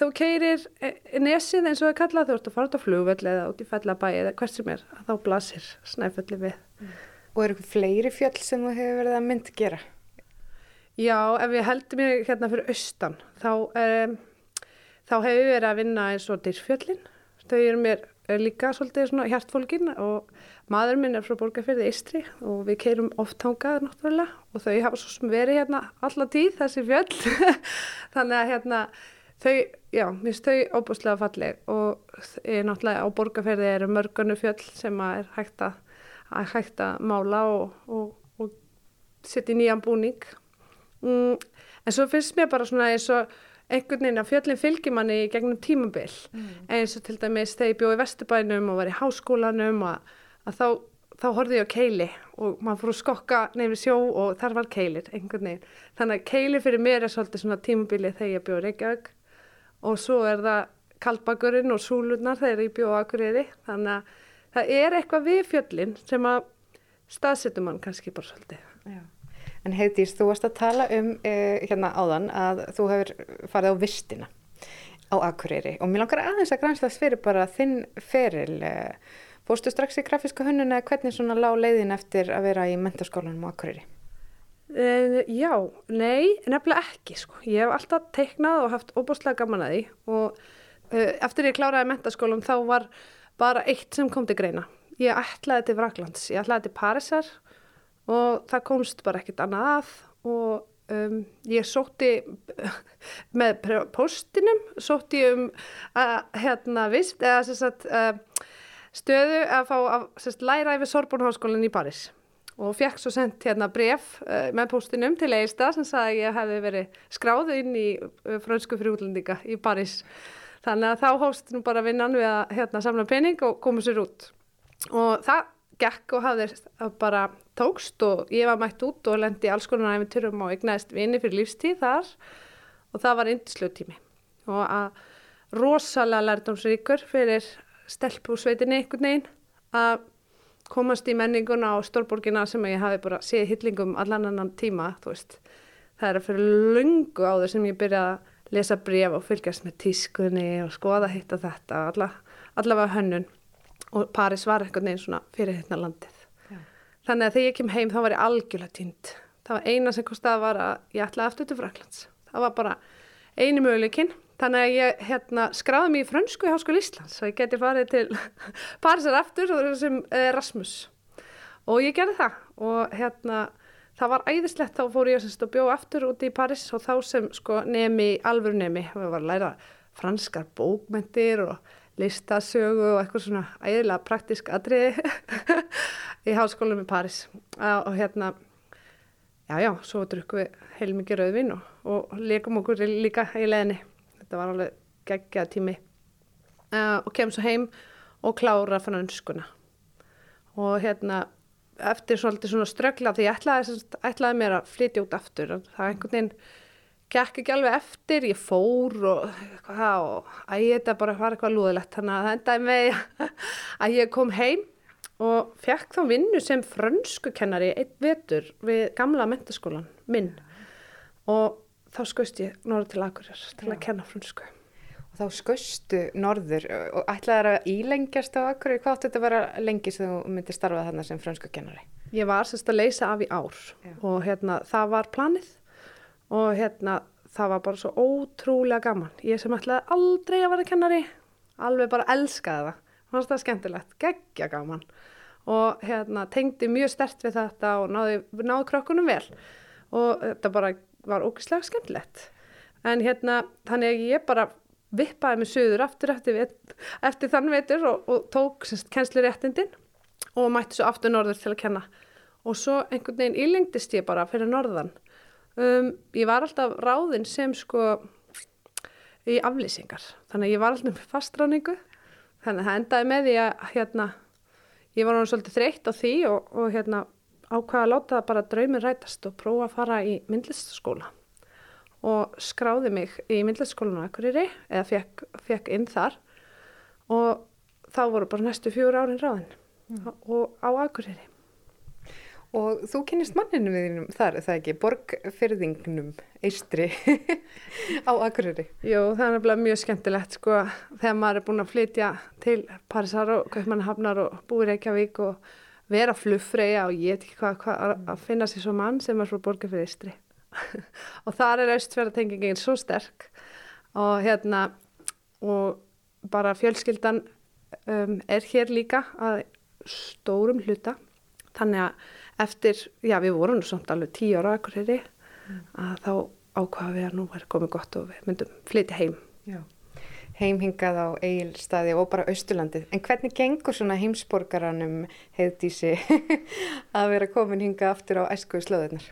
þú 0.00 0.10
keirir 0.18 0.66
e, 0.82 0.92
nesið 1.22 1.68
eins 1.70 1.82
og 1.82 1.90
það 1.90 1.98
kallað 2.00 2.30
þú 2.30 2.36
ert 2.36 2.48
að 2.50 2.56
fara 2.56 2.70
út 2.70 2.76
á 2.76 2.84
flugvelli 2.84 3.30
eða 3.30 3.48
út 3.52 3.62
í 3.62 3.68
fellabæi 3.70 4.12
eða 4.12 4.34
hvert 4.40 4.54
sem 4.54 4.70
er 4.74 4.84
að 4.96 5.10
þá 5.10 5.14
blasir 5.28 5.68
snæfelli 5.86 6.40
við. 6.42 6.56
Mm. 6.80 6.94
Og 7.34 7.42
eru 7.44 7.54
eitthvað 7.54 7.70
fleiri 7.72 8.14
fjöll 8.14 8.40
sem 8.42 8.64
þú 8.64 8.74
hefur 8.74 9.00
verið 9.02 9.18
að 9.18 9.28
mynd 9.28 9.50
gera? 9.58 9.80
Já, 10.94 11.18
ef 11.42 11.54
ég 11.54 11.66
heldur 11.66 11.98
mér 11.98 12.26
hérna 12.28 12.50
fyrir 12.52 12.68
austan 12.70 13.16
þá, 13.42 13.50
um, 13.66 14.18
þá 15.10 15.16
hefur 15.16 15.40
ég 15.40 15.50
verið 15.50 15.70
að 15.70 15.80
vinna 15.82 16.10
eins 16.12 16.28
og 16.30 16.42
dyrfjöllin. 16.44 17.00
Þau 17.44 17.58
eru 17.58 17.80
mér 17.82 18.04
líka 18.28 18.72
svolítið 18.72 19.10
svona 19.10 19.26
hjartfólkin 19.28 19.90
og 20.00 20.30
maður 20.72 21.00
minn 21.00 21.18
er 21.18 21.24
frá 21.26 21.36
borgarferði 21.36 21.88
Ístri 21.90 22.22
og 22.40 22.62
við 22.68 22.78
keirum 22.86 23.10
oft 23.20 23.42
hangað 23.44 23.84
náttúrulega 23.84 24.32
og 24.54 24.64
þau 24.64 24.78
hafa 24.86 25.00
svo 25.00 25.12
sem 25.12 25.32
verið 25.32 25.60
hérna 25.60 25.82
alla 26.04 26.26
tíð 26.32 26.56
þessi 26.62 26.84
fjöll. 26.88 27.18
Þannig 28.14 28.38
að 28.38 28.50
hérna 28.52 28.80
þau, 29.44 29.54
já, 29.92 30.06
mér 30.08 30.30
finnst 30.30 30.48
þau 30.48 30.80
óbúslega 30.80 31.20
falleg 31.20 31.60
og 31.68 32.20
ég, 32.48 32.64
náttúrulega 32.64 33.04
á 33.04 33.08
borgarferði 33.20 33.70
eru 33.74 33.90
mörgunu 33.92 34.38
fjöll 34.40 34.60
sem 34.72 35.04
er 35.04 35.28
hægt 35.36 35.64
að, 35.68 35.76
að, 36.30 36.52
hægt 36.54 36.84
að 36.84 37.04
mála 37.04 37.42
og, 37.52 37.74
og, 37.88 38.14
og 38.40 38.54
setja 39.28 39.52
í 39.52 39.60
nýjan 39.60 39.84
búning. 39.84 40.24
Mm, 41.04 41.36
en 41.84 41.92
svo 41.92 42.08
finnst 42.08 42.38
mér 42.38 42.48
bara 42.48 42.64
svona 42.68 42.88
eins 42.94 43.10
og 43.12 43.28
einhvern 43.74 44.06
veginn 44.06 44.22
að 44.22 44.30
fjöllin 44.30 44.60
fylgir 44.60 44.94
manni 44.94 45.20
í 45.24 45.30
gegnum 45.32 45.58
tímabil. 45.62 46.10
Mm. 46.34 46.50
eins 46.72 46.96
og 46.98 47.04
til 47.06 47.16
dæmis 47.20 47.54
þegar 47.58 47.72
ég 47.72 47.78
bjóði 47.80 47.96
í 47.96 48.00
Vesturbænum 48.02 48.68
og 48.72 48.80
var 48.80 48.90
í 48.90 48.98
háskólanum 48.98 49.82
að, 49.88 50.12
að 50.48 50.58
þá, 50.58 50.66
þá 51.22 51.26
horfði 51.38 51.58
ég 51.58 51.66
á 51.66 51.74
keili 51.74 52.08
og 52.34 52.62
maður 52.64 52.82
fór 52.82 52.92
að 52.92 52.98
skokka 53.00 53.40
nefnir 53.54 53.80
sjó 53.80 53.96
og 54.10 54.38
þar 54.40 54.56
var 54.58 54.70
keilir 54.74 55.10
einhvern 55.12 55.50
veginn. 55.50 55.68
Þannig 55.98 56.20
að 56.20 56.28
keili 56.30 56.62
fyrir 56.64 56.84
mér 56.86 57.06
er 57.06 57.14
svolítið 57.14 57.44
svona 57.44 57.60
tímabili 57.62 58.12
þegar 58.14 58.34
ég 58.34 58.46
bjóði 58.48 58.66
Reykjavík. 58.68 59.10
Og 59.84 59.98
svo 60.00 60.20
er 60.26 60.44
það 60.44 60.60
kaldbakurinn 61.04 61.74
og 61.74 61.82
súlurnar 61.84 62.40
þegar 62.40 62.64
ég 62.64 62.76
bjóði 62.76 63.00
Akureyri. 63.00 63.48
Þannig 63.68 63.96
að 63.96 64.14
það 64.56 64.76
er 64.80 64.98
eitthvað 64.98 65.28
við 65.30 65.42
fjöllin 65.50 65.98
sem 66.04 66.30
að 66.30 66.46
staðsettum 67.14 67.68
mann 67.68 67.82
kannski 67.84 68.14
bara 68.14 68.32
svolítið. 68.32 68.70
Já 68.88 69.02
En 69.64 69.74
Heiðdís, 69.76 70.12
þú 70.16 70.28
varst 70.28 70.44
að 70.44 70.56
tala 70.58 70.86
um 70.92 71.14
uh, 71.16 71.60
hérna 71.64 71.92
áðan 71.96 72.28
að 72.28 72.64
þú 72.76 72.88
hefur 72.90 73.12
farið 73.52 73.76
á 73.76 73.80
vistina 73.80 74.28
á 75.08 75.16
Akureyri 75.24 75.76
og 75.80 75.88
mér 75.88 76.04
langar 76.04 76.24
aðeins 76.24 76.52
að 76.52 76.60
grænslast 76.64 77.00
fyrir 77.00 77.20
bara 77.24 77.46
þinn 77.48 77.78
feril. 78.00 78.58
Uh, 78.60 78.92
fórstu 79.48 79.72
strax 79.72 80.00
í 80.00 80.04
grafíska 80.04 80.44
hönnun 80.46 80.72
eða 80.72 80.86
hvernig 80.90 81.16
svona 81.16 81.36
lág 81.36 81.56
leiðin 81.60 81.94
eftir 81.96 82.32
að 82.32 82.50
vera 82.50 82.68
í 82.68 82.76
mentaskólanum 82.80 83.48
á 83.48 83.52
Akureyri? 83.52 83.86
Uh, 84.74 85.20
já, 85.28 85.52
nei, 85.92 86.34
nefnilega 86.48 86.84
ekki 86.84 87.16
sko. 87.20 87.40
Ég 87.48 87.64
hef 87.64 87.74
alltaf 87.78 88.12
teiknað 88.16 88.66
og 88.66 88.76
haft 88.76 88.94
óbúslega 88.98 89.40
gaman 89.44 89.64
að 89.64 89.74
því 89.74 89.82
og 90.12 90.44
eftir 90.94 91.48
ég 91.48 91.56
kláraði 91.56 91.88
mentaskólan 91.88 92.44
þá 92.44 92.56
var 92.68 92.88
bara 93.40 93.64
eitt 93.70 93.96
sem 93.96 94.10
kom 94.12 94.26
til 94.28 94.36
greina. 94.38 94.66
Ég 95.00 95.16
ætlaði 95.16 95.70
til 95.70 95.78
Vraklands, 95.78 96.28
ég 96.30 96.44
ætlaði 96.44 96.68
til 96.68 96.74
Parísar 96.76 97.30
og 98.10 98.44
það 98.50 98.64
komst 98.68 99.04
bara 99.06 99.22
ekkert 99.22 99.44
annað 99.44 99.68
að 99.74 99.92
og 100.24 100.64
um, 100.92 101.20
ég 101.48 101.68
sótti 101.68 102.16
með 103.38 103.70
póstinum, 103.94 104.60
sótti 104.80 105.22
um 105.30 105.46
að 105.98 106.18
hérna 106.44 106.88
vist, 106.92 107.22
eða 107.22 107.56
sagt 107.56 107.86
uh, 107.88 108.12
stöðu 108.94 109.40
að 109.46 109.70
fá 109.70 109.78
að 109.78 110.06
sagt, 110.22 110.44
læra 110.44 110.76
yfir 110.78 110.90
Sorbonne 110.90 111.28
háskólan 111.28 111.66
í 111.66 111.72
Paris 111.72 112.06
og 112.54 112.76
fekk 112.78 113.00
svo 113.02 113.10
sendt 113.10 113.42
hérna 113.48 113.66
bref 113.72 114.20
uh, 114.28 114.52
með 114.54 114.70
póstinum 114.74 115.18
til 115.18 115.32
Eilstað 115.34 115.78
sem 115.78 115.88
sagði 115.88 116.12
að 116.12 116.20
ég 116.20 116.38
hefði 116.38 116.60
verið 116.68 117.00
skráð 117.16 117.52
inn 117.56 117.74
í 117.78 117.88
frönsku 118.44 118.78
fyrir 118.78 118.94
útlendinga 118.94 119.40
í 119.48 119.58
Paris. 119.60 120.02
Þannig 120.64 120.94
að 120.94 121.02
þá 121.02 121.08
hóst 121.20 121.50
nú 121.52 121.60
bara 121.66 121.82
vinnan 121.84 122.14
við 122.16 122.28
að 122.28 122.54
hérna, 122.56 122.80
samla 122.80 123.04
pening 123.08 123.42
og 123.44 123.58
koma 123.64 123.82
sér 123.84 123.98
út. 124.00 124.30
Og 124.92 125.24
það 125.26 125.50
gekk 125.80 126.16
og 126.16 126.24
hafði 126.24 126.48
bara 127.00 127.26
tókst 127.58 128.02
og 128.06 128.30
ég 128.34 128.48
var 128.48 128.60
mætt 128.60 128.82
út 128.86 129.10
og 129.10 129.20
lendi 129.22 129.50
alls 129.50 129.66
konar 129.70 129.98
æfinturum 129.98 130.44
og 130.46 130.54
egnaðist 130.54 130.94
vini 130.94 131.20
fyrir 131.22 131.40
lífstíð 131.40 131.80
þar 131.82 132.10
og 132.94 133.02
það 133.02 133.18
var 133.20 133.30
indislegu 133.32 133.74
tími. 133.78 133.96
Og 134.50 134.64
að 134.64 135.04
rosalega 135.54 136.26
lærdomsríkur 136.28 137.04
fyrir 137.10 137.46
stelpúsveitinni 137.90 138.82
einhvern 138.82 139.08
veginn 139.08 139.26
að 139.74 140.04
komast 140.70 141.08
í 141.10 141.16
menninguna 141.16 141.74
á 141.76 141.78
stórborgina 141.84 142.46
sem 142.48 142.62
ég 142.70 142.80
hafi 142.82 143.00
bara 143.04 143.20
séð 143.24 143.50
hillingum 143.52 143.96
allan 144.00 144.30
annan 144.30 144.54
tíma, 144.56 144.94
þú 145.02 145.12
veist. 145.12 145.38
Það 146.00 146.08
er 146.08 146.18
að 146.18 146.26
fyrir 146.28 146.54
lungu 146.76 147.26
áður 147.26 147.52
sem 147.52 147.66
ég 147.68 147.76
byrjaði 147.78 148.14
að 148.14 148.54
lesa 148.54 148.76
bref 148.86 149.16
og 149.18 149.24
fylgjast 149.26 149.64
með 149.66 149.76
tískunni 149.84 150.48
og 150.64 150.72
skoða 150.74 151.10
hitt 151.12 151.32
og 151.34 151.42
þetta, 151.44 151.86
alla, 151.92 152.10
allavega 152.60 152.94
hönnun 152.96 153.26
og 153.94 154.10
Paris 154.16 154.46
var 154.48 154.64
einhvern 154.64 154.90
veginn 154.90 155.04
svona 155.04 155.20
fyrir 155.36 155.60
hérna 155.60 155.78
landið. 155.84 156.20
Þannig 157.04 157.26
að 157.26 157.34
þegar 157.36 157.46
ég 157.46 157.56
kem 157.58 157.72
heim 157.74 157.90
þá 157.92 157.98
var 158.00 158.14
ég 158.14 158.24
algjörlega 158.24 158.76
týnd. 158.78 159.14
Það 159.44 159.58
var 159.58 159.66
eina 159.68 159.92
sem 159.92 160.06
kostaði 160.08 160.40
var 160.40 160.60
að 160.64 160.74
ég 160.96 161.04
ætlaði 161.04 161.30
aftur 161.30 161.48
til 161.50 161.56
Fraklands. 161.58 162.06
Það 162.30 162.44
var 162.46 162.54
bara 162.56 162.76
eini 163.36 163.64
möguleikinn. 163.64 164.14
Þannig 164.40 164.64
að 164.64 164.72
ég 164.74 165.02
hérna, 165.08 165.44
skráði 165.54 165.92
mig 165.92 166.02
í 166.02 166.08
frönsku 166.08 166.48
í 166.48 166.50
Háskóla 166.50 166.80
Íslands 166.80 167.20
og 167.20 167.28
ég 167.28 167.36
geti 167.38 167.60
farið 167.60 167.90
til 167.92 168.06
Parísar 168.84 169.18
aftur 169.20 169.52
sem 169.78 170.00
Erasmus. 170.10 170.72
Og 171.70 171.84
ég 171.84 171.94
gerði 171.96 172.16
það 172.18 172.40
og 172.70 172.96
hérna 172.96 173.44
það 173.98 174.12
var 174.14 174.26
æðislegt 174.28 174.80
þá 174.80 174.84
fór 174.96 175.12
ég 175.12 175.22
semst 175.22 175.44
og 175.46 175.52
bjó 175.54 175.68
aftur 175.72 176.08
út 176.08 176.24
í 176.26 176.32
París 176.34 176.64
og 176.74 176.82
þá 176.82 176.94
sem 177.06 177.30
sko 177.36 177.60
nemi, 177.68 178.16
alvöru 178.26 178.58
nemi, 178.58 178.88
við 178.90 179.06
varum 179.06 179.20
að 179.20 179.30
læra 179.30 179.54
franskar 179.94 180.48
bókmentir 180.58 181.44
og 181.44 181.74
listasögu 182.00 182.88
og 182.94 183.00
eitthvað 183.00 183.26
svona 183.26 183.44
æðilega 183.62 184.02
praktisk 184.08 184.50
atriði 184.54 185.04
í 186.28 186.34
háskólanum 186.34 186.82
í 186.82 186.88
París. 186.90 187.24
Og 187.60 187.94
hérna 187.94 188.32
já 189.48 189.60
já, 189.62 189.70
svo 189.86 190.04
drukkum 190.08 190.42
við 190.42 190.62
heilmikið 190.78 191.20
rauðvin 191.20 191.52
og, 191.54 191.66
og 191.84 192.14
leikum 192.18 192.62
okkur 192.62 192.82
líka 192.88 193.28
í 193.38 193.46
leðinni 193.46 193.78
þetta 194.24 194.40
var 194.40 194.54
alveg 194.54 194.78
geggja 195.08 195.46
tími. 195.52 195.76
Uh, 196.74 196.98
og 197.04 197.12
kem 197.14 197.30
svo 197.30 197.44
heim 197.44 197.68
og 198.24 198.34
klára 198.40 198.80
franskuna 198.82 199.44
og 200.58 200.80
hérna 200.82 201.26
eftir 201.78 202.18
svolítið 202.18 202.52
svona 202.52 202.66
ströggla 202.70 203.12
því 203.14 203.26
ég 203.26 203.38
ætlaði, 203.38 203.76
ætlaði 204.06 204.38
mér 204.38 204.56
að 204.60 204.68
flytja 204.70 205.02
út 205.02 205.16
aftur. 205.16 205.56
Það 205.74 205.88
einhvern 205.88 206.12
veginn 206.12 206.30
gekk 207.14 207.40
ekki 207.42 207.54
alveg 207.54 207.78
eftir, 207.78 208.28
ég 208.30 208.38
fór 208.38 208.94
og 209.10 209.42
hvað 209.68 210.06
og 210.10 210.30
æ, 210.50 210.56
þetta 210.58 210.96
bara 211.00 211.16
var 211.18 211.36
eitthvað 211.36 211.56
lúðilegt 211.56 211.98
þannig 211.98 212.14
að 212.14 212.28
það 212.28 212.38
endaði 212.38 212.64
með 212.68 213.28
að 213.86 213.98
ég 213.98 214.14
kom 214.14 214.32
heim 214.34 214.64
og 215.24 215.52
fekk 215.62 215.94
þá 215.94 216.00
vinnu 216.10 216.40
sem 216.42 216.64
frönskukennari 216.66 217.70
einn 217.78 217.92
vetur 218.02 218.50
við 218.66 218.88
gamla 218.98 219.28
mentaskólan 219.30 219.86
minn 220.10 220.32
og 221.30 221.60
þá 221.94 222.02
skauðst 222.10 222.42
ég 222.42 222.58
norður 222.66 222.90
til 222.90 223.06
Akureyrar 223.06 223.42
til 223.60 223.70
að 223.70 223.80
kenna 223.84 224.04
frönsku. 224.08 224.46
Og 225.14 225.20
þá 225.20 225.36
skaustu 225.36 226.00
norður 226.18 226.64
og 226.98 227.04
ætlaði 227.12 227.52
að 227.52 227.68
ílengjast 227.70 228.34
á 228.34 228.50
Akureyri. 228.50 228.82
Hvað 228.82 228.96
átti 228.96 229.06
þetta 229.06 229.20
að 229.20 229.26
vera 229.28 229.42
lengi 229.62 229.92
sem 229.94 230.10
þú 230.10 230.16
myndir 230.34 230.56
starfað 230.56 230.88
þarna 230.88 231.04
sem 231.06 231.20
frönsku 231.22 231.50
kennari? 231.54 231.84
Ég 232.14 232.26
var 232.26 232.48
sérst 232.50 232.70
að 232.70 232.80
leysa 232.80 233.12
af 233.14 233.22
í 233.22 233.28
ár 233.30 233.54
Já. 233.54 233.92
og 234.02 234.18
hérna 234.26 234.58
það 234.66 234.90
var 234.96 235.10
planið 235.14 235.46
og 236.30 236.54
hérna 236.56 237.00
það 237.34 237.50
var 237.54 237.64
bara 237.64 237.80
svo 237.80 237.92
ótrúlega 237.98 238.84
gaman. 238.88 239.12
Ég 239.26 239.40
sem 239.42 239.54
ætlaði 239.54 239.84
aldrei 239.96 240.38
að 240.42 240.52
vera 240.54 240.68
kennari, 240.68 241.02
alveg 241.58 241.90
bara 241.92 242.06
elskaði 242.14 242.70
það. 242.70 242.80
Fannst 243.14 243.30
það 243.30 243.42
skemmtilegt, 243.44 243.98
geggja 244.02 244.48
gaman 244.50 244.86
og 245.44 245.82
hérna 245.84 246.24
tengdi 246.32 246.70
mjög 246.72 246.94
stert 246.94 247.24
við 247.24 247.34
þetta 247.36 247.74
og 247.82 247.90
náði, 247.92 248.22
náði 248.32 248.64
krökkunum 248.70 249.10
vel 249.10 249.24
og 249.92 250.22
þetta 250.22 250.50
bara 250.54 250.70
var 251.04 251.26
ógislega 251.26 251.66
skemmtilegt. 251.68 252.28
En 252.84 253.02
hérna 253.04 253.42
þannig 253.68 253.92
að 253.92 254.06
ég 254.08 254.24
bara 254.24 254.48
vippaði 254.94 255.42
mig 255.42 255.50
söður 255.50 255.84
aftur 255.84 256.14
eftir, 256.14 256.40
eftir 257.04 257.32
þann 257.32 257.52
vetur 257.52 257.84
og, 257.90 258.08
og 258.08 258.26
tók 258.32 258.66
kennsluréttindin 258.94 259.70
og 260.38 260.50
mætti 260.54 260.78
svo 260.78 260.88
aftur 260.88 261.12
norður 261.12 261.38
til 261.38 261.52
að 261.52 261.60
kenna 261.60 261.84
og 262.44 262.58
svo 262.58 262.80
einhvern 262.90 263.18
veginn 263.18 263.38
ílengdist 263.44 263.94
ég 263.96 264.06
bara 264.06 264.26
fyrir 264.30 264.50
norðan 264.50 264.92
um, 265.60 265.90
ég 266.16 266.28
var 266.28 266.46
alltaf 266.46 266.76
ráðinn 266.82 267.26
sem 267.28 267.54
sko 267.56 267.96
í 269.24 269.40
aflýsingar. 269.40 270.04
Þannig 270.32 270.50
að 270.50 270.54
ég 270.54 270.62
var 270.62 270.74
alltaf 270.74 270.90
með 270.90 271.10
fastráningu 271.14 271.76
þannig 272.44 272.60
að 272.60 272.68
það 272.68 272.78
endaði 272.80 273.10
með 273.10 273.26
því 273.26 273.34
að 273.40 273.66
hérna, 273.72 274.08
ég 274.94 275.06
var 275.06 275.16
náttúrulega 275.16 275.32
svolítið 275.32 275.58
þreytt 275.58 275.88
á 275.88 275.92
því 275.96 276.14
og, 276.30 276.54
og 276.54 276.72
hérna 276.74 277.04
ákvaða 277.50 277.82
að 277.82 277.92
láta 277.92 278.16
það 278.16 278.30
bara 278.30 278.46
draumir 278.54 278.84
rætast 278.84 279.28
og 279.28 279.36
prófa 279.40 279.68
að 279.68 279.76
fara 279.78 280.00
í 280.04 280.16
myndlistaskóla 280.32 281.10
og 282.04 282.36
skráði 282.42 282.92
mig 282.92 283.14
í 283.32 283.40
myndlistaskólan 283.46 284.04
á 284.04 284.06
Akureyri 284.06 284.44
eða 284.68 284.84
fekk, 284.90 285.24
fekk 285.46 285.70
inn 285.72 285.86
þar. 285.88 286.18
Og 287.12 287.44
þá 287.94 288.02
voru 288.12 288.28
bara 288.28 288.44
næstu 288.44 288.72
fjóru 288.74 289.00
árin 289.00 289.20
ráðin. 289.20 289.48
Og 290.28 290.52
á 290.60 290.68
Akureyri. 290.84 291.33
Og 292.54 292.84
þú 292.86 293.00
kynist 293.10 293.34
manninu 293.34 293.72
við 293.74 293.84
þínum 293.88 294.04
þar, 294.14 294.36
það 294.44 294.58
ekki, 294.60 294.74
borgfyrðingnum 294.84 296.10
eistri 296.46 296.86
á 298.08 298.12
Akureyri. 298.14 298.68
Jú, 298.86 299.00
það 299.18 299.24
er 299.26 299.34
nefnilega 299.34 299.62
mjög 299.64 299.80
skemmtilegt 299.82 300.36
sko 300.38 300.60
þegar 301.00 301.16
maður 301.18 301.40
er 301.40 301.46
búin 301.48 301.64
að 301.64 301.72
flytja 301.72 302.10
til 302.44 302.58
Parísar 302.92 303.32
og 303.40 303.48
Kaupmannahafnar 303.54 304.20
og 304.26 304.36
búið 304.50 304.70
Reykjavík 304.74 305.18
og 305.26 305.50
vera 305.90 306.14
fluffreyja 306.16 306.86
og 306.88 306.94
ég 306.94 307.16
veit 307.18 307.26
ekki 307.26 307.40
hvað, 307.42 307.56
hvað 307.64 307.82
að- 308.14 308.22
finna 308.28 308.46
sér 308.48 308.64
svo 308.68 308.76
mann 308.78 309.00
sem 309.02 309.20
er 309.20 309.28
svo 309.32 309.40
borgið 309.42 309.74
fyrir 309.74 309.88
eistri. 309.88 310.14
og 311.26 311.34
þar 311.34 311.64
er 311.64 311.74
austferðatengingin 311.74 312.60
svo 312.60 312.76
sterk 312.78 313.26
og 313.98 314.20
hérna 314.22 314.68
og 315.42 315.80
bara 316.30 316.54
fjölskyldan 316.56 317.18
um, 317.90 318.20
er 318.30 318.46
hér 318.52 318.70
líka 318.70 319.02
að 319.18 319.42
stórum 319.90 320.62
hluta 320.64 320.94
þannig 321.58 321.82
að 321.88 322.06
eftir, 322.40 322.78
já 323.04 323.18
við 323.22 323.36
vorum 323.38 323.62
samt 323.62 323.90
alveg 323.92 324.14
tíu 324.16 324.38
ára 324.40 324.56
akkurýri 324.58 325.00
að 325.78 326.00
þá 326.04 326.12
ákvaða 326.54 326.90
við 326.94 327.06
að 327.08 327.16
nú 327.18 327.28
er 327.34 327.46
komið 327.50 327.72
gott 327.74 327.96
og 328.00 328.10
við 328.10 328.28
myndum 328.28 328.52
flytja 328.68 328.98
heim. 328.98 329.16
Já. 329.48 329.60
Heimhingað 330.34 330.96
á 330.98 331.08
Egilstaði 331.22 331.92
og 331.94 332.08
bara 332.10 332.24
Austurlandið. 332.30 332.88
En 332.90 333.02
hvernig 333.06 333.34
gengur 333.38 333.76
svona 333.76 333.98
heimsborgaranum 334.00 335.04
heiðdísi 335.38 335.92
að 336.98 337.12
vera 337.12 337.30
komin 337.30 337.62
hingað 337.62 337.92
aftur 337.92 338.24
á 338.26 338.32
æsku 338.34 338.58
slóðunar? 338.62 339.06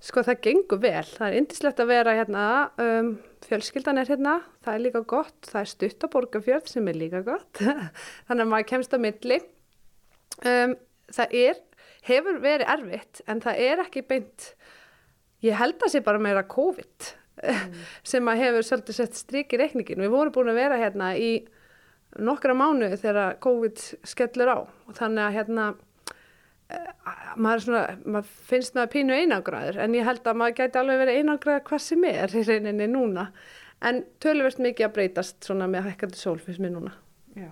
Sko 0.00 0.22
það 0.24 0.38
gengur 0.46 0.80
vel, 0.80 1.04
það 1.04 1.26
er 1.26 1.34
indislegt 1.36 1.80
að 1.82 1.90
vera 1.90 2.12
hérna, 2.16 2.44
um, 2.80 3.10
fjölskyldan 3.44 4.00
er 4.00 4.08
hérna, 4.08 4.38
það 4.64 4.76
er 4.76 4.84
líka 4.86 5.02
gott, 5.12 5.40
það 5.44 5.60
er 5.60 5.70
stutt 5.74 6.06
á 6.08 6.12
borgarfjörð 6.14 6.70
sem 6.72 6.88
er 6.88 6.96
líka 6.96 7.20
gott, 7.26 7.60
þannig 8.28 8.46
að 8.46 8.52
maður 8.54 8.68
kemst 8.70 8.96
á 8.96 8.98
milli. 9.04 9.38
Um, 10.40 10.72
það 11.12 11.36
er, 11.42 11.60
hefur 12.08 12.40
verið 12.42 12.72
erfitt 12.74 13.22
en 13.28 13.42
það 13.44 13.62
er 13.66 13.84
ekki 13.84 14.04
beint, 14.08 14.52
ég 15.44 15.58
held 15.60 15.80
að 15.82 15.94
sé 15.94 16.04
bara 16.04 16.22
meira 16.22 16.46
COVID 16.48 17.10
sem 18.10 18.28
að 18.28 18.42
hefur 18.44 18.66
svolítið 18.68 18.98
sett 18.98 19.16
strik 19.16 19.54
í 19.56 19.60
reikningin. 19.60 20.02
Við 20.02 20.12
vorum 20.12 20.34
búin 20.34 20.52
að 20.52 20.60
vera 20.60 20.80
hérna 20.80 21.14
í 21.16 21.30
nokkra 22.20 22.56
mánuði 22.58 22.98
þegar 23.00 23.38
COVID 23.42 23.84
skellur 24.08 24.50
á 24.50 24.58
og 24.66 24.96
þannig 24.98 25.24
að 25.24 25.36
hérna 25.38 25.70
maður, 27.36 27.54
er 27.54 27.64
svona, 27.64 27.82
maður 28.04 28.34
finnst 28.50 28.76
maður 28.76 28.92
pínu 28.94 29.16
einangraður 29.16 29.80
en 29.84 29.96
ég 29.96 30.06
held 30.06 30.26
að 30.26 30.40
maður 30.42 30.58
gæti 30.60 30.80
alveg 30.80 31.02
verið 31.04 31.20
einangraður 31.20 31.64
hvað 31.70 31.82
sem 31.86 32.06
er 32.10 32.34
í 32.34 32.44
reyninni 32.46 32.88
núna 32.90 33.26
en 33.86 34.02
töluvert 34.22 34.60
mikið 34.62 34.86
að 34.86 34.94
breytast 34.98 35.46
svona 35.46 35.70
með 35.70 35.90
hækkandi 35.90 36.20
sól 36.20 36.38
finnst 36.42 36.62
mér 36.62 36.74
núna. 36.74 36.94
Já. 37.38 37.50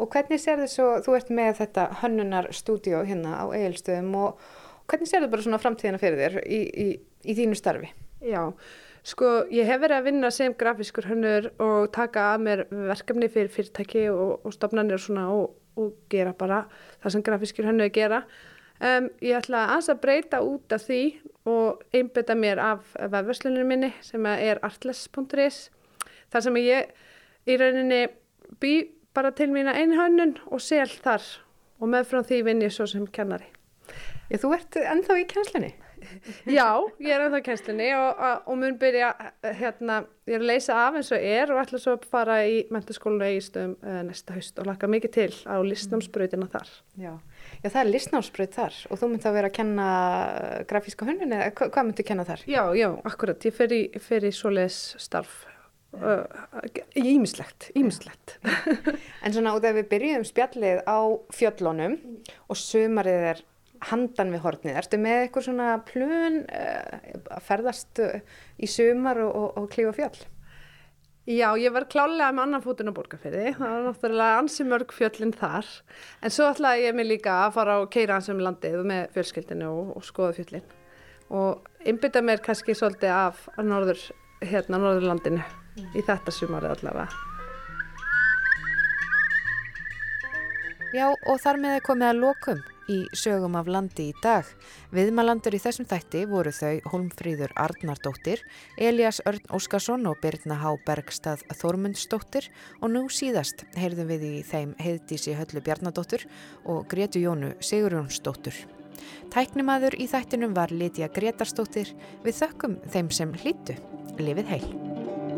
Og 0.00 0.08
hvernig 0.08 0.40
sér 0.40 0.62
þið 0.62 0.70
svo, 0.72 0.90
þú 1.04 1.14
ert 1.18 1.32
með 1.36 1.50
þetta 1.58 1.86
hönnunarstúdíó 2.00 3.02
hérna 3.04 3.36
á 3.36 3.44
Egilstöðum 3.52 4.14
og 4.16 4.44
hvernig 4.88 5.10
sér 5.10 5.24
þið 5.24 5.32
bara 5.34 5.44
svona 5.44 5.60
framtíðina 5.60 6.00
fyrir 6.00 6.20
þér 6.22 6.36
í, 6.46 6.60
í, 6.84 6.86
í 7.28 7.34
þínu 7.36 7.58
starfi? 7.58 7.90
Já, 8.24 8.42
sko 9.06 9.32
ég 9.52 9.68
hef 9.68 9.82
verið 9.82 9.98
að 9.98 10.06
vinna 10.08 10.30
sem 10.32 10.54
grafiskur 10.56 11.08
hönnur 11.10 11.50
og 11.60 11.90
taka 11.92 12.30
að 12.34 12.46
mér 12.46 12.62
verkefni 12.70 13.28
fyrir 13.32 13.52
fyrirtæki 13.52 14.06
og, 14.12 14.38
og 14.44 14.54
stofnanir 14.56 14.96
og 14.96 15.04
svona 15.04 15.26
og, 15.34 15.52
og 15.80 15.92
gera 16.12 16.32
bara 16.36 16.62
það 17.02 17.14
sem 17.16 17.26
grafiskur 17.26 17.68
hönnur 17.68 17.92
gera. 17.92 18.22
Um, 18.80 19.10
ég 19.20 19.36
ætla 19.36 19.66
aðeins 19.66 19.90
að 19.92 20.00
breyta 20.00 20.40
út 20.40 20.72
af 20.72 20.86
því 20.86 21.02
og 21.52 21.82
einbytta 21.92 22.32
mér 22.38 22.62
af 22.64 22.94
vefversluninu 22.96 23.66
minni 23.68 23.92
sem 24.00 24.24
er 24.32 24.62
artles.is 24.64 25.60
þar 26.32 26.46
sem 26.46 26.56
ég 26.62 26.88
í 27.44 27.58
rauninni 27.60 28.06
bý 28.60 28.72
bara 29.14 29.32
til 29.34 29.50
mína 29.52 29.74
einhönnun 29.76 30.36
og 30.46 30.62
sel 30.62 30.88
þar 30.88 31.24
og 31.80 31.92
meðfram 31.92 32.26
því 32.26 32.42
vinn 32.46 32.64
ég 32.66 32.74
svo 32.74 32.86
sem 32.88 33.06
kennari. 33.06 33.48
Já, 34.30 34.38
þú 34.38 34.52
ert 34.54 34.76
ennþá 34.78 35.16
í 35.18 35.30
kennslunni. 35.30 35.70
Já, 36.58 36.80
ég 37.02 37.12
er 37.12 37.24
ennþá 37.24 37.40
í 37.40 37.44
kennslinni 37.44 37.88
og, 37.96 38.20
og 38.48 38.58
mun 38.60 38.76
byrja, 38.80 39.10
hérna, 39.58 40.00
ég 40.28 40.38
er 40.38 40.44
að 40.44 40.48
leysa 40.52 40.76
af 40.86 40.96
eins 40.98 41.10
og 41.12 41.26
er 41.32 41.52
og 41.52 41.60
ætla 41.60 41.80
svo 41.82 41.96
að 41.96 42.06
fara 42.12 42.38
í 42.48 42.62
mentaskólinu 42.72 43.26
eigistum 43.26 43.74
uh, 43.82 44.00
næsta 44.06 44.36
haust 44.36 44.60
og 44.62 44.70
laka 44.70 44.88
mikið 44.90 45.14
til 45.16 45.28
á 45.44 45.56
listnámsbrautina 45.66 46.48
þar. 46.52 46.72
Já. 47.00 47.12
Já, 47.60 47.68
það 47.68 47.80
er 47.82 47.92
listnámsbraut 47.92 48.56
þar 48.56 48.80
og 48.88 49.02
þú 49.02 49.12
myndi 49.12 49.30
að 49.30 49.38
vera 49.40 49.52
að 49.52 49.56
kenna 49.60 49.88
grafíska 50.70 51.08
hönnun 51.08 51.36
eða 51.36 51.52
hva, 51.52 51.68
hvað 51.68 51.88
myndi 51.90 52.04
að 52.06 52.10
kenna 52.12 52.28
þar? 52.28 52.44
Já, 52.48 52.62
já, 52.78 52.90
akkurat, 53.12 53.48
ég 53.50 53.56
fer 53.56 53.76
í, 53.76 53.82
í 53.90 54.34
svoleiðis 54.36 54.82
starf. 55.02 55.42
Ímislegt, 55.90 57.68
uh, 57.70 57.78
ímislegt. 57.80 58.36
en 59.24 59.34
svona 59.34 59.54
út 59.56 59.66
af 59.66 59.76
við 59.78 59.88
byrjum 59.90 60.26
spjallið 60.28 60.82
á 60.86 60.98
fjöllunum 61.34 61.96
og 62.46 62.58
sumarið 62.60 63.30
er 63.32 63.44
handan 63.90 64.34
við 64.34 64.44
hornið. 64.44 64.76
Ertu 64.82 65.00
með 65.00 65.24
eitthvað 65.24 65.48
svona 65.48 65.70
plön 65.88 66.42
uh, 66.46 67.00
að 67.36 67.46
ferðast 67.48 68.02
í 68.60 68.70
sumar 68.70 69.22
og, 69.24 69.32
og, 69.32 69.48
og 69.64 69.72
klífa 69.72 69.96
fjöll? 69.96 70.28
Já, 71.28 71.52
ég 71.60 71.70
var 71.70 71.84
klálega 71.86 72.32
með 72.32 72.46
annan 72.46 72.62
fótinn 72.64 72.90
á 72.90 72.96
borgarferði. 72.96 73.50
Það 73.54 73.72
var 73.74 73.84
náttúrulega 73.84 74.38
ansi 74.40 74.64
mörg 74.66 74.94
fjöllin 74.96 75.34
þar. 75.36 75.68
En 76.24 76.32
svo 76.32 76.48
ætlaði 76.48 76.86
ég 76.88 76.96
mig 76.96 77.06
líka 77.06 77.36
að 77.44 77.54
fara 77.58 77.76
á 77.76 77.80
keira 77.92 78.16
hans 78.16 78.30
um 78.32 78.40
landið 78.40 78.80
með 78.88 79.12
fjölskyldinu 79.14 79.68
og, 79.68 79.92
og 80.00 80.06
skoða 80.08 80.32
fjöllin. 80.40 80.64
Og 81.30 81.86
innbytta 81.86 82.24
mér 82.24 82.42
kannski 82.42 82.74
svolítið 82.74 83.14
af 83.14 83.46
norður, 83.62 84.02
hérna, 84.42 84.80
norðurlandinu. 84.80 85.44
Í 85.94 86.04
þetta 86.06 86.34
sumarið 86.34 86.76
allavega. 86.76 87.08
Já, 90.90 91.06
og 91.06 91.36
þar 91.38 91.60
með 91.62 91.76
er 91.76 91.84
komið 91.86 92.08
að 92.08 92.22
lokum 92.24 92.62
í 92.90 92.96
sögum 93.14 93.54
af 93.58 93.68
landi 93.70 94.08
í 94.10 94.14
dag. 94.22 94.48
Viðmalandur 94.94 95.54
í 95.54 95.60
þessum 95.62 95.86
þætti 95.86 96.24
voru 96.30 96.50
þau 96.54 96.80
Holmfríður 96.90 97.54
Arnardóttir, 97.62 98.42
Elias 98.74 99.20
Örn 99.28 99.44
Óskarsson 99.54 100.08
og 100.10 100.18
Birna 100.22 100.58
Há 100.58 100.72
Bergstað 100.86 101.44
Þormundsdóttir 101.60 102.50
og 102.80 102.90
nú 102.96 103.04
síðast 103.06 103.62
heyrðum 103.78 104.10
við 104.10 104.26
í 104.26 104.34
þeim 104.50 104.74
heiðdísi 104.82 105.36
Höllu 105.38 105.62
Bjarnadóttur 105.62 106.26
og 106.66 106.86
Gretu 106.90 107.22
Jónu 107.22 107.54
Sigurjónsdóttur. 107.62 108.58
Tæknimaður 109.30 109.94
í 110.02 110.10
þættinum 110.10 110.56
var 110.58 110.74
Lítiða 110.74 111.12
Gretarsdóttir 111.14 111.94
við 112.26 112.42
þökkum 112.42 112.80
þeim 112.90 113.14
sem 113.14 113.36
hlýttu. 113.44 113.78
Lifið 114.18 114.56
heil! 114.56 115.29